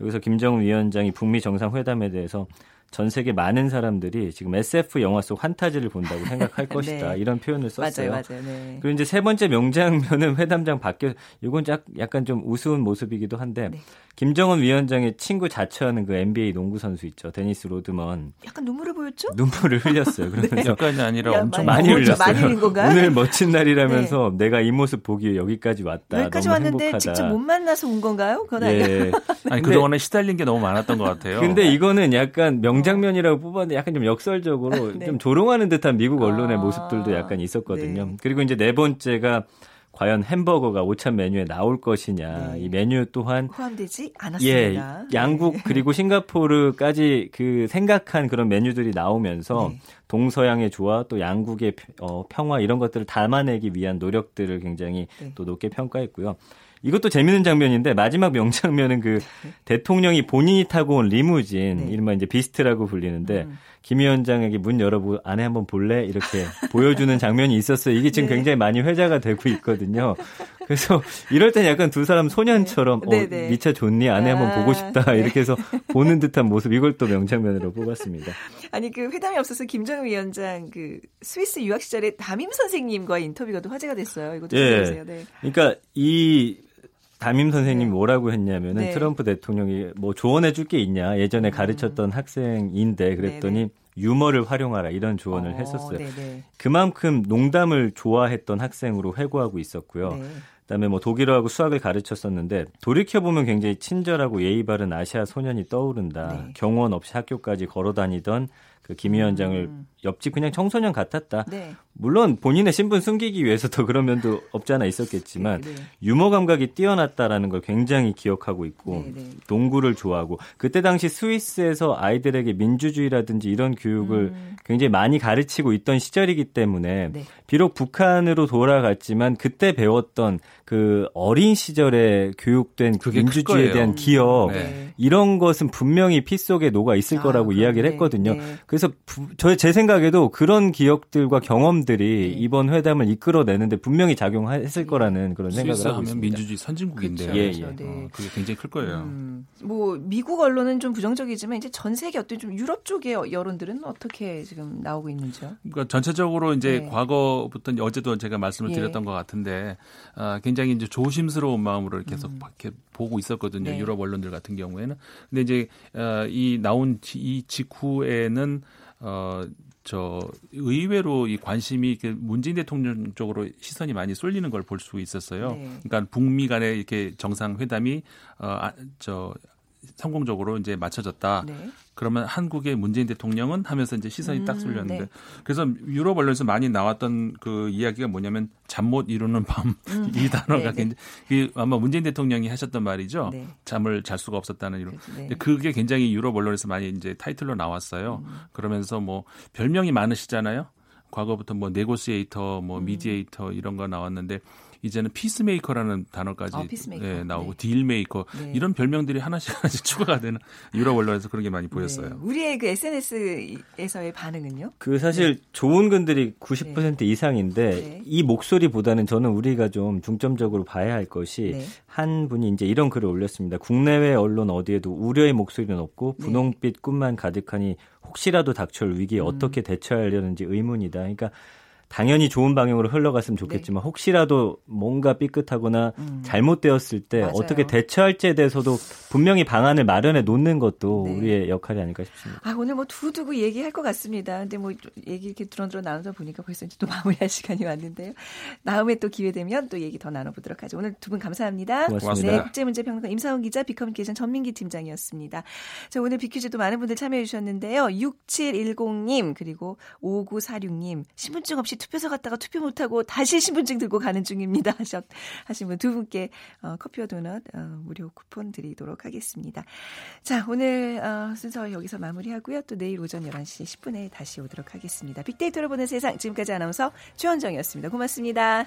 여기서 0.00 0.20
김정은 0.20 0.60
위원장이 0.60 1.10
북미 1.10 1.40
정상회담에 1.40 2.10
대해서 2.10 2.46
전 2.90 3.10
세계 3.10 3.32
많은 3.32 3.68
사람들이 3.68 4.32
지금 4.32 4.54
SF 4.54 5.02
영화 5.02 5.20
속 5.20 5.42
환타지를 5.44 5.90
본다고 5.90 6.24
생각할 6.24 6.66
네. 6.68 6.74
것이다. 6.74 7.14
이런 7.16 7.38
표현을 7.38 7.68
썼어요. 7.68 8.10
맞아요, 8.10 8.22
맞아요. 8.30 8.42
네. 8.44 8.78
그리고 8.80 8.94
이제 8.94 9.04
세 9.04 9.20
번째 9.20 9.48
명장면은 9.48 10.36
회담장 10.36 10.80
밖에 10.80 11.14
이건 11.42 11.64
약간 11.98 12.24
좀 12.24 12.42
우스운 12.46 12.80
모습이기도 12.80 13.36
한데 13.36 13.68
네. 13.68 13.78
김정은 14.16 14.60
위원장의 14.62 15.14
친구 15.16 15.48
자처하는 15.48 16.04
그 16.06 16.14
NBA 16.14 16.52
농구 16.52 16.78
선수 16.78 17.06
있죠. 17.06 17.30
데니스 17.30 17.68
로드먼. 17.68 18.32
약간 18.46 18.64
눈물을 18.64 18.92
보였죠? 18.94 19.28
눈물을 19.36 19.78
흘렸어요. 19.78 20.30
그러면서 20.32 20.70
약간이 20.70 21.00
아니라 21.00 21.34
야, 21.34 21.40
엄청 21.42 21.64
많이, 21.66 21.88
많이 21.88 22.02
흘렸어요. 22.02 22.26
많이 22.26 22.40
흘린 22.40 22.58
건가요? 22.60 22.90
오늘 22.90 23.10
멋진 23.12 23.52
날이라면서 23.52 24.34
네. 24.36 24.46
내가 24.46 24.60
이 24.60 24.72
모습 24.72 25.04
보기 25.04 25.26
위해 25.28 25.36
여기까지 25.36 25.84
왔다. 25.84 26.20
여기까지 26.20 26.48
왔는데 26.48 26.84
행복하다. 26.86 26.98
직접 26.98 27.28
못 27.28 27.38
만나서 27.38 27.86
온 27.86 28.00
건가요? 28.00 28.44
그건 28.48 28.64
예. 28.64 29.12
아니 29.50 29.62
그동안에 29.62 29.98
시달린 29.98 30.36
게 30.36 30.44
너무 30.44 30.58
많았던 30.60 30.98
것 30.98 31.04
같아요. 31.04 31.38
근데 31.40 31.68
이거는 31.68 32.12
약간 32.12 32.60
명 32.60 32.77
장면이라고 32.82 33.40
뽑았는데 33.40 33.74
약간 33.74 33.94
좀 33.94 34.04
역설적으로 34.04 34.92
네. 34.98 35.06
좀 35.06 35.18
조롱하는 35.18 35.68
듯한 35.68 35.96
미국 35.96 36.22
언론의 36.22 36.56
아. 36.56 36.60
모습들도 36.60 37.12
약간 37.14 37.40
있었거든요. 37.40 38.04
네. 38.04 38.16
그리고 38.20 38.42
이제 38.42 38.56
네 38.56 38.72
번째가 38.72 39.44
과연 39.98 40.22
햄버거가 40.22 40.84
오찬 40.84 41.16
메뉴에 41.16 41.44
나올 41.44 41.80
것이냐. 41.80 42.52
네. 42.52 42.60
이 42.60 42.68
메뉴 42.68 43.04
또한 43.10 43.48
포함되지 43.48 44.12
않았습니다. 44.16 44.48
예, 44.48 45.06
양국 45.12 45.54
네. 45.54 45.62
그리고 45.64 45.92
싱가포르까지 45.92 47.30
그 47.32 47.66
생각한 47.68 48.28
그런 48.28 48.48
메뉴들이 48.48 48.92
나오면서 48.94 49.70
네. 49.72 49.80
동서양의 50.06 50.70
조화 50.70 51.04
또 51.08 51.18
양국의 51.18 51.72
어, 52.00 52.24
평화 52.28 52.60
이런 52.60 52.78
것들을 52.78 53.06
담아내기 53.06 53.72
위한 53.74 53.98
노력들을 53.98 54.60
굉장히 54.60 55.08
네. 55.20 55.32
또 55.34 55.44
높게 55.44 55.68
평가했고요. 55.68 56.36
이것도 56.82 57.08
재밌는 57.08 57.44
장면인데 57.44 57.94
마지막 57.94 58.32
명장면은 58.32 59.00
그 59.00 59.18
네. 59.42 59.52
대통령이 59.64 60.26
본인이 60.26 60.64
타고 60.64 60.96
온 60.96 61.08
리무진 61.08 61.86
네. 61.86 61.92
이른바 61.92 62.12
이제 62.12 62.26
비스트라고 62.26 62.86
불리는데 62.86 63.42
음. 63.42 63.58
김 63.82 64.00
위원장에게 64.00 64.58
문 64.58 64.80
열어보고 64.80 65.18
안에 65.24 65.42
한번 65.42 65.66
볼래 65.66 66.04
이렇게 66.04 66.44
보여주는 66.72 67.18
장면이 67.18 67.56
있었어요. 67.56 67.94
이게 67.94 68.10
지금 68.10 68.28
네. 68.28 68.36
굉장히 68.36 68.56
많이 68.56 68.80
회자가 68.80 69.18
되고 69.18 69.48
있거든요. 69.48 70.14
그래서 70.66 71.02
이럴 71.30 71.52
땐 71.52 71.64
약간 71.64 71.88
두 71.88 72.04
사람 72.04 72.28
소년처럼 72.28 73.00
네. 73.08 73.22
어, 73.22 73.26
네, 73.28 73.48
미차 73.48 73.72
좋니 73.72 74.10
안에 74.10 74.30
아, 74.30 74.36
한번 74.36 74.60
보고 74.60 74.74
싶다 74.74 75.12
네. 75.12 75.20
이렇게 75.20 75.40
해서 75.40 75.56
보는 75.88 76.18
듯한 76.18 76.46
모습 76.46 76.74
이걸 76.74 76.98
또 76.98 77.06
명장면으로 77.06 77.72
뽑았습니다. 77.72 78.32
아니 78.72 78.90
그 78.90 79.08
회담이 79.10 79.38
없어서 79.38 79.64
김정은 79.64 80.04
위원장 80.04 80.68
그 80.70 81.00
스위스 81.22 81.60
유학 81.60 81.80
시절에 81.80 82.16
담임 82.16 82.50
선생님과의 82.50 83.24
인터뷰가 83.24 83.60
또 83.60 83.70
화제가 83.70 83.94
됐어요. 83.94 84.34
이것도 84.34 84.58
예. 84.58 84.80
보세요. 84.80 85.04
네. 85.06 85.24
그러니까 85.40 85.80
이 85.94 86.58
담임 87.18 87.50
선생님이 87.50 87.86
네. 87.86 87.90
뭐라고 87.90 88.32
했냐면은 88.32 88.84
네. 88.84 88.90
트럼프 88.92 89.24
대통령이 89.24 89.88
뭐 89.96 90.14
조언해 90.14 90.52
줄 90.52 90.68
게 90.68 90.78
있냐 90.78 91.18
예전에 91.18 91.48
음. 91.48 91.50
가르쳤던 91.50 92.10
학생인데 92.12 93.16
그랬더니 93.16 93.54
네네. 93.54 93.70
유머를 93.96 94.44
활용하라 94.44 94.90
이런 94.90 95.16
조언을 95.16 95.52
어, 95.52 95.56
했었어요. 95.56 95.98
네네. 95.98 96.44
그만큼 96.56 97.24
농담을 97.26 97.92
좋아했던 97.94 98.60
학생으로 98.60 99.16
회고하고 99.16 99.58
있었고요. 99.58 100.10
네. 100.14 100.22
그다음에 100.62 100.86
뭐 100.88 101.00
독일어하고 101.00 101.48
수학을 101.48 101.78
가르쳤었는데 101.78 102.66
돌이켜 102.82 103.20
보면 103.20 103.46
굉장히 103.46 103.76
친절하고 103.76 104.42
예의 104.42 104.64
바른 104.64 104.92
아시아 104.92 105.24
소년이 105.24 105.68
떠오른다. 105.68 106.28
네. 106.46 106.52
경원 106.54 106.92
없이 106.92 107.12
학교까지 107.14 107.66
걸어 107.66 107.94
다니던 107.94 108.48
그 108.82 108.94
김 108.94 109.12
위원장을 109.14 109.56
음. 109.64 109.86
옆집 110.04 110.32
그냥 110.32 110.52
청소년 110.52 110.92
같았다. 110.92 111.44
네. 111.48 111.74
물론 112.00 112.36
본인의 112.36 112.72
신분 112.72 113.00
숨기기 113.00 113.44
위해서 113.44 113.66
더 113.68 113.84
그런 113.84 114.04
면도 114.04 114.40
없지 114.52 114.72
않아 114.72 114.84
있었겠지만 114.84 115.60
네, 115.62 115.74
네. 115.74 115.82
유머 116.00 116.30
감각이 116.30 116.68
뛰어났다라는 116.68 117.48
걸 117.48 117.60
굉장히 117.60 118.12
기억하고 118.12 118.66
있고 118.66 119.04
네, 119.06 119.12
네. 119.16 119.30
농구를 119.48 119.96
좋아하고 119.96 120.38
그때 120.58 120.80
당시 120.80 121.08
스위스에서 121.08 121.96
아이들에게 121.98 122.52
민주주의라든지 122.52 123.50
이런 123.50 123.74
교육을 123.74 124.18
음. 124.32 124.56
굉장히 124.64 124.90
많이 124.90 125.18
가르치고 125.18 125.72
있던 125.72 125.98
시절이기 125.98 126.46
때문에 126.46 127.08
네. 127.12 127.24
비록 127.48 127.74
북한으로 127.74 128.46
돌아갔지만 128.46 129.34
그때 129.34 129.72
배웠던 129.72 130.38
그 130.64 131.08
어린 131.14 131.56
시절에 131.56 132.32
교육된 132.38 132.98
민주주의에 133.12 133.72
대한 133.72 133.94
기억 133.96 134.50
이런 134.98 135.38
것은 135.38 135.68
분명히 135.68 136.22
피 136.22 136.36
속에 136.36 136.70
녹아 136.70 136.94
있을 136.94 137.18
아, 137.18 137.22
거라고 137.22 137.52
이야기를 137.52 137.90
했거든요. 137.92 138.36
그래서 138.66 138.90
저제 139.38 139.72
생각 139.72 139.87
에도 139.88 140.28
그런 140.28 140.70
기억들과 140.70 141.40
경험들이 141.40 142.04
네. 142.06 142.26
이번 142.38 142.70
회담을 142.70 143.08
이끌어내는데 143.08 143.76
분명히 143.76 144.14
작용했을 144.14 144.82
네. 144.82 144.86
거라는 144.86 145.34
그런 145.34 145.50
생각을 145.50 145.86
하고 145.86 146.02
있습니다. 146.02 146.20
민주주의 146.20 146.56
선진국인데 146.56 147.26
그렇죠. 147.26 147.38
예, 147.38 147.46
예. 147.46 147.76
네. 147.76 147.84
어, 147.84 148.08
그게 148.12 148.28
굉장히 148.34 148.56
클 148.56 148.70
거예요. 148.70 148.98
음, 148.98 149.46
뭐 149.62 149.98
미국 150.00 150.40
언론은 150.40 150.80
좀 150.80 150.92
부정적이지만 150.92 151.58
이제 151.58 151.68
전 151.70 151.94
세계 151.94 152.18
어떤 152.18 152.38
좀 152.38 152.56
유럽 152.58 152.84
쪽의 152.84 153.32
여론들은 153.32 153.84
어떻게 153.84 154.42
지금 154.44 154.80
나오고 154.82 155.10
있는지요? 155.10 155.56
그러니까 155.62 155.88
전체적으로 155.88 156.54
이제 156.54 156.80
네. 156.80 156.88
과거부터 156.88 157.72
어제도 157.80 158.16
제가 158.16 158.38
말씀을 158.38 158.70
예. 158.70 158.74
드렸던 158.74 159.02
예. 159.02 159.04
것 159.04 159.12
같은데 159.12 159.76
아, 160.14 160.40
굉장히 160.42 160.72
이제 160.72 160.86
조심스러운 160.86 161.60
마음으로 161.60 162.02
계속 162.04 162.30
음. 162.30 162.38
이렇게 162.42 162.76
보고 162.92 163.18
있었거든요. 163.18 163.70
네. 163.70 163.78
유럽 163.78 164.00
언론들 164.00 164.30
같은 164.30 164.56
경우에는. 164.56 164.96
근데 165.30 165.42
이제 165.42 165.68
어, 165.94 166.26
이 166.28 166.58
나온 166.60 166.98
이 167.14 167.42
직후에는 167.46 168.62
어, 169.00 169.44
저 169.88 170.20
의외로 170.52 171.26
이 171.28 171.38
관심이 171.38 171.96
문재인 172.18 172.56
대통령 172.56 173.14
쪽으로 173.14 173.48
시선이 173.58 173.94
많이 173.94 174.14
쏠리는 174.14 174.50
걸 174.50 174.62
볼 174.62 174.78
수 174.80 175.00
있었어요. 175.00 175.52
네. 175.52 175.78
그러니까 175.82 176.10
북미 176.10 176.46
간의 176.46 176.76
이렇게 176.76 177.14
정상 177.16 177.56
회담이 177.58 178.02
어저 178.36 179.34
아, 179.34 179.48
성공적으로 179.96 180.58
이제 180.58 180.76
맞춰졌다. 180.76 181.44
네. 181.46 181.70
그러면 181.94 182.24
한국의 182.26 182.76
문재인 182.76 183.08
대통령은 183.08 183.64
하면서 183.64 183.96
이제 183.96 184.08
시선이 184.08 184.40
음, 184.40 184.44
딱 184.44 184.60
쏠렸는데 184.60 185.04
네. 185.04 185.08
그래서 185.42 185.66
유럽 185.86 186.16
언론에서 186.16 186.44
많이 186.44 186.68
나왔던 186.68 187.34
그 187.40 187.68
이야기가 187.70 188.06
뭐냐면 188.06 188.48
잠 188.68 188.88
못 188.88 189.06
이루는 189.08 189.44
밤이 189.44 189.74
음. 189.88 190.12
단어가 190.30 190.72
네, 190.72 190.84
네. 190.84 190.94
굉장히 191.28 191.52
아마 191.54 191.76
문재인 191.76 192.04
대통령이 192.04 192.48
하셨던 192.48 192.82
말이죠. 192.82 193.30
네. 193.32 193.46
잠을 193.64 194.02
잘 194.02 194.16
수가 194.16 194.36
없었다는 194.38 194.80
이런. 194.80 194.98
네. 195.16 195.28
그게 195.38 195.72
굉장히 195.72 196.14
유럽 196.14 196.36
언론에서 196.36 196.68
많이 196.68 196.88
이제 196.88 197.14
타이틀로 197.14 197.54
나왔어요. 197.54 198.22
음. 198.24 198.34
그러면서 198.52 199.00
뭐 199.00 199.24
별명이 199.52 199.92
많으시잖아요. 199.92 200.66
과거부터 201.10 201.54
뭐 201.54 201.70
negotiator, 201.70 202.60
뭐 202.60 202.78
음. 202.78 202.84
mediator 202.84 203.52
이런 203.52 203.76
거 203.76 203.86
나왔는데 203.86 204.40
이제는 204.82 205.10
peacemaker라는 205.12 206.06
단어까지 206.10 206.56
아, 206.56 206.62
peacemaker. 206.62 207.06
예, 207.06 207.24
나오고 207.24 207.52
네. 207.52 207.56
dealmaker 207.56 208.24
네. 208.40 208.52
이런 208.54 208.72
별명들이 208.72 209.18
하나씩 209.18 209.56
하나씩 209.56 209.82
추가가 209.84 210.20
되는 210.20 210.38
유럽 210.74 210.96
언론에서 210.96 211.28
그런 211.28 211.42
게 211.42 211.50
많이 211.50 211.68
보였어요. 211.68 212.10
네. 212.10 212.14
우리의 212.20 212.58
그 212.58 212.66
SNS에서의 212.66 214.12
반응은요? 214.12 214.72
그 214.78 214.98
사실 214.98 215.36
네. 215.36 215.42
좋은 215.52 215.88
글들이 215.88 216.34
90% 216.40 217.02
이상인데 217.02 217.70
네. 217.70 218.02
이 218.04 218.22
목소리보다는 218.22 219.06
저는 219.06 219.30
우리가 219.30 219.68
좀 219.68 220.00
중점적으로 220.00 220.64
봐야 220.64 220.94
할 220.94 221.04
것이 221.04 221.50
네. 221.52 221.64
한 221.86 222.28
분이 222.28 222.48
이제 222.50 222.64
이런 222.66 222.90
글을 222.90 223.08
올렸습니다. 223.08 223.58
국내외 223.58 224.14
언론 224.14 224.50
어디에도 224.50 224.92
우려의 224.92 225.32
목소리는 225.32 225.76
없고 225.78 226.16
분홍빛 226.18 226.82
꿈만 226.82 227.16
가득하니 227.16 227.76
혹시라도 228.06 228.52
닥쳐올 228.52 228.98
위기에 228.98 229.20
음. 229.20 229.26
어떻게 229.26 229.62
대처하려는지 229.62 230.44
의문이다. 230.44 231.00
그러니까 231.00 231.30
당연히 231.88 232.28
좋은 232.28 232.54
방향으로 232.54 232.88
흘러갔으면 232.88 233.36
좋겠지만 233.36 233.82
네. 233.82 233.84
혹시라도 233.84 234.58
뭔가 234.66 235.14
삐끗하거나 235.18 235.92
음. 235.98 236.22
잘못되었을 236.24 237.00
때 237.00 237.20
맞아요. 237.22 237.32
어떻게 237.34 237.66
대처할지에 237.66 238.34
대해서도 238.34 238.76
분명히 239.10 239.44
방안을 239.44 239.84
마련해 239.84 240.22
놓는 240.22 240.58
것도 240.58 241.04
네. 241.06 241.16
우리의 241.16 241.48
역할이 241.48 241.80
아닐까 241.80 242.04
싶습니다. 242.04 242.40
아, 242.44 242.54
오늘 242.56 242.74
뭐 242.74 242.84
두두고 242.84 243.36
얘기할 243.36 243.72
것 243.72 243.82
같습니다. 243.82 244.38
근데 244.40 244.58
뭐 244.58 244.72
얘기 245.06 245.26
이렇게 245.26 245.46
드런드런 245.46 245.82
나누다 245.82 246.12
보니까 246.12 246.42
벌써 246.42 246.66
이제 246.66 246.76
또 246.78 246.86
마무리할 246.86 247.28
시간이 247.28 247.64
왔는데요. 247.64 248.12
다음에 248.64 248.94
또 248.96 249.08
기회 249.08 249.32
되면 249.32 249.68
또 249.68 249.80
얘기 249.80 249.98
더 249.98 250.10
나눠보도록 250.10 250.62
하죠. 250.62 250.78
오늘 250.78 250.94
두 251.00 251.08
분 251.08 251.18
감사합니다. 251.18 251.86
고맙습니다. 251.86 252.36
네, 252.36 252.42
국제문제평론가 252.42 253.08
임상훈 253.08 253.40
기자, 253.40 253.62
비커뮤니케이션 253.62 254.14
전민기 254.14 254.52
팀장이었습니다. 254.52 255.42
자, 255.88 256.00
오늘 256.02 256.18
비퀴즈도 256.18 256.58
많은 256.58 256.78
분들 256.80 256.96
참여해 256.96 257.24
주셨는데요. 257.24 257.84
6710님 257.86 259.34
그리고 259.34 259.78
5946님 260.02 261.04
신분증 261.16 261.58
없이 261.58 261.77
투표소 261.78 262.10
갔다가 262.10 262.36
투표 262.36 262.60
못하고 262.60 263.02
다시 263.04 263.40
신분증 263.40 263.78
들고 263.78 263.98
가는 263.98 264.22
중입니다. 264.22 264.74
하셨, 264.78 265.06
하신 265.46 265.66
분 265.68 265.78
두 265.78 265.92
분께 265.92 266.28
어, 266.60 266.76
커피와 266.76 267.06
도넛 267.06 267.42
어, 267.54 267.58
무료 267.84 268.10
쿠폰 268.10 268.52
드리도록 268.52 269.04
하겠습니다. 269.04 269.64
자, 270.22 270.44
오늘 270.48 271.00
어, 271.02 271.34
순서 271.36 271.72
여기서 271.72 271.98
마무리하고요. 271.98 272.62
또 272.62 272.76
내일 272.76 273.00
오전 273.00 273.22
11시 273.24 273.64
10분에 273.64 274.10
다시 274.10 274.40
오도록 274.40 274.74
하겠습니다. 274.74 275.22
빅데이터를 275.22 275.68
보는 275.68 275.86
세상 275.86 276.18
지금까지 276.18 276.52
아나운서 276.52 276.92
최원정이었습니다. 277.16 277.88
고맙습니다. 277.88 278.66